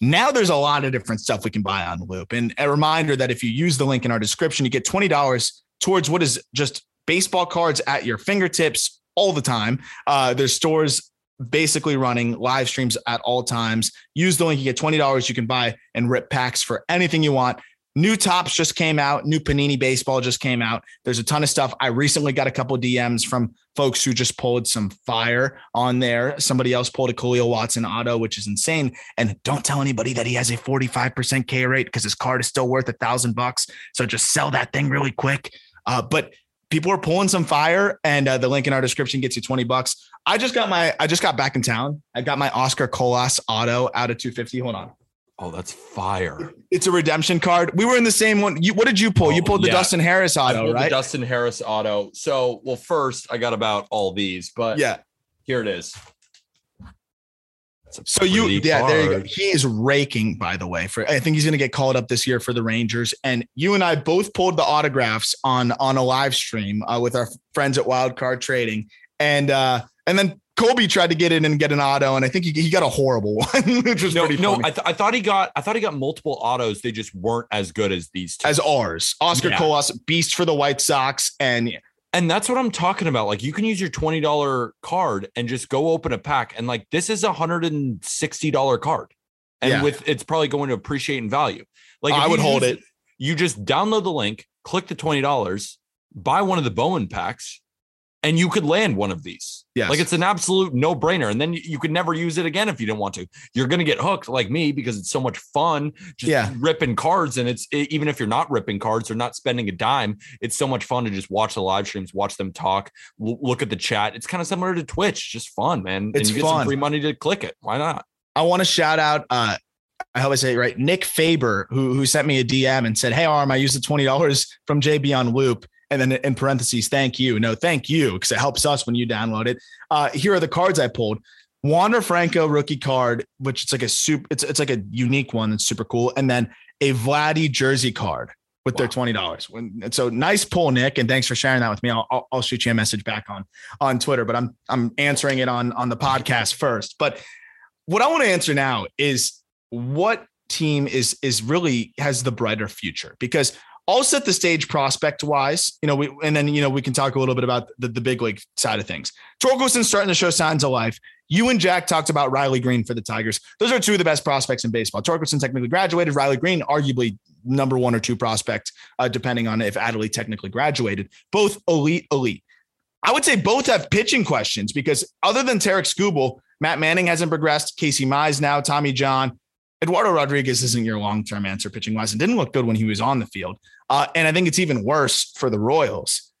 now 0.00 0.30
there's 0.30 0.50
a 0.50 0.56
lot 0.56 0.84
of 0.84 0.92
different 0.92 1.20
stuff 1.20 1.44
we 1.44 1.50
can 1.50 1.62
buy 1.62 1.84
on 1.84 2.00
Loupe. 2.00 2.32
And 2.32 2.54
a 2.58 2.70
reminder 2.70 3.16
that 3.16 3.30
if 3.30 3.42
you 3.42 3.50
use 3.50 3.78
the 3.78 3.84
link 3.84 4.04
in 4.04 4.10
our 4.10 4.18
description, 4.18 4.64
you 4.64 4.70
get 4.70 4.84
$20 4.84 5.52
towards 5.80 6.10
what 6.10 6.22
is 6.22 6.42
just 6.54 6.84
baseball 7.06 7.46
cards 7.46 7.80
at 7.86 8.04
your 8.04 8.18
fingertips 8.18 9.00
all 9.14 9.32
the 9.32 9.42
time. 9.42 9.80
Uh, 10.06 10.34
there's 10.34 10.54
stores 10.54 11.10
basically 11.50 11.96
running 11.96 12.38
live 12.38 12.68
streams 12.68 12.96
at 13.06 13.20
all 13.22 13.42
times. 13.42 13.92
Use 14.14 14.36
the 14.38 14.44
link, 14.44 14.58
you 14.58 14.64
get 14.64 14.76
$20. 14.76 15.28
You 15.28 15.34
can 15.34 15.46
buy 15.46 15.76
and 15.94 16.08
rip 16.08 16.30
packs 16.30 16.62
for 16.62 16.84
anything 16.88 17.22
you 17.22 17.32
want. 17.32 17.58
New 17.96 18.16
Topps 18.16 18.54
just 18.54 18.74
came 18.74 18.98
out. 18.98 19.24
New 19.24 19.38
Panini 19.38 19.78
Baseball 19.78 20.20
just 20.20 20.40
came 20.40 20.60
out. 20.60 20.84
There's 21.04 21.20
a 21.20 21.24
ton 21.24 21.44
of 21.44 21.48
stuff. 21.48 21.72
I 21.80 21.88
recently 21.88 22.32
got 22.32 22.48
a 22.48 22.50
couple 22.50 22.76
DMs 22.76 23.24
from 23.24 23.54
folks 23.76 24.02
who 24.02 24.12
just 24.12 24.36
pulled 24.36 24.66
some 24.66 24.90
fire 24.90 25.58
on 25.74 26.00
there. 26.00 26.38
Somebody 26.40 26.72
else 26.72 26.90
pulled 26.90 27.10
a 27.10 27.12
Kahlil 27.12 27.48
Watson 27.48 27.84
auto, 27.84 28.18
which 28.18 28.36
is 28.36 28.48
insane. 28.48 28.96
And 29.16 29.40
don't 29.44 29.64
tell 29.64 29.80
anybody 29.80 30.12
that 30.14 30.26
he 30.26 30.34
has 30.34 30.50
a 30.50 30.56
45% 30.56 31.46
K 31.46 31.66
rate 31.66 31.86
because 31.86 32.02
his 32.02 32.16
card 32.16 32.40
is 32.40 32.48
still 32.48 32.68
worth 32.68 32.88
a 32.88 32.92
thousand 32.94 33.34
bucks. 33.36 33.68
So 33.92 34.06
just 34.06 34.32
sell 34.32 34.50
that 34.50 34.72
thing 34.72 34.88
really 34.88 35.12
quick. 35.12 35.52
Uh, 35.86 36.02
but 36.02 36.32
people 36.70 36.90
are 36.90 36.98
pulling 36.98 37.28
some 37.28 37.44
fire, 37.44 38.00
and 38.02 38.26
uh, 38.26 38.38
the 38.38 38.48
link 38.48 38.66
in 38.66 38.72
our 38.72 38.80
description 38.80 39.20
gets 39.20 39.36
you 39.36 39.42
20 39.42 39.62
bucks. 39.64 40.10
I 40.26 40.38
just 40.38 40.54
got 40.54 40.68
my, 40.68 40.94
I 40.98 41.06
just 41.06 41.22
got 41.22 41.36
back 41.36 41.54
in 41.54 41.62
town. 41.62 42.02
I 42.14 42.22
got 42.22 42.38
my 42.38 42.50
Oscar 42.50 42.88
Colas 42.88 43.38
auto 43.46 43.90
out 43.94 44.10
of 44.10 44.18
250. 44.18 44.58
Hold 44.60 44.74
on. 44.74 44.92
Oh, 45.38 45.50
that's 45.50 45.72
fire. 45.72 46.52
It's 46.70 46.86
a 46.86 46.92
redemption 46.92 47.40
card. 47.40 47.72
We 47.74 47.84
were 47.84 47.96
in 47.96 48.04
the 48.04 48.12
same 48.12 48.40
one. 48.40 48.62
You, 48.62 48.72
what 48.74 48.86
did 48.86 49.00
you 49.00 49.10
pull? 49.10 49.32
you 49.32 49.42
Oh, 49.42 49.44
pulled 49.44 49.62
the 49.62 49.66
yeah. 49.66 49.74
Dustin 49.74 49.98
Harris 49.98 50.36
auto, 50.36 50.72
right? 50.72 50.88
Dustin 50.88 51.22
Harris 51.22 51.60
auto. 51.64 52.10
So, 52.12 52.60
well, 52.62 52.76
first 52.76 53.26
I 53.30 53.38
got 53.38 53.52
about 53.52 53.88
all 53.90 54.12
these, 54.12 54.52
but 54.54 54.78
yeah. 54.78 54.98
here 55.42 55.60
it 55.60 55.66
is. 55.66 55.96
So 58.04 58.24
you, 58.24 58.48
yeah, 58.48 58.86
there 58.86 59.02
you 59.02 59.08
go. 59.08 59.22
He 59.24 59.44
is 59.44 59.64
raking, 59.64 60.36
by 60.36 60.56
the 60.56 60.66
way. 60.66 60.88
For 60.88 61.08
I 61.08 61.20
think 61.20 61.34
he's 61.34 61.44
going 61.44 61.52
to 61.52 61.58
get 61.58 61.72
called 61.72 61.94
up 61.94 62.08
this 62.08 62.26
year 62.26 62.40
for 62.40 62.52
the 62.52 62.62
Rangers. 62.62 63.14
And 63.22 63.46
you 63.54 63.74
and 63.74 63.84
I 63.84 63.94
both 63.94 64.34
pulled 64.34 64.56
the 64.56 64.64
autographs 64.64 65.34
on 65.44 65.70
on 65.72 65.96
a 65.96 66.02
live 66.02 66.34
stream 66.34 66.82
uh, 66.84 66.98
with 67.00 67.14
our 67.14 67.28
friends 67.52 67.78
at 67.78 67.84
Wildcard 67.84 68.40
Trading, 68.40 68.88
and 69.20 69.48
uh, 69.50 69.82
and 70.08 70.18
then 70.18 70.40
Colby 70.56 70.86
tried 70.86 71.08
to 71.10 71.16
get 71.16 71.32
in 71.32 71.44
and 71.44 71.58
get 71.58 71.72
an 71.72 71.80
auto, 71.80 72.14
and 72.16 72.24
I 72.24 72.28
think 72.28 72.44
he, 72.44 72.52
he 72.52 72.70
got 72.70 72.82
a 72.84 72.88
horrible 72.88 73.36
one, 73.52 73.82
which 73.82 74.02
was 74.02 74.14
No, 74.14 74.26
pretty 74.26 74.40
no, 74.42 74.52
funny. 74.52 74.64
I, 74.66 74.70
th- 74.70 74.86
I 74.86 74.92
thought 74.92 75.12
he 75.14 75.20
got 75.20 75.50
I 75.56 75.60
thought 75.60 75.74
he 75.74 75.80
got 75.82 75.94
multiple 75.94 76.38
autos. 76.40 76.80
They 76.80 76.92
just 76.92 77.14
weren't 77.14 77.48
as 77.50 77.72
good 77.72 77.90
as 77.90 78.08
these 78.10 78.36
two. 78.36 78.46
As 78.46 78.60
ours, 78.60 79.16
Oscar 79.20 79.48
Yeah. 79.50 79.58
Colas, 79.58 79.90
beast 79.90 80.34
for 80.36 80.44
the 80.44 80.54
White 80.54 80.80
Sox, 80.80 81.34
and 81.40 81.76
And 82.12 82.30
that's 82.30 82.48
what 82.48 82.56
I'm 82.58 82.70
talking 82.70 83.08
about. 83.08 83.26
Like 83.26 83.42
you 83.42 83.52
can 83.52 83.64
use 83.64 83.80
your 83.80 83.90
$20 83.90 84.70
card 84.82 85.28
and 85.34 85.48
just 85.48 85.68
go 85.68 85.88
open 85.88 86.12
a 86.12 86.18
pack. 86.18 86.54
And 86.56 86.68
like 86.68 86.86
this 86.92 87.10
is 87.10 87.24
a 87.24 87.32
$160 87.32 88.80
card. 88.80 89.12
And 89.60 89.70
Yeah. 89.72 89.82
with 89.82 90.06
it's 90.08 90.22
probably 90.22 90.46
going 90.48 90.68
to 90.68 90.74
appreciate 90.74 91.18
in 91.18 91.28
value. 91.28 91.64
Like 92.02 92.14
I 92.14 92.28
would 92.28 92.38
hold 92.40 92.62
it. 92.62 92.78
You 93.18 93.34
just 93.34 93.64
download 93.64 94.04
the 94.04 94.12
link, 94.12 94.46
click 94.62 94.86
the 94.86 94.94
$20, 94.94 95.76
buy 96.14 96.42
one 96.42 96.58
of 96.58 96.64
the 96.64 96.70
Bowman 96.70 97.08
packs, 97.08 97.60
and 98.24 98.38
you 98.38 98.48
could 98.48 98.64
land 98.64 98.96
one 98.96 99.12
of 99.12 99.22
these. 99.22 99.64
Yes. 99.74 99.90
Like 99.90 100.00
it's 100.00 100.12
an 100.12 100.22
absolute 100.22 100.72
no-brainer. 100.74 101.30
And 101.30 101.40
then 101.40 101.52
you, 101.52 101.60
you 101.64 101.78
could 101.78 101.90
never 101.90 102.14
use 102.14 102.38
it 102.38 102.46
again 102.46 102.68
if 102.68 102.80
you 102.80 102.86
didn't 102.86 102.98
want 102.98 103.14
to. 103.14 103.26
You're 103.54 103.66
gonna 103.66 103.84
get 103.84 103.98
hooked 104.00 104.28
like 104.28 104.50
me 104.50 104.72
because 104.72 104.98
it's 104.98 105.10
so 105.10 105.20
much 105.20 105.36
fun 105.38 105.92
just 106.16 106.30
Yeah. 106.30 106.52
ripping 106.58 106.96
cards. 106.96 107.38
And 107.38 107.48
it's 107.48 107.66
e- 107.72 107.86
even 107.90 108.08
if 108.08 108.18
you're 108.18 108.28
not 108.28 108.50
ripping 108.50 108.78
cards 108.78 109.10
or 109.10 109.14
not 109.14 109.36
spending 109.36 109.68
a 109.68 109.72
dime, 109.72 110.18
it's 110.40 110.56
so 110.56 110.66
much 110.66 110.84
fun 110.84 111.04
to 111.04 111.10
just 111.10 111.30
watch 111.30 111.54
the 111.54 111.62
live 111.62 111.86
streams, 111.86 112.14
watch 112.14 112.36
them 112.36 112.52
talk, 112.52 112.90
l- 113.20 113.38
look 113.40 113.62
at 113.62 113.70
the 113.70 113.76
chat. 113.76 114.16
It's 114.16 114.26
kind 114.26 114.40
of 114.40 114.46
similar 114.46 114.74
to 114.74 114.82
Twitch, 114.84 115.30
just 115.30 115.50
fun, 115.50 115.82
man. 115.82 116.12
It's 116.14 116.28
and 116.30 116.36
you 116.36 116.42
get 116.42 116.48
fun. 116.48 116.60
some 116.60 116.66
free 116.66 116.76
money 116.76 117.00
to 117.00 117.14
click 117.14 117.44
it. 117.44 117.56
Why 117.60 117.78
not? 117.78 118.04
I 118.36 118.42
want 118.42 118.60
to 118.60 118.64
shout 118.64 118.98
out. 118.98 119.26
Uh, 119.30 119.56
I 120.14 120.20
hope 120.20 120.32
I 120.32 120.36
say 120.36 120.54
it 120.54 120.56
right. 120.56 120.76
Nick 120.78 121.04
Faber, 121.04 121.66
who 121.70 121.94
who 121.94 122.06
sent 122.06 122.26
me 122.28 122.38
a 122.38 122.44
DM 122.44 122.86
and 122.86 122.96
said, 122.96 123.12
"Hey, 123.12 123.24
Aram, 123.24 123.50
I 123.50 123.56
used 123.56 123.76
the 123.76 123.80
twenty 123.80 124.04
dollars 124.04 124.46
from 124.66 124.80
JB 124.80 125.16
on 125.18 125.30
Loupe." 125.32 125.66
And 125.94 126.12
then 126.12 126.20
in 126.24 126.34
parentheses, 126.34 126.88
thank 126.88 127.18
you. 127.18 127.38
No, 127.38 127.54
thank 127.54 127.88
you, 127.88 128.14
because 128.14 128.32
it 128.32 128.38
helps 128.38 128.66
us 128.66 128.84
when 128.84 128.96
you 128.96 129.06
download 129.06 129.46
it. 129.46 129.58
Uh, 129.90 130.10
here 130.10 130.34
are 130.34 130.40
the 130.40 130.48
cards 130.48 130.78
I 130.78 130.88
pulled. 130.88 131.18
Wander 131.62 132.02
Franco 132.02 132.46
rookie 132.46 132.76
card, 132.76 133.24
which 133.38 133.62
it's 133.62 133.72
like 133.72 133.82
a 133.82 133.88
super, 133.88 134.26
it's 134.30 134.42
it's 134.42 134.58
like 134.58 134.70
a 134.70 134.82
unique 134.90 135.32
one 135.32 135.50
that's 135.50 135.64
super 135.64 135.84
cool. 135.84 136.12
And 136.16 136.28
then 136.28 136.52
a 136.80 136.92
Vladdy 136.92 137.50
jersey 137.50 137.92
card 137.92 138.32
with 138.66 138.76
their 138.76 138.88
twenty 138.88 139.12
dollars. 139.12 139.48
So 139.92 140.08
nice 140.10 140.44
pull, 140.44 140.70
Nick, 140.72 140.98
and 140.98 141.08
thanks 141.08 141.26
for 141.26 141.34
sharing 141.34 141.60
that 141.60 141.70
with 141.70 141.82
me. 141.82 141.90
I'll, 141.90 142.06
I'll 142.10 142.28
I'll 142.32 142.42
shoot 142.42 142.66
you 142.66 142.72
a 142.72 142.74
message 142.74 143.04
back 143.04 143.30
on 143.30 143.44
on 143.80 143.98
Twitter, 143.98 144.24
but 144.24 144.36
I'm 144.36 144.56
I'm 144.68 144.92
answering 144.98 145.38
it 145.38 145.48
on 145.48 145.72
on 145.72 145.88
the 145.88 145.96
podcast 145.96 146.54
first. 146.54 146.96
But 146.98 147.22
what 147.86 148.02
I 148.02 148.08
want 148.08 148.22
to 148.24 148.28
answer 148.28 148.52
now 148.52 148.86
is 148.98 149.40
what 149.70 150.26
team 150.48 150.86
is 150.86 151.18
is 151.22 151.42
really 151.42 151.94
has 151.98 152.22
the 152.22 152.32
brighter 152.32 152.68
future 152.68 153.16
because 153.18 153.58
I'll 153.86 154.04
set 154.04 154.24
the 154.24 154.32
stage 154.32 154.68
prospect 154.68 155.22
wise, 155.22 155.78
you 155.82 155.86
know, 155.86 155.96
we 155.96 156.10
and 156.22 156.34
then 156.34 156.48
you 156.48 156.62
know 156.62 156.70
we 156.70 156.82
can 156.82 156.92
talk 156.94 157.16
a 157.16 157.18
little 157.18 157.34
bit 157.34 157.44
about 157.44 157.68
the, 157.78 157.88
the 157.88 158.00
big 158.00 158.22
league 158.22 158.40
side 158.56 158.80
of 158.80 158.86
things. 158.86 159.12
Torkelson's 159.42 159.88
starting 159.88 160.08
to 160.08 160.14
show 160.14 160.30
signs 160.30 160.64
of 160.64 160.70
life. 160.70 160.98
You 161.28 161.48
and 161.48 161.58
Jack 161.58 161.86
talked 161.86 162.10
about 162.10 162.30
Riley 162.30 162.60
Greene 162.60 162.84
for 162.84 162.94
the 162.94 163.00
Tigers. 163.00 163.40
Those 163.58 163.72
are 163.72 163.80
two 163.80 163.92
of 163.92 163.98
the 163.98 164.04
best 164.04 164.24
prospects 164.24 164.64
in 164.64 164.70
baseball. 164.70 165.02
Torkelson 165.02 165.40
technically 165.40 165.68
graduated. 165.68 166.14
Riley 166.14 166.36
Greene, 166.36 166.60
arguably 166.62 167.18
number 167.44 167.78
one 167.78 167.94
or 167.94 168.00
two 168.00 168.16
prospect, 168.16 168.72
uh, 168.98 169.08
depending 169.08 169.48
on 169.48 169.60
if 169.62 169.74
Adley 169.74 170.10
technically 170.10 170.50
graduated. 170.50 171.08
Both 171.32 171.62
elite, 171.66 172.06
elite. 172.10 172.42
I 173.02 173.12
would 173.12 173.24
say 173.24 173.36
both 173.36 173.66
have 173.66 173.90
pitching 173.90 174.24
questions 174.24 174.72
because 174.72 175.12
other 175.22 175.42
than 175.42 175.58
Tarek 175.58 175.84
Skubal, 175.84 176.40
Matt 176.60 176.78
Manning 176.78 177.06
hasn't 177.06 177.30
progressed. 177.30 177.76
Casey 177.76 178.06
Mize 178.06 178.40
now, 178.40 178.60
Tommy 178.60 178.92
John. 178.92 179.38
Eduardo 179.84 180.10
Rodriguez 180.12 180.62
isn't 180.62 180.86
your 180.86 180.98
long 180.98 181.24
term 181.24 181.44
answer 181.44 181.68
pitching 181.68 181.92
wise 181.92 182.12
and 182.12 182.18
didn't 182.18 182.36
look 182.36 182.54
good 182.54 182.64
when 182.64 182.74
he 182.74 182.84
was 182.84 183.02
on 183.02 183.18
the 183.18 183.26
field. 183.26 183.58
Uh, 183.90 184.06
and 184.14 184.26
I 184.26 184.32
think 184.32 184.48
it's 184.48 184.58
even 184.58 184.82
worse 184.82 185.30
for 185.36 185.50
the 185.50 185.60
Royals. 185.60 186.32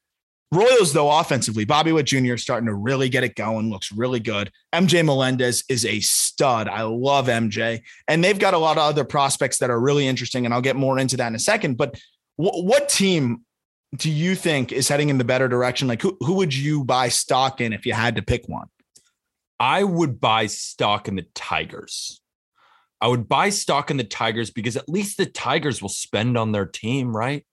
Royals, 0.50 0.94
though, 0.94 1.10
offensively, 1.10 1.66
Bobby 1.66 1.92
Witt 1.92 2.06
Jr. 2.06 2.34
is 2.34 2.42
starting 2.42 2.68
to 2.68 2.74
really 2.74 3.10
get 3.10 3.22
it 3.22 3.34
going, 3.34 3.70
looks 3.70 3.92
really 3.92 4.20
good. 4.20 4.50
MJ 4.72 5.04
Melendez 5.04 5.62
is 5.68 5.84
a 5.84 6.00
stud. 6.00 6.68
I 6.68 6.82
love 6.82 7.26
MJ. 7.26 7.82
And 8.08 8.24
they've 8.24 8.38
got 8.38 8.54
a 8.54 8.58
lot 8.58 8.78
of 8.78 8.84
other 8.84 9.04
prospects 9.04 9.58
that 9.58 9.68
are 9.68 9.78
really 9.78 10.06
interesting. 10.06 10.46
And 10.46 10.54
I'll 10.54 10.62
get 10.62 10.76
more 10.76 10.98
into 10.98 11.18
that 11.18 11.26
in 11.26 11.34
a 11.34 11.40
second. 11.40 11.76
But 11.76 12.00
wh- 12.36 12.64
what 12.64 12.88
team 12.88 13.44
do 13.94 14.10
you 14.10 14.34
think 14.34 14.72
is 14.72 14.88
heading 14.88 15.10
in 15.10 15.18
the 15.18 15.24
better 15.24 15.48
direction? 15.48 15.86
Like, 15.86 16.00
who, 16.00 16.16
who 16.20 16.34
would 16.34 16.54
you 16.54 16.82
buy 16.82 17.10
stock 17.10 17.60
in 17.60 17.74
if 17.74 17.84
you 17.84 17.92
had 17.92 18.16
to 18.16 18.22
pick 18.22 18.48
one? 18.48 18.68
I 19.60 19.84
would 19.84 20.18
buy 20.18 20.46
stock 20.46 21.08
in 21.08 21.16
the 21.16 21.26
Tigers. 21.34 22.20
I 23.04 23.08
would 23.08 23.28
buy 23.28 23.50
stock 23.50 23.90
in 23.90 23.98
the 23.98 24.04
Tigers 24.04 24.50
because 24.50 24.76
at 24.78 24.88
least 24.88 25.18
the 25.18 25.26
Tigers 25.26 25.82
will 25.82 25.90
spend 25.90 26.38
on 26.38 26.52
their 26.52 26.64
team, 26.64 27.14
right? 27.14 27.44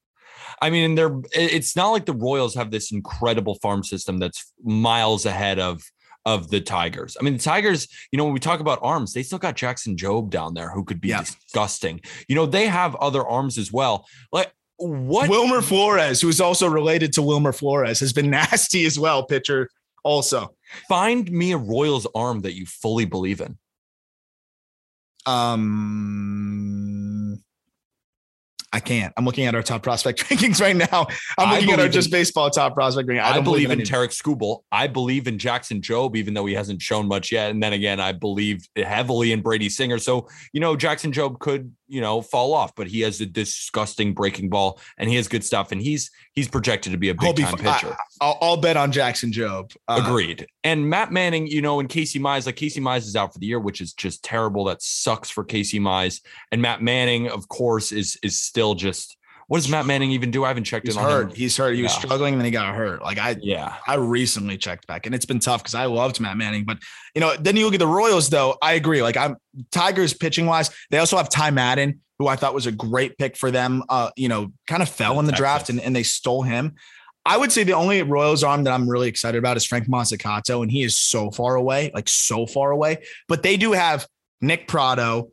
I 0.61 0.69
mean, 0.69 0.95
they're 0.95 1.19
it's 1.33 1.75
not 1.75 1.89
like 1.89 2.05
the 2.05 2.13
Royals 2.13 2.55
have 2.55 2.71
this 2.71 2.91
incredible 2.93 3.55
farm 3.61 3.83
system 3.83 4.17
that's 4.17 4.53
miles 4.63 5.25
ahead 5.25 5.59
of 5.59 5.81
of 6.25 6.49
the 6.51 6.61
Tigers. 6.61 7.17
I 7.19 7.23
mean, 7.23 7.33
the 7.33 7.43
Tigers, 7.43 7.87
you 8.11 8.17
know, 8.17 8.23
when 8.23 8.33
we 8.33 8.39
talk 8.39 8.61
about 8.61 8.79
arms, 8.81 9.11
they 9.11 9.23
still 9.23 9.39
got 9.39 9.57
Jackson 9.57 9.97
Jobe 9.97 10.29
down 10.29 10.53
there 10.53 10.69
who 10.69 10.85
could 10.85 11.01
be 11.01 11.09
Yeah. 11.09 11.21
disgusting. 11.23 11.99
You 12.29 12.35
know, 12.35 12.45
they 12.45 12.67
have 12.67 12.95
other 12.95 13.25
arms 13.27 13.57
as 13.57 13.73
well. 13.73 14.05
Like 14.31 14.53
what 14.77 15.29
Wilmer 15.29 15.61
Flores, 15.61 16.21
who 16.21 16.29
is 16.29 16.39
also 16.39 16.67
related 16.67 17.11
to 17.13 17.21
Wilmer 17.21 17.51
Flores, 17.51 17.99
has 17.99 18.13
been 18.13 18.29
nasty 18.39 18.85
as 18.85 18.97
well, 18.97 19.25
pitcher 19.25 19.67
also. 20.03 20.55
find 20.87 21.29
me 21.31 21.51
a 21.51 21.57
Royals 21.57 22.07
arm 22.15 22.39
that 22.41 22.53
you 22.53 22.65
fully 22.65 23.05
believe 23.05 23.41
in. 23.41 23.57
Um, 25.25 27.00
I 28.73 28.79
can't. 28.79 29.13
I'm 29.17 29.25
looking 29.25 29.45
at 29.45 29.55
our 29.55 29.63
top 29.63 29.83
prospect 29.83 30.19
rankings 30.29 30.61
right 30.61 30.75
now. 30.75 31.07
I'm 31.37 31.53
looking 31.53 31.71
at 31.71 31.79
our 31.79 31.85
believe 31.85 31.91
just 31.91 32.07
in- 32.07 32.11
baseball 32.11 32.49
top 32.49 32.73
prospect 32.73 33.07
ranking. 33.09 33.25
I, 33.25 33.33
don't 33.33 33.43
believe 33.43 33.69
in 33.69 33.79
any- 33.79 33.83
Tarek 33.83 34.09
Skubal. 34.09 34.63
I 34.71 34.87
believe 34.87 35.27
in 35.27 35.37
Jackson 35.37 35.81
Jobe, 35.81 36.15
even 36.15 36.33
though 36.33 36.45
he 36.45 36.53
hasn't 36.53 36.81
shown 36.81 37.07
much 37.07 37.31
yet. 37.31 37.51
And 37.51 37.61
then 37.61 37.73
again, 37.73 37.99
I 37.99 38.13
believe 38.13 38.65
heavily 38.75 39.33
in 39.33 39.41
Brady 39.41 39.67
Singer. 39.67 39.99
So, 39.99 40.29
you 40.53 40.61
know, 40.61 40.77
Jackson 40.77 41.11
Jobe 41.11 41.39
could, 41.39 41.75
you 41.87 41.99
know, 41.99 42.21
fall 42.21 42.53
off, 42.53 42.73
but 42.75 42.87
he 42.87 43.01
has 43.01 43.19
a 43.19 43.25
disgusting 43.25 44.13
breaking 44.13 44.49
ball 44.49 44.79
and 44.97 45.09
he 45.09 45.17
has 45.17 45.27
good 45.27 45.43
stuff. 45.43 45.73
And 45.73 45.81
he's 45.81 46.09
he's 46.31 46.47
projected 46.47 46.93
to 46.93 46.97
be 46.97 47.09
a 47.09 47.13
big 47.13 47.35
be 47.35 47.43
time 47.43 47.57
pitcher. 47.57 47.97
I, 48.21 48.27
will 48.27 48.37
I'll 48.41 48.57
bet 48.57 48.77
on 48.77 48.93
Jackson 48.93 49.31
Jobe. 49.31 49.75
Uh, 49.89 50.01
Agreed. 50.01 50.47
And 50.63 50.89
Matt 50.89 51.11
Manning, 51.11 51.47
you 51.47 51.61
know, 51.61 51.81
and 51.81 51.89
Casey 51.89 52.19
Mize, 52.19 52.45
like 52.45 52.55
Casey 52.55 52.79
Mize 52.79 52.99
is 52.99 53.17
out 53.17 53.33
for 53.33 53.39
the 53.39 53.47
year, 53.47 53.59
which 53.59 53.81
is 53.81 53.91
just 53.93 54.23
terrible. 54.23 54.63
That 54.65 54.81
sucks 54.81 55.29
for 55.29 55.43
Casey 55.43 55.79
Mize. 55.79 56.21
And 56.53 56.61
Matt 56.61 56.81
Manning, 56.81 57.27
of 57.27 57.49
course, 57.49 57.91
is 57.91 58.17
is 58.23 58.39
still 58.39 58.60
just 58.75 59.17
what 59.47 59.57
does 59.57 59.67
Matt 59.69 59.85
Manning 59.85 60.11
even 60.11 60.31
do? 60.31 60.45
I 60.45 60.47
haven't 60.47 60.63
checked 60.63 60.85
He's 60.87 60.95
in 60.95 61.03
on 61.03 61.11
hurt. 61.11 61.29
him. 61.31 61.35
He's 61.35 61.57
hurt. 61.57 61.75
He 61.75 61.83
was 61.83 61.91
struggling 61.91 62.35
and 62.35 62.39
then 62.39 62.45
he 62.45 62.51
got 62.51 62.73
hurt. 62.73 63.01
Like 63.01 63.17
I, 63.17 63.35
Yeah. 63.41 63.75
I 63.85 63.95
recently 63.95 64.57
checked 64.57 64.87
back 64.87 65.05
and 65.05 65.13
it's 65.13 65.25
been 65.25 65.39
tough 65.39 65.61
because 65.61 65.75
I 65.75 65.85
loved 65.87 66.21
Matt 66.21 66.37
Manning. 66.37 66.63
But 66.63 66.77
you 67.13 67.19
know, 67.19 67.35
then 67.37 67.57
you 67.57 67.65
look 67.65 67.73
at 67.73 67.81
the 67.81 67.85
Royals 67.87 68.29
though. 68.29 68.55
I 68.61 68.73
agree. 68.73 69.01
Like 69.01 69.17
I'm 69.17 69.35
Tigers 69.71 70.13
pitching 70.13 70.45
wise. 70.45 70.69
They 70.89 70.99
also 70.99 71.17
have 71.17 71.27
Ty 71.27 71.51
Madden, 71.51 71.99
who 72.17 72.27
I 72.27 72.37
thought 72.37 72.53
was 72.53 72.65
a 72.65 72.71
great 72.71 73.17
pick 73.17 73.35
for 73.35 73.51
them. 73.51 73.83
Uh, 73.89 74.11
you 74.15 74.29
know, 74.29 74.53
kind 74.67 74.81
of 74.81 74.87
fell 74.87 75.19
in 75.19 75.25
the 75.25 75.33
draft 75.33 75.69
and, 75.69 75.81
and 75.81 75.93
they 75.93 76.03
stole 76.03 76.43
him. 76.43 76.75
I 77.25 77.35
would 77.35 77.51
say 77.51 77.63
the 77.65 77.73
only 77.73 78.01
Royals 78.03 78.43
arm 78.45 78.63
that 78.63 78.71
I'm 78.73 78.89
really 78.89 79.09
excited 79.09 79.37
about 79.37 79.57
is 79.57 79.65
Frank 79.65 79.87
Mozzicato, 79.87 80.61
and 80.63 80.71
he 80.71 80.81
is 80.81 80.97
so 80.97 81.29
far 81.29 81.55
away, 81.55 81.91
like 81.93 82.07
so 82.07 82.45
far 82.47 82.71
away. 82.71 83.03
But 83.27 83.43
they 83.43 83.57
do 83.57 83.73
have 83.73 84.07
Nick 84.39 84.67
Pratto, 84.67 85.29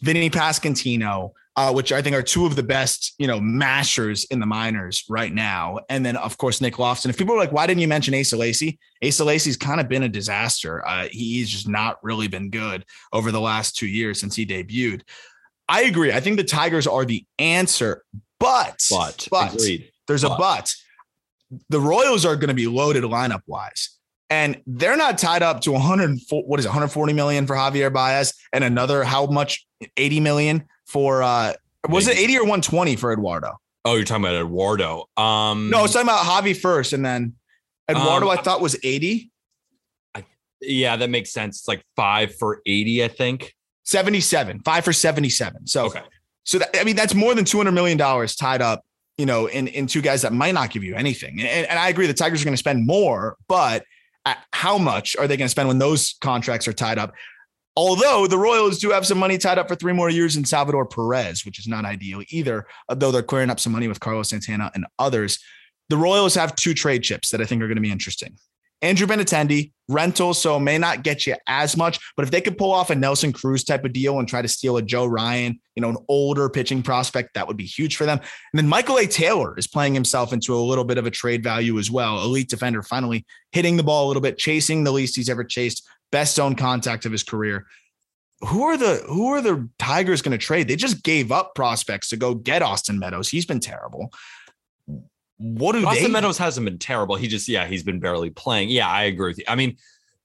Vinny 0.00 0.30
Pasquantino, 0.30 1.32
uh, 1.56 1.72
which 1.72 1.92
I 1.92 2.00
think 2.00 2.16
are 2.16 2.22
two 2.22 2.46
of 2.46 2.56
the 2.56 2.62
best, 2.62 3.14
you 3.18 3.26
know, 3.26 3.38
mashers 3.40 4.24
in 4.24 4.40
the 4.40 4.46
minors 4.46 5.04
right 5.08 5.32
now. 5.32 5.80
And 5.90 6.04
then, 6.04 6.16
of 6.16 6.38
course, 6.38 6.60
Nick 6.60 6.78
Loftin. 6.78 7.10
If 7.10 7.18
people 7.18 7.34
are 7.34 7.38
like, 7.38 7.52
why 7.52 7.66
didn't 7.66 7.80
you 7.80 7.88
mention 7.88 8.14
Asa 8.14 8.36
Lacy? 8.36 8.78
Asa 9.04 9.24
Lacy's 9.24 9.56
kind 9.56 9.80
of 9.80 9.88
been 9.88 10.02
a 10.02 10.08
disaster. 10.08 10.86
Uh, 10.86 11.08
he's 11.10 11.50
just 11.50 11.68
not 11.68 11.98
really 12.02 12.26
been 12.28 12.48
good 12.50 12.84
over 13.12 13.30
the 13.30 13.40
last 13.40 13.76
two 13.76 13.86
years 13.86 14.18
since 14.18 14.34
he 14.34 14.46
debuted. 14.46 15.02
I 15.68 15.82
agree. 15.82 16.12
I 16.12 16.20
think 16.20 16.38
the 16.38 16.44
Tigers 16.44 16.86
are 16.86 17.04
the 17.04 17.24
answer, 17.38 18.02
but 18.40 18.82
But, 18.90 19.28
but 19.30 19.54
agreed. 19.54 19.90
there's 20.06 20.24
a 20.24 20.28
But. 20.28 20.38
but. 20.38 20.74
The 21.68 21.80
Royals 21.80 22.24
are 22.24 22.34
going 22.36 22.48
to 22.48 22.54
be 22.54 22.66
loaded 22.66 23.04
lineup 23.04 23.42
wise. 23.46 23.90
And 24.30 24.62
they're 24.66 24.96
not 24.96 25.18
tied 25.18 25.42
up 25.42 25.60
to 25.62 25.72
104, 25.72 26.44
what 26.44 26.58
is 26.58 26.64
it, 26.64 26.70
140 26.70 27.12
million 27.12 27.46
for 27.46 27.54
Javier 27.54 27.92
Baez 27.92 28.32
and 28.54 28.64
another 28.64 29.04
how 29.04 29.26
much 29.26 29.66
80 29.98 30.20
million 30.20 30.64
for 30.92 31.22
uh 31.22 31.54
was 31.88 32.06
it 32.06 32.16
80 32.16 32.38
or 32.38 32.42
120 32.42 32.96
for 32.96 33.12
Eduardo? 33.12 33.58
Oh, 33.84 33.96
you're 33.96 34.04
talking 34.04 34.24
about 34.24 34.36
Eduardo. 34.36 35.08
Um 35.16 35.70
No, 35.70 35.78
I 35.78 35.82
was 35.82 35.92
talking 35.92 36.08
about 36.08 36.24
Javi 36.24 36.56
first, 36.56 36.92
and 36.92 37.04
then 37.04 37.34
Eduardo 37.88 38.30
Um, 38.30 38.38
I 38.38 38.42
thought 38.42 38.60
was 38.60 38.76
80, 38.84 39.32
yeah, 40.62 40.96
that 40.96 41.10
makes 41.10 41.32
sense. 41.32 41.60
It's 41.60 41.68
like 41.68 41.82
five 41.96 42.34
for 42.36 42.62
80, 42.64 43.04
I 43.04 43.08
think. 43.08 43.54
77, 43.84 44.60
five 44.60 44.84
for 44.84 44.92
77. 44.92 45.66
So 45.66 45.86
Okay. 45.86 46.02
So 46.44 46.58
that, 46.58 46.76
I 46.80 46.84
mean, 46.84 46.96
that's 46.96 47.14
more 47.14 47.34
than 47.34 47.44
two 47.44 47.58
hundred 47.58 47.72
million 47.72 47.96
dollars 47.96 48.34
tied 48.34 48.62
up, 48.62 48.84
you 49.16 49.26
know, 49.26 49.46
in 49.46 49.68
in 49.68 49.86
two 49.86 50.00
guys 50.02 50.22
that 50.22 50.32
might 50.32 50.54
not 50.54 50.70
give 50.70 50.82
you 50.82 50.94
anything. 50.94 51.40
And, 51.40 51.66
and 51.68 51.78
I 51.78 51.88
agree, 51.88 52.06
the 52.06 52.14
Tigers 52.14 52.42
are 52.42 52.44
going 52.44 52.54
to 52.54 52.58
spend 52.58 52.84
more, 52.86 53.36
but 53.48 53.84
at 54.24 54.38
how 54.52 54.78
much 54.78 55.16
are 55.16 55.26
they 55.28 55.36
going 55.36 55.46
to 55.46 55.50
spend 55.50 55.68
when 55.68 55.78
those 55.78 56.16
contracts 56.20 56.66
are 56.66 56.72
tied 56.72 56.98
up? 56.98 57.14
Although 57.74 58.26
the 58.26 58.38
Royals 58.38 58.78
do 58.78 58.90
have 58.90 59.06
some 59.06 59.18
money 59.18 59.38
tied 59.38 59.58
up 59.58 59.68
for 59.68 59.74
three 59.74 59.94
more 59.94 60.10
years 60.10 60.36
in 60.36 60.44
Salvador 60.44 60.84
Perez, 60.84 61.46
which 61.46 61.58
is 61.58 61.66
not 61.66 61.86
ideal 61.86 62.22
either, 62.28 62.66
uh, 62.88 62.94
though 62.94 63.10
they're 63.10 63.22
clearing 63.22 63.48
up 63.48 63.60
some 63.60 63.72
money 63.72 63.88
with 63.88 64.00
Carlos 64.00 64.28
Santana 64.28 64.70
and 64.74 64.86
others. 64.98 65.38
The 65.88 65.96
Royals 65.96 66.34
have 66.34 66.54
two 66.54 66.74
trade 66.74 67.02
chips 67.02 67.30
that 67.30 67.40
I 67.40 67.44
think 67.44 67.62
are 67.62 67.68
going 67.68 67.76
to 67.76 67.82
be 67.82 67.90
interesting. 67.90 68.36
Andrew 68.82 69.06
Benintendi, 69.06 69.70
rental, 69.88 70.34
so 70.34 70.58
may 70.58 70.76
not 70.76 71.04
get 71.04 71.24
you 71.24 71.36
as 71.46 71.76
much, 71.76 72.00
but 72.16 72.24
if 72.24 72.32
they 72.32 72.40
could 72.40 72.58
pull 72.58 72.72
off 72.72 72.90
a 72.90 72.94
Nelson 72.94 73.32
Cruz 73.32 73.62
type 73.62 73.84
of 73.84 73.92
deal 73.92 74.18
and 74.18 74.28
try 74.28 74.42
to 74.42 74.48
steal 74.48 74.76
a 74.76 74.82
Joe 74.82 75.06
Ryan, 75.06 75.60
you 75.76 75.80
know, 75.80 75.88
an 75.88 75.96
older 76.08 76.48
pitching 76.48 76.82
prospect, 76.82 77.34
that 77.34 77.46
would 77.46 77.56
be 77.56 77.64
huge 77.64 77.96
for 77.96 78.06
them. 78.06 78.18
And 78.18 78.58
then 78.58 78.68
Michael 78.68 78.98
A. 78.98 79.06
Taylor 79.06 79.56
is 79.56 79.68
playing 79.68 79.94
himself 79.94 80.32
into 80.32 80.54
a 80.54 80.56
little 80.56 80.84
bit 80.84 80.98
of 80.98 81.06
a 81.06 81.10
trade 81.10 81.44
value 81.44 81.78
as 81.78 81.90
well. 81.90 82.22
Elite 82.22 82.48
defender, 82.48 82.82
finally 82.82 83.24
hitting 83.52 83.76
the 83.76 83.84
ball 83.84 84.06
a 84.06 84.08
little 84.08 84.22
bit, 84.22 84.36
chasing 84.36 84.82
the 84.82 84.92
least 84.92 85.14
he's 85.14 85.28
ever 85.28 85.44
chased, 85.44 85.88
best 86.10 86.34
zone 86.34 86.56
contact 86.56 87.06
of 87.06 87.12
his 87.12 87.22
career. 87.22 87.66
Who 88.48 88.64
are 88.64 88.76
the 88.76 89.04
who 89.06 89.28
are 89.28 89.40
the 89.40 89.68
Tigers 89.78 90.20
going 90.20 90.36
to 90.36 90.44
trade? 90.44 90.66
They 90.66 90.74
just 90.74 91.04
gave 91.04 91.30
up 91.30 91.54
prospects 91.54 92.08
to 92.08 92.16
go 92.16 92.34
get 92.34 92.60
Austin 92.60 92.98
Meadows. 92.98 93.28
He's 93.28 93.46
been 93.46 93.60
terrible. 93.60 94.12
What 95.42 95.72
do 95.72 95.84
Austin 95.84 96.04
they? 96.04 96.10
Meadows 96.10 96.38
hasn't 96.38 96.64
been 96.64 96.78
terrible. 96.78 97.16
He 97.16 97.26
just, 97.26 97.48
yeah, 97.48 97.66
he's 97.66 97.82
been 97.82 97.98
barely 97.98 98.30
playing. 98.30 98.68
Yeah, 98.70 98.88
I 98.88 99.02
agree 99.04 99.30
with 99.30 99.38
you. 99.38 99.44
I 99.48 99.56
mean, 99.56 99.76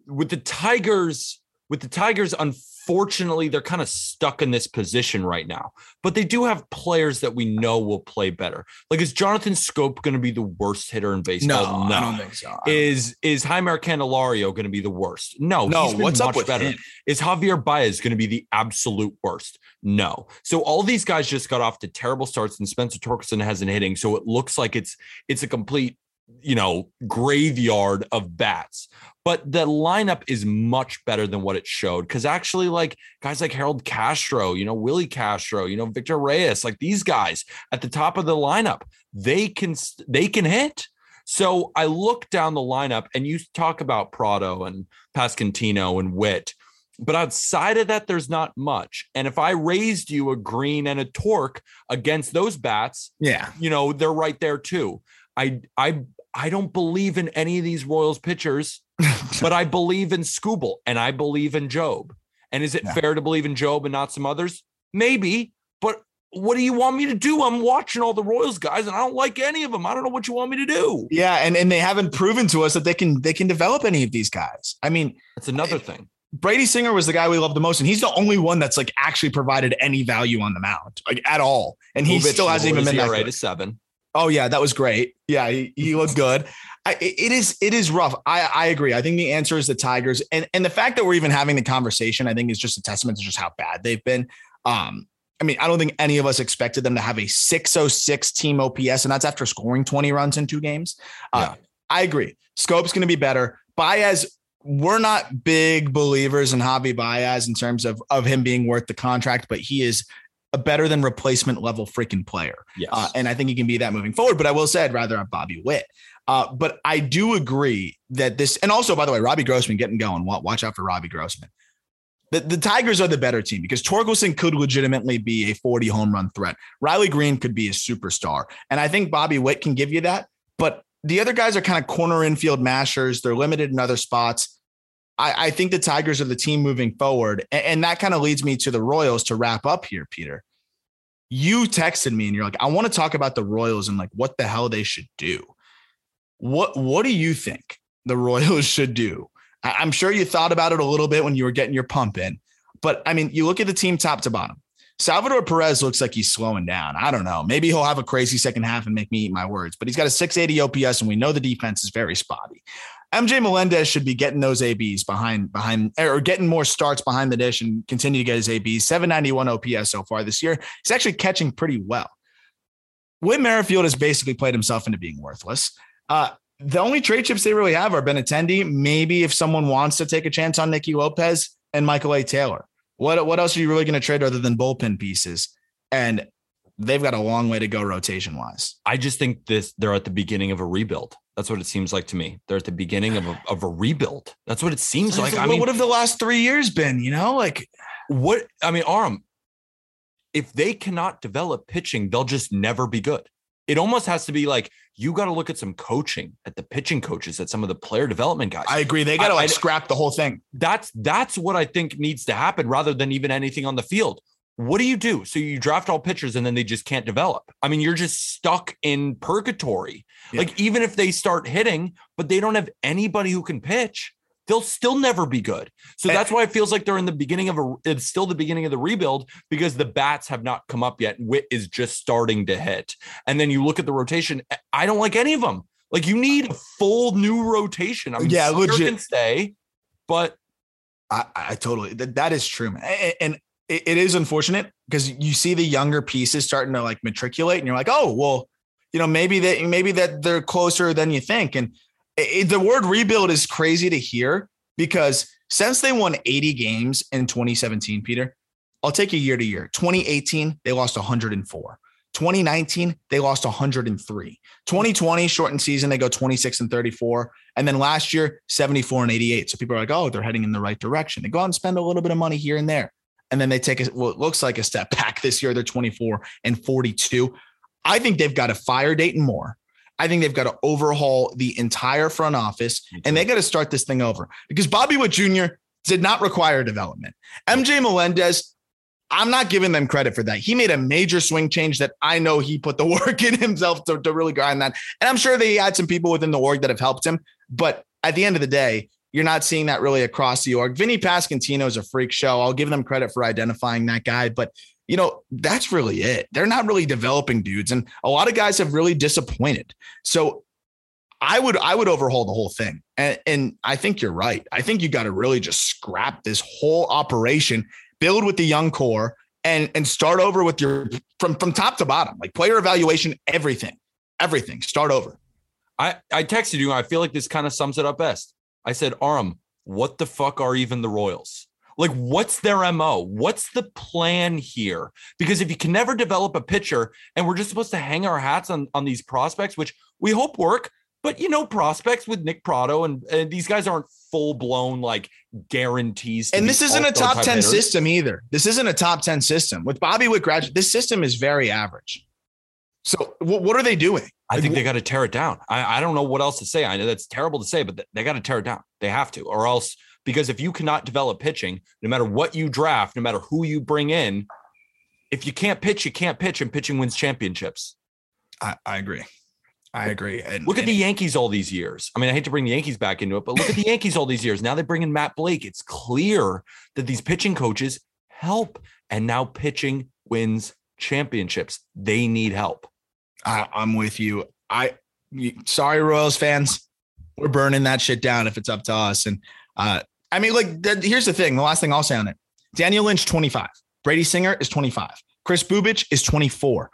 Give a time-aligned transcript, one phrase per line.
[0.06, 5.48] with the Tigers, with the Tigers, unfortunately, they're kind of stuck in this position right
[5.48, 5.72] now.
[6.04, 8.66] But they do have players that we know will play better.
[8.92, 11.92] Like, is Jonathan Schoop going to be the worst hitter in no, baseball?
[11.92, 12.50] I don't think so.
[12.50, 15.38] Don't- Is is Jaime Candelario going to be the worst?
[15.40, 16.66] No, no, what's up with better.
[16.66, 16.78] him?
[17.08, 19.58] Is Javier Baez going to be the absolute worst?
[19.84, 20.28] No.
[20.44, 23.96] So all these guys just got off to terrible starts, and Spencer Torkelson hasn't hitting.
[23.96, 24.98] So it looks like it's
[25.28, 25.98] it's a complete,
[26.42, 28.90] you know, graveyard of bats.
[29.24, 32.08] But the lineup is much better than what it showed.
[32.08, 36.64] Because actually, like guys like Harold Castro, you know, Willi Castro, you know, Victor Reyes,
[36.64, 38.82] like these guys at the top of the lineup,
[39.14, 39.76] they can
[40.08, 40.88] they can hit.
[41.26, 46.54] So I look down the lineup, and you talk about Pratto and Pasquantino and Witt.
[47.00, 49.08] But outside of that, there's not much.
[49.14, 53.52] And if I raised you a green and a torque against those bats, Yeah.
[53.60, 55.02] you know, they're right there too.
[55.36, 56.02] I I
[56.34, 58.82] I don't believe in any of these Royals pitchers,
[59.42, 62.12] but I believe in Skubal and I believe in Jobe.
[62.52, 62.94] And is it Yeah.
[62.94, 64.64] fair to believe in Jobe and not some others?
[64.94, 67.44] Maybe, but what do you want me to do?
[67.44, 69.86] I'm watching all the Royals guys and I don't like any of them.
[69.86, 71.08] I don't know what you want me to do.
[71.12, 74.04] Yeah, and and they haven't proven to us that they can they can develop any
[74.04, 74.76] of these guys.
[74.82, 76.10] I mean, That's another thing.
[76.34, 78.78] Brady Singer was the guy we loved the most, and he's the only one that's
[78.78, 81.78] like actually provided any value on the mound, like at all.
[81.96, 83.34] And he Movich still hasn't even been that good.
[83.34, 83.80] seven.
[84.14, 85.16] Oh yeah, that was great.
[85.28, 86.46] Yeah, he, he looked good.
[86.86, 88.16] I, it is it is rough.
[88.26, 88.94] I I agree.
[88.94, 91.56] I think the answer is the Tigers, and and the fact that we're even having
[91.56, 94.28] the conversation, I think, is just a testament to just how bad they've been.
[94.66, 95.08] Um,
[95.40, 98.60] I mean, I don't think any of us expected them to have a 606 team
[98.60, 101.00] OPS, and that's after scoring 20 runs in two games.
[101.32, 101.56] Uh,
[101.90, 102.38] I agree.
[102.56, 103.60] Schoop's going to be better.
[103.76, 108.88] Baez, we're not big believers in Javi Baez in terms of of him being worth
[108.88, 110.06] the contract, but he is
[110.54, 112.58] a better than replacement level freaking player.
[112.78, 112.90] Yes.
[112.92, 114.38] Uh, and I think he can be that moving forward.
[114.38, 115.86] But I will say I'd rather have Bobby Witt.
[116.28, 119.98] Uh, but I do agree that this, and also by the way, Robbie Grossman getting
[119.98, 120.26] going.
[120.26, 121.50] Watch out for Robbie Grossman.
[122.32, 126.14] The, the Tigers are the better team because Torkelson could legitimately be a 40 home
[126.14, 126.58] run threat.
[126.82, 128.46] Riley Greene could be a superstar.
[128.70, 130.28] And I think Bobby Witt can give you that.
[130.58, 133.22] But the other guys are kind of corner infield mashers.
[133.22, 134.60] They're limited in other spots.
[135.18, 137.46] I, I think the Tigers are the team moving forward.
[137.52, 140.44] And, and that kind of leads me to the Royals to wrap up here, Peter.
[141.30, 144.10] you texted me and you're like, I want to talk about the Royals and like
[144.14, 145.44] what the hell they should do.
[146.38, 149.30] What what do you think the Royals should do?
[149.64, 152.18] I'm sure you thought about it a little bit when you were getting your pump
[152.18, 152.40] in,
[152.82, 154.62] but I mean, you look at the team top to bottom.
[155.00, 156.96] Salvador Perez looks like he's slowing down.
[156.98, 157.44] I don't know.
[157.44, 159.96] Maybe he'll have a crazy second half and make me eat my words, but he's
[159.96, 162.64] got a 680 OPS, and we know the defense is very spotty.
[163.14, 167.38] MJ Melendez should be getting those ABs behind behind or getting more starts behind the
[167.38, 168.84] dish and continue to get his ABs.
[168.84, 170.60] 791 OPS so far this year.
[170.84, 172.10] He's actually catching pretty well.
[173.22, 175.72] Whit Merrifield has basically played himself into being worthless.
[176.10, 176.30] Uh,
[176.60, 178.70] the only trade chips they really have are Benintendi.
[178.70, 182.24] Maybe if someone wants to take a chance on Nicky Lopez and Michael A.
[182.24, 182.66] Taylor.
[182.98, 185.50] What what else are you really going to trade other than bullpen pieces?
[185.92, 186.28] And
[186.78, 188.76] they've got a long way to go rotation wise.
[188.86, 191.16] I just think this they're at the beginning of a rebuild.
[191.36, 192.40] That's what it seems like to me.
[192.48, 194.36] They're at the beginning of a, of a rebuild.
[194.46, 195.38] That's what it seems like.
[195.38, 197.00] I mean, what have the last three years been?
[197.00, 197.68] You know, like
[198.10, 198.48] what?
[198.62, 199.24] I mean, Aram,
[200.34, 203.28] if they cannot develop pitching, they'll just never be good.
[203.68, 206.64] It almost has to be like you got to look at some coaching at the
[206.64, 208.66] pitching coaches, at some of the player development guys.
[208.68, 209.04] I agree.
[209.04, 210.42] They got to like I, scrap the whole thing.
[210.54, 214.22] That's that's what I think needs to happen rather than even anything on the field
[214.58, 215.24] what do you do?
[215.24, 217.44] So you draft all pitchers and then they just can't develop.
[217.62, 220.06] I mean, you're just stuck in purgatory.
[220.34, 220.40] Yeah.
[220.40, 224.14] Like even if they start hitting, but they don't have anybody who can pitch,
[224.48, 225.72] they'll still never be good.
[225.98, 226.14] So eh.
[226.14, 228.66] that's why it feels like they're in the beginning of a it's still the beginning
[228.66, 231.18] of the rebuild because the bats have not come up yet.
[231.20, 232.96] Witt is just starting to hit.
[233.26, 235.64] And then you look at the rotation, eh, I don't like any of them.
[235.92, 238.14] Like you need a full new rotation.
[238.16, 238.88] I mean, yeah, legit.
[238.88, 239.54] can stay,
[240.08, 240.36] but
[241.10, 242.84] I, I totally that, that is true, man.
[242.84, 243.40] And, and
[243.70, 247.68] it, it is unfortunate because you see the younger pieces starting to like matriculate, and
[247.68, 248.50] you're like, oh, well,
[248.92, 251.56] you know, maybe that maybe that they're closer than you think.
[251.56, 251.76] And
[252.18, 257.28] it, the word rebuild is crazy to hear because since they won 80 games in
[257.28, 258.36] 2017, Peter,
[258.84, 259.70] I'll take a year to year.
[259.74, 261.80] 2018, they lost 104.
[262.14, 264.40] 2019, they lost 103.
[264.66, 267.32] 2020, shortened season, they go 26 and 34.
[267.56, 269.50] And then last year, 74 and 88.
[269.50, 271.24] So people are like, oh, they're heading in the right direction.
[271.24, 272.92] They go out and spend a little bit of money here and there
[273.32, 275.54] and then they take a, what looks like a step back this year.
[275.54, 277.34] They're 24 and 42.
[277.86, 279.58] I think they've got to fire Dayton Moore.
[280.00, 283.72] I think they've got to overhaul the entire front office and they got to start
[283.72, 285.46] this thing over because Bobby Wood Jr.
[285.86, 287.16] did not require development.
[287.48, 288.56] MJ Melendez,
[289.10, 290.40] I'm not giving them credit for that.
[290.40, 293.84] He made a major swing change that I know he put the work in himself
[293.86, 294.76] to, to really grind that.
[295.02, 297.20] And I'm sure they had some people within the org that have helped him.
[297.50, 300.76] But at the end of the day, you're not seeing that really across the org.
[300.76, 302.42] Vinny Pasquantino is a freak show.
[302.42, 304.52] I'll give them credit for identifying that guy, but
[304.88, 306.28] you know, that's really it.
[306.32, 307.72] They're not really developing dudes.
[307.72, 309.74] And a lot of guys have really disappointed.
[310.04, 310.44] So
[311.20, 312.82] I would I would overhaul the whole thing.
[312.96, 314.46] And, and I think you're right.
[314.52, 317.68] I think you got to really just scrap this whole operation,
[318.00, 321.86] build with the young core, and and start over with your from from top to
[321.86, 323.78] bottom, like player evaluation, everything,
[324.20, 324.62] everything.
[324.62, 325.18] Start over.
[325.80, 326.72] I I texted you.
[326.72, 328.34] I feel like this kind of sums it up best.
[328.64, 331.47] I said, Aram, what the fuck are even the Royals?
[331.78, 333.00] Like, what's their MO?
[333.00, 334.92] What's the plan here?
[335.20, 338.20] Because if you can never develop a pitcher and we're just supposed to hang our
[338.20, 340.72] hats on, on these prospects, which we hope work,
[341.04, 345.10] but you know, prospects with Nick Pratto and, and these guys aren't full blown like
[345.50, 346.32] guarantees.
[346.32, 347.50] And this isn't a top 10 hitters.
[347.50, 348.24] system either.
[348.32, 349.64] This isn't a top 10 system.
[349.64, 352.06] With Bobby Witt graduate, this system is very average.
[352.84, 354.10] So what are they doing?
[354.30, 355.40] I think they got to tear it down.
[355.50, 356.66] I, I don't know what else to say.
[356.66, 358.62] I know that's terrible to say, but they got to tear it down.
[358.80, 359.76] They have to, or else
[360.08, 363.60] because if you cannot develop pitching, no matter what you draft, no matter who you
[363.60, 364.26] bring in,
[365.12, 367.76] if you can't pitch, you can't pitch, and pitching wins championships.
[368.42, 369.04] I, I agree.
[369.74, 370.22] I agree.
[370.22, 371.92] And, look at and, the Yankees all these years.
[371.94, 373.64] I mean, I hate to bring the Yankees back into it, but look at the
[373.68, 374.42] Yankees all these years.
[374.42, 375.44] Now they bring in Matt Blake.
[375.44, 376.42] It's clear
[376.76, 381.60] that these pitching coaches help, and now pitching wins championships.
[381.76, 382.66] They need help.
[383.26, 384.24] I, I'm with you.
[384.50, 384.76] I
[385.46, 386.66] sorry, Royals fans,
[387.18, 389.06] we're burning that shit down if it's up to us.
[389.06, 389.22] And
[389.58, 389.82] uh,
[390.12, 391.36] I mean, like, here's the thing.
[391.36, 392.18] The last thing I'll say on it:
[392.56, 393.48] Daniel Lynch, 25.
[393.84, 394.90] Brady Singer is 25.
[395.26, 396.70] Kris Bubic is 24.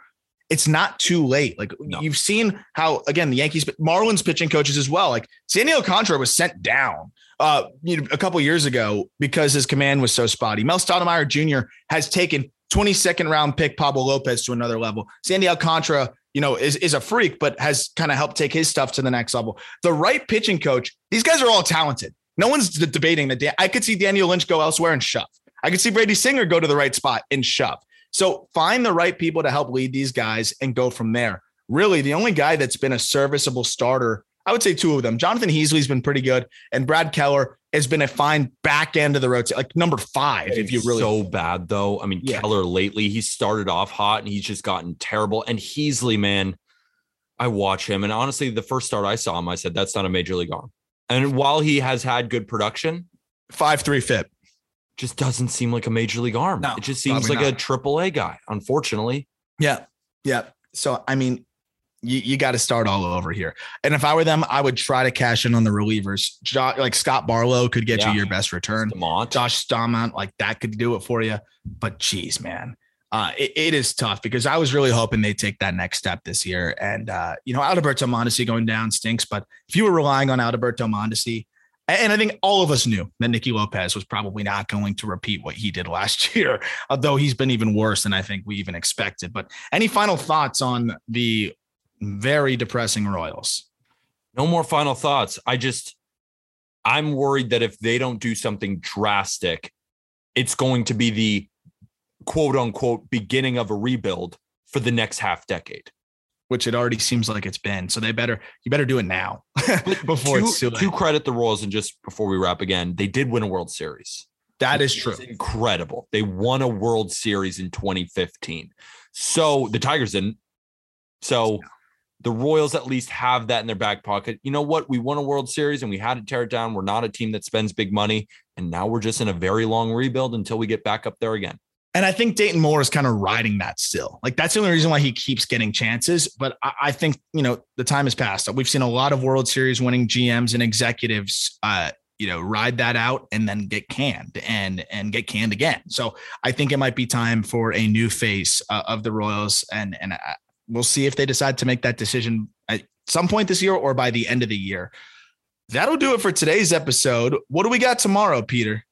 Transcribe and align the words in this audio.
It's 0.50 0.68
not 0.68 0.98
too 0.98 1.26
late. 1.26 1.58
Like 1.58 1.72
no. 1.80 2.00
you've 2.00 2.18
seen 2.18 2.62
how 2.74 3.02
again 3.08 3.30
the 3.30 3.36
Yankees, 3.36 3.64
Marlins 3.80 4.24
pitching 4.24 4.48
coaches 4.48 4.76
as 4.76 4.90
well. 4.90 5.10
Like 5.10 5.26
Sandy 5.48 5.72
Alcantara 5.72 6.18
was 6.18 6.32
sent 6.32 6.62
down 6.62 7.12
uh, 7.40 7.64
you 7.82 7.96
know, 7.96 8.06
a 8.12 8.18
couple 8.18 8.40
years 8.40 8.64
ago 8.64 9.10
because 9.18 9.52
his 9.52 9.66
command 9.66 10.02
was 10.02 10.12
so 10.12 10.26
spotty. 10.26 10.62
Mel 10.62 10.78
Stottlemyre 10.78 11.26
Jr. 11.26 11.68
has 11.90 12.08
taken 12.08 12.50
22nd 12.72 13.28
round 13.28 13.56
pick 13.56 13.76
Pablo 13.76 14.02
Lopez 14.02 14.44
to 14.44 14.52
another 14.52 14.78
level. 14.78 15.08
Sandy 15.24 15.48
Alcantara 15.48 16.12
you 16.34 16.40
know, 16.40 16.56
is, 16.56 16.76
is 16.76 16.94
a 16.94 17.00
freak, 17.00 17.38
but 17.38 17.58
has 17.60 17.90
kind 17.96 18.10
of 18.10 18.16
helped 18.16 18.36
take 18.36 18.52
his 18.52 18.68
stuff 18.68 18.92
to 18.92 19.02
the 19.02 19.10
next 19.10 19.34
level. 19.34 19.58
The 19.82 19.92
right 19.92 20.26
pitching 20.26 20.58
coach, 20.58 20.94
these 21.10 21.22
guys 21.22 21.40
are 21.40 21.48
all 21.48 21.62
talented. 21.62 22.12
No 22.36 22.48
one's 22.48 22.70
debating 22.70 23.28
that. 23.28 23.54
I 23.60 23.68
could 23.68 23.84
see 23.84 23.94
Daniel 23.94 24.28
Lynch 24.28 24.48
go 24.48 24.60
elsewhere 24.60 24.92
and 24.92 25.02
shove. 25.02 25.26
I 25.62 25.70
could 25.70 25.80
see 25.80 25.90
Brady 25.90 26.14
Singer 26.14 26.44
go 26.44 26.60
to 26.60 26.66
the 26.66 26.76
right 26.76 26.94
spot 26.94 27.22
and 27.30 27.44
shove. 27.44 27.78
So 28.10 28.48
find 28.54 28.84
the 28.84 28.92
right 28.92 29.18
people 29.18 29.42
to 29.42 29.50
help 29.50 29.70
lead 29.70 29.92
these 29.92 30.12
guys 30.12 30.52
and 30.60 30.74
go 30.74 30.90
from 30.90 31.12
there. 31.12 31.42
Really, 31.68 32.00
the 32.00 32.14
only 32.14 32.32
guy 32.32 32.56
that's 32.56 32.76
been 32.76 32.92
a 32.92 32.98
serviceable 32.98 33.64
starter, 33.64 34.24
I 34.46 34.52
would 34.52 34.62
say 34.62 34.74
two 34.74 34.94
of 34.94 35.02
them. 35.02 35.16
Jonathan 35.16 35.48
Heasley's 35.48 35.88
been 35.88 36.02
pretty 36.02 36.20
good, 36.20 36.46
and 36.70 36.86
Brad 36.86 37.12
Keller 37.12 37.58
has 37.72 37.86
been 37.86 38.02
a 38.02 38.06
fine 38.06 38.52
back 38.62 38.96
end 38.96 39.16
of 39.16 39.22
the 39.22 39.28
road, 39.30 39.50
like 39.56 39.74
number 39.74 39.96
five. 39.96 40.50
if 40.52 40.70
you 40.70 40.80
really 40.84 41.00
so 41.00 41.22
bad 41.24 41.68
though. 41.68 42.00
I 42.00 42.06
mean, 42.06 42.20
Yeah. 42.22 42.40
Keller 42.40 42.62
lately 42.62 43.08
he 43.08 43.20
started 43.20 43.68
off 43.68 43.90
hot 43.90 44.20
and 44.20 44.28
he's 44.28 44.44
just 44.44 44.62
gotten 44.62 44.94
terrible. 44.96 45.44
And 45.48 45.58
Heasley, 45.58 46.18
man, 46.18 46.56
I 47.38 47.48
watch 47.48 47.88
him, 47.88 48.04
and 48.04 48.12
honestly, 48.12 48.50
the 48.50 48.62
first 48.62 48.86
start 48.86 49.06
I 49.06 49.16
saw 49.16 49.38
him, 49.38 49.48
I 49.48 49.54
said 49.56 49.74
that's 49.74 49.96
not 49.96 50.04
a 50.04 50.08
major 50.10 50.36
league 50.36 50.52
arm. 50.52 50.70
And 51.08 51.34
while 51.36 51.60
he 51.60 51.80
has 51.80 52.02
had 52.02 52.30
good 52.30 52.48
production, 52.48 53.08
five 53.52 53.82
three 53.82 54.00
fit. 54.00 54.30
just 54.96 55.16
doesn't 55.16 55.48
seem 55.48 55.72
like 55.72 55.86
a 55.86 55.90
major 55.90 56.20
league 56.20 56.36
arm. 56.36 56.60
No, 56.60 56.74
it 56.76 56.82
just 56.82 57.02
seems 57.02 57.28
like 57.28 57.40
a 57.40 57.50
not. 57.50 57.58
triple 57.58 58.00
A 58.00 58.10
guy, 58.10 58.38
unfortunately. 58.48 59.28
Yeah. 59.58 59.84
Yeah. 60.24 60.44
So, 60.72 61.02
I 61.06 61.14
mean, 61.14 61.44
you, 62.02 62.18
you 62.18 62.36
got 62.36 62.52
to 62.52 62.58
start 62.58 62.86
all 62.86 63.04
over 63.04 63.32
here. 63.32 63.54
And 63.82 63.94
if 63.94 64.04
I 64.04 64.14
were 64.14 64.24
them, 64.24 64.44
I 64.48 64.60
would 64.60 64.76
try 64.76 65.04
to 65.04 65.10
cash 65.10 65.46
in 65.46 65.54
on 65.54 65.64
the 65.64 65.70
relievers. 65.70 66.36
Jo- 66.42 66.74
like 66.78 66.94
Scott 66.94 67.26
Barlow 67.26 67.68
could 67.68 67.86
get 67.86 68.00
Yeah. 68.00 68.12
you 68.12 68.18
your 68.18 68.26
best 68.26 68.52
return. 68.52 68.90
Demont. 68.90 69.30
Josh 69.30 69.66
Staumont, 69.66 70.12
like 70.14 70.30
that 70.38 70.60
could 70.60 70.78
do 70.78 70.94
it 70.96 71.00
for 71.00 71.22
you. 71.22 71.38
But 71.64 71.98
geez, 71.98 72.40
man, 72.40 72.76
uh, 73.14 73.30
it, 73.38 73.52
it 73.54 73.74
is 73.74 73.94
tough 73.94 74.20
because 74.22 74.44
I 74.44 74.56
was 74.56 74.74
really 74.74 74.90
hoping 74.90 75.20
they 75.20 75.34
take 75.34 75.60
that 75.60 75.76
next 75.76 75.98
step 75.98 76.24
this 76.24 76.44
year. 76.44 76.74
And 76.80 77.08
uh, 77.08 77.36
you 77.44 77.54
know, 77.54 77.62
Alberto 77.62 78.06
Mondesi 78.06 78.44
going 78.44 78.66
down 78.66 78.90
stinks. 78.90 79.24
But 79.24 79.46
if 79.68 79.76
you 79.76 79.84
were 79.84 79.92
relying 79.92 80.30
on 80.30 80.40
Alberto 80.40 80.88
Mondesi, 80.88 81.46
and 81.86 82.12
I 82.12 82.16
think 82.16 82.36
all 82.42 82.64
of 82.64 82.72
us 82.72 82.88
knew 82.88 83.08
that 83.20 83.28
Nicky 83.28 83.52
Lopez 83.52 83.94
was 83.94 84.04
probably 84.04 84.42
not 84.42 84.66
going 84.66 84.96
to 84.96 85.06
repeat 85.06 85.44
what 85.44 85.54
he 85.54 85.70
did 85.70 85.86
last 85.98 86.34
year, 86.34 86.60
although 86.90 87.14
he's 87.14 87.34
been 87.34 87.52
even 87.52 87.72
worse 87.72 88.02
than 88.02 88.12
I 88.12 88.20
think 88.20 88.42
we 88.46 88.56
even 88.56 88.74
expected. 88.74 89.32
But 89.32 89.48
any 89.70 89.86
final 89.86 90.16
thoughts 90.16 90.60
on 90.60 90.96
the 91.06 91.54
very 92.02 92.56
depressing 92.56 93.06
Royals? 93.06 93.70
No 94.36 94.44
more 94.44 94.64
final 94.64 94.96
thoughts. 94.96 95.38
I 95.46 95.56
just, 95.56 95.94
I'm 96.84 97.12
worried 97.12 97.50
that 97.50 97.62
if 97.62 97.78
they 97.78 97.96
don't 97.96 98.18
do 98.18 98.34
something 98.34 98.80
drastic, 98.80 99.70
it's 100.34 100.56
going 100.56 100.82
to 100.86 100.94
be 100.94 101.10
the 101.10 101.48
quote 102.26 102.56
unquote 102.56 103.10
beginning 103.10 103.58
of 103.58 103.70
a 103.70 103.74
rebuild 103.74 104.38
for 104.66 104.80
the 104.80 104.92
next 104.92 105.18
half 105.18 105.46
decade. 105.46 105.90
Which 106.48 106.66
it 106.66 106.74
already 106.74 106.98
seems 106.98 107.28
like 107.28 107.46
it's 107.46 107.58
been. 107.58 107.88
So 107.88 108.00
they 108.00 108.12
better 108.12 108.38
you 108.64 108.70
better 108.70 108.84
do 108.84 108.98
it 108.98 109.04
now 109.04 109.44
before 110.06 110.38
to, 110.38 110.44
it's 110.44 110.60
too 110.60 110.70
late. 110.70 110.78
to 110.80 110.90
credit 110.90 111.24
the 111.24 111.32
Royals, 111.32 111.62
and 111.62 111.72
just 111.72 112.00
before 112.04 112.28
we 112.28 112.36
wrap 112.36 112.60
again, 112.60 112.94
they 112.96 113.06
did 113.06 113.30
win 113.30 113.42
a 113.42 113.46
World 113.46 113.70
Series. 113.70 114.28
that 114.58 114.82
is 114.82 114.94
true. 114.94 115.16
incredible. 115.16 116.06
They 116.12 116.22
won 116.22 116.60
a 116.60 116.68
World 116.68 117.12
Series 117.12 117.58
in 117.58 117.70
2015. 117.70 118.70
So 119.12 119.68
the 119.68 119.78
Tigers 119.78 120.12
didn't. 120.12 120.36
So 121.22 121.60
the 122.20 122.30
Royals 122.30 122.74
at 122.74 122.86
least 122.86 123.10
have 123.10 123.48
that 123.48 123.60
in 123.60 123.66
their 123.66 123.76
back 123.76 124.02
pocket. 124.02 124.40
You 124.42 124.50
know 124.50 124.62
what? 124.62 124.88
We 124.88 124.98
won 124.98 125.18
a 125.18 125.22
World 125.22 125.48
Series 125.48 125.82
and 125.82 125.90
we 125.90 125.98
had 125.98 126.14
to 126.14 126.24
tear 126.24 126.42
it 126.42 126.50
down. 126.50 126.74
We're 126.74 126.82
not 126.82 127.04
a 127.04 127.08
team 127.08 127.32
that 127.32 127.44
spends 127.44 127.72
big 127.72 127.92
money. 127.92 128.28
And 128.56 128.70
now 128.70 128.86
we're 128.86 129.00
just 129.00 129.20
in 129.20 129.28
a 129.28 129.32
very 129.32 129.64
long 129.64 129.92
rebuild 129.92 130.34
until 130.34 130.58
we 130.58 130.66
get 130.66 130.84
back 130.84 131.06
up 131.06 131.18
there 131.20 131.34
again. 131.34 131.58
And 131.94 132.04
I 132.04 132.10
think 132.10 132.34
Dayton 132.34 132.60
Moore 132.60 132.80
is 132.80 132.90
kind 132.90 133.06
of 133.06 133.14
riding 133.14 133.58
that 133.58 133.78
still. 133.78 134.18
Like 134.22 134.36
that's 134.36 134.54
the 134.54 134.60
only 134.60 134.72
reason 134.72 134.90
why 134.90 134.98
he 134.98 135.12
keeps 135.12 135.44
getting 135.44 135.72
chances. 135.72 136.28
But 136.28 136.58
I, 136.62 136.72
I 136.82 136.92
think 136.92 137.20
you 137.32 137.42
know 137.42 137.62
the 137.76 137.84
time 137.84 138.06
has 138.06 138.14
passed. 138.14 138.52
We've 138.52 138.68
seen 138.68 138.82
a 138.82 138.88
lot 138.88 139.12
of 139.12 139.22
World 139.22 139.48
Series 139.48 139.80
winning 139.80 140.08
GMs 140.08 140.54
and 140.54 140.62
executives, 140.62 141.56
uh, 141.62 141.92
you 142.18 142.26
know, 142.26 142.40
ride 142.40 142.78
that 142.78 142.96
out 142.96 143.28
and 143.30 143.48
then 143.48 143.66
get 143.66 143.88
canned 143.88 144.38
and 144.46 144.84
and 144.90 145.12
get 145.12 145.28
canned 145.28 145.52
again. 145.52 145.82
So 145.88 146.16
I 146.42 146.50
think 146.50 146.72
it 146.72 146.78
might 146.78 146.96
be 146.96 147.06
time 147.06 147.44
for 147.44 147.72
a 147.72 147.86
new 147.86 148.10
face 148.10 148.60
uh, 148.68 148.82
of 148.88 149.04
the 149.04 149.12
Royals, 149.12 149.64
and 149.72 149.96
and 150.00 150.14
uh, 150.14 150.18
we'll 150.68 150.82
see 150.82 151.06
if 151.06 151.14
they 151.14 151.26
decide 151.26 151.58
to 151.58 151.66
make 151.66 151.82
that 151.82 151.96
decision 151.96 152.48
at 152.68 152.82
some 153.06 153.28
point 153.28 153.46
this 153.46 153.62
year 153.62 153.74
or 153.74 153.94
by 153.94 154.10
the 154.10 154.26
end 154.26 154.42
of 154.42 154.48
the 154.48 154.56
year. 154.56 154.90
That'll 155.68 155.96
do 155.96 156.12
it 156.14 156.20
for 156.20 156.32
today's 156.32 156.72
episode. 156.72 157.36
What 157.48 157.62
do 157.62 157.68
we 157.70 157.78
got 157.78 157.98
tomorrow, 157.98 158.42
Peter? 158.42 158.84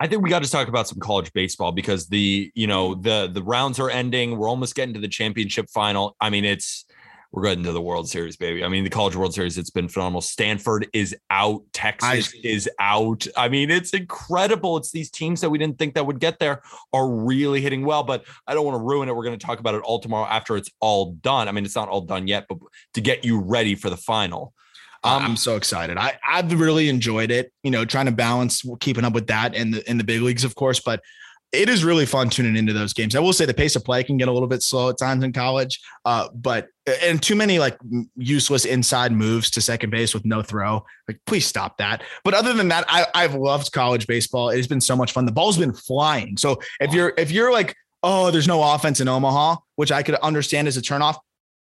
I 0.00 0.06
think 0.06 0.22
we 0.22 0.30
got 0.30 0.44
to 0.44 0.50
talk 0.50 0.68
about 0.68 0.86
some 0.86 1.00
college 1.00 1.32
baseball 1.32 1.72
because 1.72 2.08
the, 2.08 2.52
you 2.54 2.66
know, 2.66 2.94
the 2.94 3.28
the 3.32 3.42
rounds 3.42 3.80
are 3.80 3.90
ending. 3.90 4.36
We're 4.36 4.48
almost 4.48 4.74
getting 4.74 4.94
to 4.94 5.00
the 5.00 5.08
championship 5.08 5.68
final. 5.70 6.16
I 6.20 6.30
mean, 6.30 6.44
it's 6.44 6.84
we're 7.32 7.42
getting 7.42 7.64
to 7.64 7.72
the 7.72 7.80
World 7.80 8.08
Series, 8.08 8.36
baby. 8.36 8.64
I 8.64 8.68
mean, 8.68 8.84
the 8.84 8.90
college 8.90 9.14
World 9.14 9.34
Series, 9.34 9.58
it's 9.58 9.68
been 9.68 9.88
phenomenal. 9.88 10.22
Stanford 10.22 10.88
is 10.94 11.14
out, 11.30 11.62
Texas 11.74 12.32
is 12.42 12.70
out. 12.80 13.26
I 13.36 13.48
mean, 13.48 13.70
it's 13.70 13.92
incredible. 13.92 14.78
It's 14.78 14.92
these 14.92 15.10
teams 15.10 15.42
that 15.42 15.50
we 15.50 15.58
didn't 15.58 15.78
think 15.78 15.94
that 15.94 16.06
would 16.06 16.20
get 16.20 16.38
there 16.38 16.62
are 16.94 17.08
really 17.08 17.60
hitting 17.60 17.84
well, 17.84 18.02
but 18.02 18.24
I 18.46 18.54
don't 18.54 18.64
want 18.64 18.76
to 18.76 18.82
ruin 18.82 19.10
it. 19.10 19.16
We're 19.16 19.24
going 19.24 19.38
to 19.38 19.46
talk 19.46 19.60
about 19.60 19.74
it 19.74 19.82
all 19.82 19.98
tomorrow 19.98 20.26
after 20.26 20.56
it's 20.56 20.70
all 20.80 21.12
done. 21.20 21.48
I 21.48 21.52
mean, 21.52 21.66
it's 21.66 21.76
not 21.76 21.90
all 21.90 22.00
done 22.00 22.26
yet, 22.28 22.46
but 22.48 22.58
to 22.94 23.02
get 23.02 23.26
you 23.26 23.40
ready 23.40 23.74
for 23.74 23.90
the 23.90 23.96
final. 23.98 24.54
Um, 25.04 25.22
I'm 25.24 25.36
so 25.36 25.56
excited. 25.56 25.96
I 25.96 26.18
I've 26.26 26.52
really 26.58 26.88
enjoyed 26.88 27.30
it. 27.30 27.52
You 27.62 27.70
know, 27.70 27.84
trying 27.84 28.06
to 28.06 28.12
balance 28.12 28.64
keeping 28.80 29.04
up 29.04 29.12
with 29.12 29.26
that 29.28 29.54
and 29.54 29.74
the 29.74 29.88
in 29.90 29.98
the 29.98 30.04
big 30.04 30.22
leagues, 30.22 30.44
of 30.44 30.54
course, 30.54 30.80
but 30.80 31.00
it 31.52 31.68
is 31.68 31.82
really 31.82 32.04
fun 32.04 32.28
tuning 32.28 32.56
into 32.56 32.74
those 32.74 32.92
games. 32.92 33.16
I 33.16 33.20
will 33.20 33.32
say 33.32 33.46
the 33.46 33.54
pace 33.54 33.74
of 33.74 33.84
play 33.84 34.04
can 34.04 34.18
get 34.18 34.28
a 34.28 34.32
little 34.32 34.48
bit 34.48 34.62
slow 34.62 34.90
at 34.90 34.98
times 34.98 35.24
in 35.24 35.32
college, 35.32 35.80
uh, 36.04 36.28
but 36.34 36.68
and 37.02 37.22
too 37.22 37.34
many 37.34 37.58
like 37.58 37.78
useless 38.16 38.66
inside 38.66 39.12
moves 39.12 39.50
to 39.52 39.62
second 39.62 39.90
base 39.90 40.12
with 40.12 40.26
no 40.26 40.42
throw. 40.42 40.84
Like, 41.06 41.20
please 41.26 41.46
stop 41.46 41.78
that. 41.78 42.02
But 42.22 42.34
other 42.34 42.52
than 42.52 42.68
that, 42.68 42.84
I, 42.88 43.06
I've 43.14 43.34
loved 43.34 43.72
college 43.72 44.06
baseball. 44.06 44.50
It 44.50 44.56
has 44.58 44.66
been 44.66 44.80
so 44.80 44.94
much 44.94 45.12
fun. 45.12 45.24
The 45.24 45.32
ball's 45.32 45.56
been 45.56 45.72
flying. 45.72 46.36
So 46.36 46.60
if 46.80 46.92
you're 46.92 47.14
if 47.16 47.30
you're 47.30 47.52
like, 47.52 47.74
oh, 48.02 48.30
there's 48.30 48.48
no 48.48 48.74
offense 48.74 49.00
in 49.00 49.08
Omaha, 49.08 49.56
which 49.76 49.90
I 49.90 50.02
could 50.02 50.16
understand 50.16 50.68
as 50.68 50.76
a 50.76 50.82
turnoff, 50.82 51.16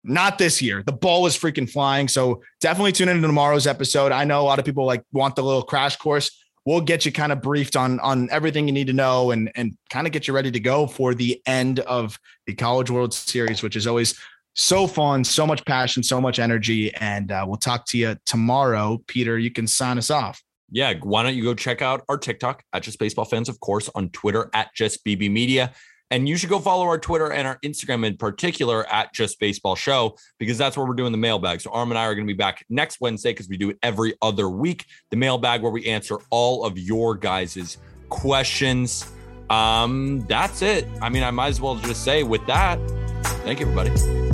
not 0.04 0.38
this 0.38 0.60
year. 0.62 0.82
The 0.84 0.92
ball 0.92 1.22
was 1.22 1.36
freaking 1.36 1.68
flying. 1.68 2.08
So 2.08 2.42
definitely 2.60 2.92
tune 2.92 3.08
into 3.08 3.26
tomorrow's 3.26 3.66
episode. 3.66 4.12
I 4.12 4.24
know 4.24 4.40
a 4.40 4.44
lot 4.44 4.58
of 4.58 4.64
people 4.64 4.84
like 4.84 5.02
want 5.12 5.34
the 5.34 5.42
little 5.42 5.62
crash 5.62 5.96
course. 5.96 6.30
We'll 6.66 6.80
get 6.80 7.04
you 7.04 7.12
kind 7.12 7.32
of 7.32 7.42
briefed 7.42 7.76
on 7.76 8.00
on 8.00 8.28
everything 8.30 8.66
you 8.68 8.72
need 8.72 8.86
to 8.86 8.92
know 8.92 9.32
and 9.32 9.50
and 9.54 9.76
kind 9.90 10.06
of 10.06 10.12
get 10.12 10.28
you 10.28 10.34
ready 10.34 10.50
to 10.50 10.60
go 10.60 10.86
for 10.86 11.14
the 11.14 11.42
end 11.46 11.80
of 11.80 12.18
the 12.46 12.54
College 12.54 12.90
World 12.90 13.12
Series, 13.12 13.62
which 13.62 13.76
is 13.76 13.86
always 13.86 14.18
so 14.54 14.86
fun, 14.86 15.24
so 15.24 15.46
much 15.46 15.64
passion, 15.64 16.02
so 16.02 16.20
much 16.20 16.38
energy. 16.38 16.94
And 16.94 17.32
uh, 17.32 17.44
we'll 17.46 17.56
talk 17.56 17.86
to 17.86 17.98
you 17.98 18.16
tomorrow. 18.24 19.02
Peter, 19.06 19.36
you 19.38 19.50
can 19.50 19.66
sign 19.66 19.98
us 19.98 20.10
off. 20.10 20.42
yeah, 20.70 20.94
why 21.02 21.22
don't 21.22 21.34
you 21.34 21.42
go 21.42 21.54
check 21.54 21.82
out 21.82 22.04
our 22.08 22.16
TikTok 22.16 22.62
at 22.72 22.82
Just 22.82 22.98
Baseball 22.98 23.24
Fans, 23.24 23.48
of 23.48 23.60
course, 23.60 23.90
on 23.94 24.10
Twitter 24.10 24.50
at 24.54 24.72
Just 24.74 25.04
BB 25.04 25.30
Media. 25.30 25.72
And 26.10 26.28
you 26.28 26.36
should 26.36 26.50
go 26.50 26.58
follow 26.58 26.84
our 26.84 26.98
Twitter 26.98 27.32
and 27.32 27.46
our 27.48 27.58
Instagram 27.64 28.06
in 28.06 28.16
particular 28.16 28.86
at 28.92 29.12
Just 29.12 29.40
Baseball 29.40 29.74
Show 29.74 30.16
because 30.38 30.58
that's 30.58 30.76
where 30.76 30.86
we're 30.86 30.94
doing 30.94 31.12
the 31.12 31.18
mailbag. 31.18 31.60
So 31.60 31.74
Aram 31.74 31.90
and 31.90 31.98
I 31.98 32.04
are 32.04 32.14
going 32.14 32.26
to 32.26 32.32
be 32.32 32.36
back 32.36 32.64
next 32.68 33.00
Wednesday 33.00 33.30
because 33.30 33.48
we 33.48 33.56
do 33.56 33.70
it 33.70 33.78
every 33.82 34.14
other 34.22 34.48
week. 34.48 34.84
The 35.10 35.16
mailbag 35.16 35.62
where 35.62 35.72
we 35.72 35.86
answer 35.86 36.18
all 36.30 36.64
of 36.64 36.78
your 36.78 37.14
guys' 37.16 37.78
questions. 38.10 39.10
Um, 39.50 40.24
that's 40.28 40.62
it. 40.62 40.86
I 41.00 41.08
mean, 41.08 41.22
I 41.22 41.30
might 41.30 41.48
as 41.48 41.60
well 41.60 41.76
just 41.76 42.04
say 42.04 42.22
with 42.22 42.44
that, 42.46 42.78
thank 43.44 43.60
you, 43.60 43.66
everybody. 43.66 44.33